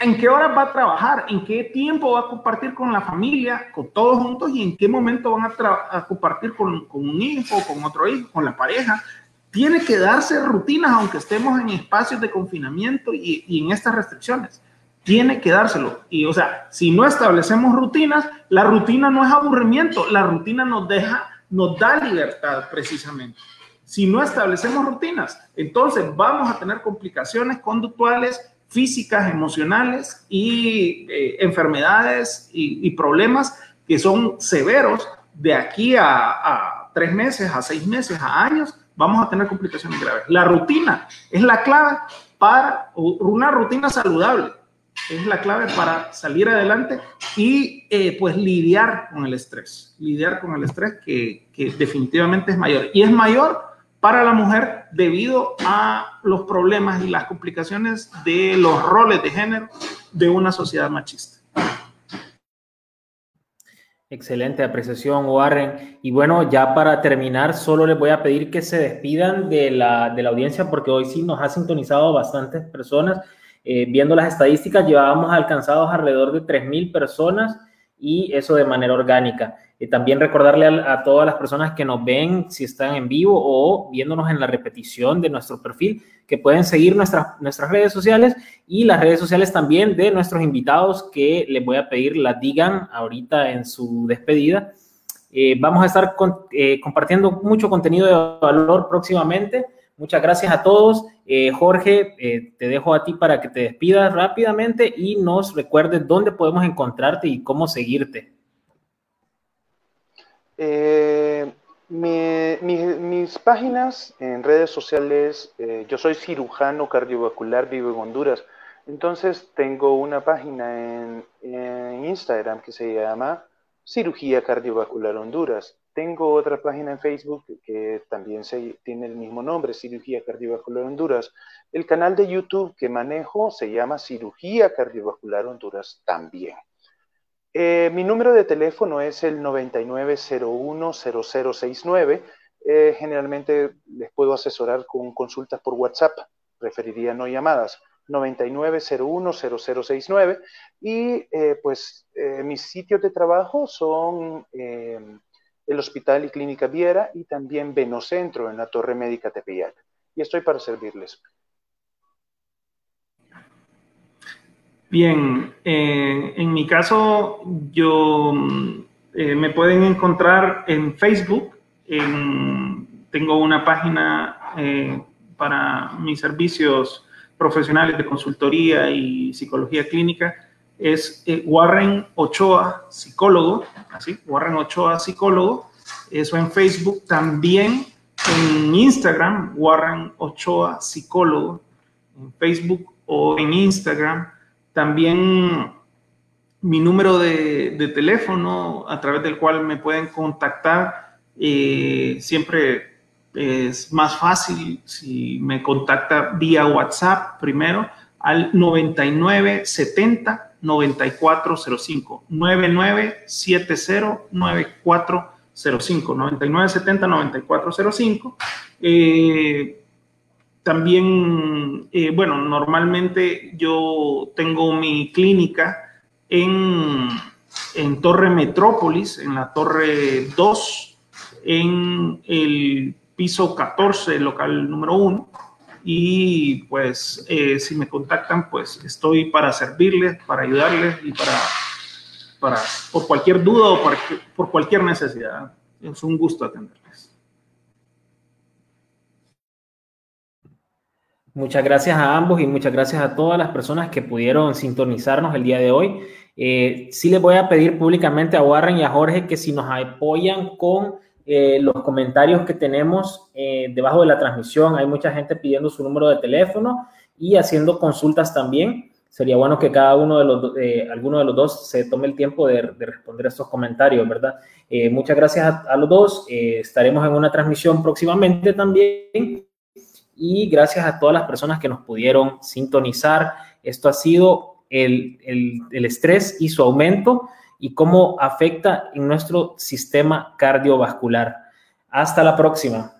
[0.00, 1.26] ¿En qué hora va a trabajar?
[1.28, 4.50] ¿En qué tiempo va a compartir con la familia, con todos juntos?
[4.54, 5.50] ¿Y en qué momento van
[5.90, 9.02] a, compartir con, un hijo, con otro hijo, con la pareja?
[9.50, 14.62] Tiene que darse rutinas, aunque estemos en espacios de confinamiento y, y en estas restricciones.
[15.02, 16.02] Tiene que dárselo.
[16.10, 20.86] Y, o sea, si no establecemos rutinas, la rutina no es aburrimiento, la rutina nos
[20.86, 23.38] deja, nos da libertad precisamente.
[23.84, 32.48] Si no establecemos rutinas, entonces vamos a tener complicaciones conductuales, físicas, emocionales y eh, enfermedades
[32.52, 38.76] y, problemas que son severos de aquí a, tres meses, a seis meses, a años,
[38.96, 40.24] vamos a tener complicaciones graves.
[40.28, 41.98] La rutina es la clave
[42.38, 44.52] para una rutina saludable.
[45.10, 47.00] Es la clave para salir adelante
[47.36, 49.96] y eh, pues lidiar con el estrés.
[49.98, 52.90] Lidiar con el estrés que, que definitivamente es mayor.
[52.94, 53.73] Y es mayor
[54.04, 59.70] para la mujer debido a los problemas y las complicaciones de los roles de género
[60.12, 61.38] de una sociedad machista.
[64.10, 66.00] Excelente apreciación, Warren.
[66.02, 70.10] Y bueno, ya para terminar, solo les voy a pedir que se despidan de la,
[70.10, 73.24] de la audiencia porque hoy sí nos ha sintonizado bastantes personas.
[73.64, 77.58] Eh, viendo las estadísticas, llevábamos alcanzados alrededor de 3.000 personas
[78.04, 79.56] y eso de manera orgánica.
[79.78, 83.90] Eh, también recordarle a, todas las personas que nos ven, si están en vivo o
[83.90, 88.36] viéndonos en la repetición de nuestro perfil, que pueden seguir nuestras, nuestras redes sociales
[88.66, 92.90] y las redes sociales también de nuestros invitados que les voy a pedir las digan
[92.92, 94.72] ahorita en su despedida.
[95.30, 96.14] Eh, vamos a estar
[96.52, 99.64] eh, compartiendo mucho contenido de valor próximamente.
[99.96, 101.04] Muchas gracias a todos.
[101.58, 106.64] Jorge, te dejo a ti para que te despidas rápidamente y nos recuerdes dónde podemos
[106.64, 108.34] encontrarte y cómo seguirte.
[110.56, 111.52] Eh,
[111.88, 118.44] mis páginas en redes sociales, eh, yo soy cirujano cardiovascular, vivo en Honduras.
[118.86, 123.44] Entonces tengo una página en, Instagram que se llama
[123.84, 125.76] Cirugía Cardiovascular Honduras.
[125.94, 128.42] Tengo otra página en Facebook que también
[128.82, 131.32] tiene el mismo nombre, Cirugía Cardiovascular Honduras.
[131.70, 136.56] El canal de YouTube que manejo se llama Cirugía Cardiovascular Honduras también.
[137.52, 142.24] Eh, mi número de teléfono es el 99010069.
[142.66, 146.18] Eh, generalmente les puedo asesorar con consultas por WhatsApp,
[146.58, 147.80] preferiría no llamadas.
[148.08, 150.42] 99010069
[150.80, 152.06] y eh, pues
[152.42, 154.46] mis sitios de trabajo son
[155.66, 159.74] el Hospital y Clínica Viera y también Venocentro en la Torre Médica Tepeyac.
[160.16, 161.20] Y estoy para servirles.
[164.90, 167.40] Bien, eh, en mi caso,
[167.72, 168.32] yo
[169.12, 171.50] eh, me pueden encontrar en Facebook.
[173.10, 175.00] tengo una página eh,
[175.36, 177.04] para mis servicios
[177.36, 180.48] profesionales de consultoría y psicología clínica.
[180.78, 185.70] Es Warren Ochoa, psicólogo, así, Warren Ochoa, psicólogo.
[186.10, 187.04] Eso en Facebook.
[187.06, 187.86] También
[188.28, 191.60] en Instagram, Warren Ochoa, psicólogo.
[192.18, 194.28] En Facebook o en Instagram.
[194.72, 195.74] También
[196.64, 201.18] mi número de, teléfono a través del cual me pueden contactar.
[201.38, 202.94] Eh, siempre
[203.34, 207.88] es más fácil si me contacta vía WhatsApp primero
[208.20, 218.36] al 9970 9405 9970 9405 9970 9405
[220.64, 227.10] también, eh, bueno, normalmente yo tengo mi clínica en,
[227.74, 230.98] en Torre Metrópolis, en la Torre 2,
[231.44, 235.28] en el piso 14, local número 1.
[235.84, 241.38] Y pues eh, si me contactan, pues estoy para servirles, para ayudarles y para,
[242.40, 242.58] para
[242.90, 243.96] por cualquier duda o por,
[244.34, 245.52] por cualquier necesidad.
[245.82, 247.14] Es un gusto atenderles.
[251.34, 255.42] Muchas gracias a ambos y muchas gracias a todas las personas que pudieron sintonizarnos el
[255.42, 256.00] día de hoy.
[256.36, 259.66] Eh, sí les voy a pedir públicamente a Warren y a Jorge que si nos
[259.68, 260.94] apoyan con
[261.26, 265.82] eh, los comentarios que tenemos eh, debajo de la transmisión, hay mucha gente pidiendo su
[265.82, 266.88] número de teléfono
[267.18, 268.90] y haciendo consultas también.
[269.08, 270.52] Sería bueno que cada uno de los,
[270.90, 274.34] alguno de los dos se tome el tiempo de, responder estos comentarios, ¿verdad?
[274.90, 276.26] muchas gracias a, a los dos.
[276.28, 279.46] estaremos en una transmisión próximamente también
[280.16, 283.34] y gracias a todas las personas que nos pudieron sintonizar.
[283.62, 285.18] Esto ha sido el,
[285.70, 287.28] el, estrés y su aumento
[287.64, 291.44] y cómo afecta en nuestro sistema cardiovascular.
[291.88, 292.96] Hasta la próxima.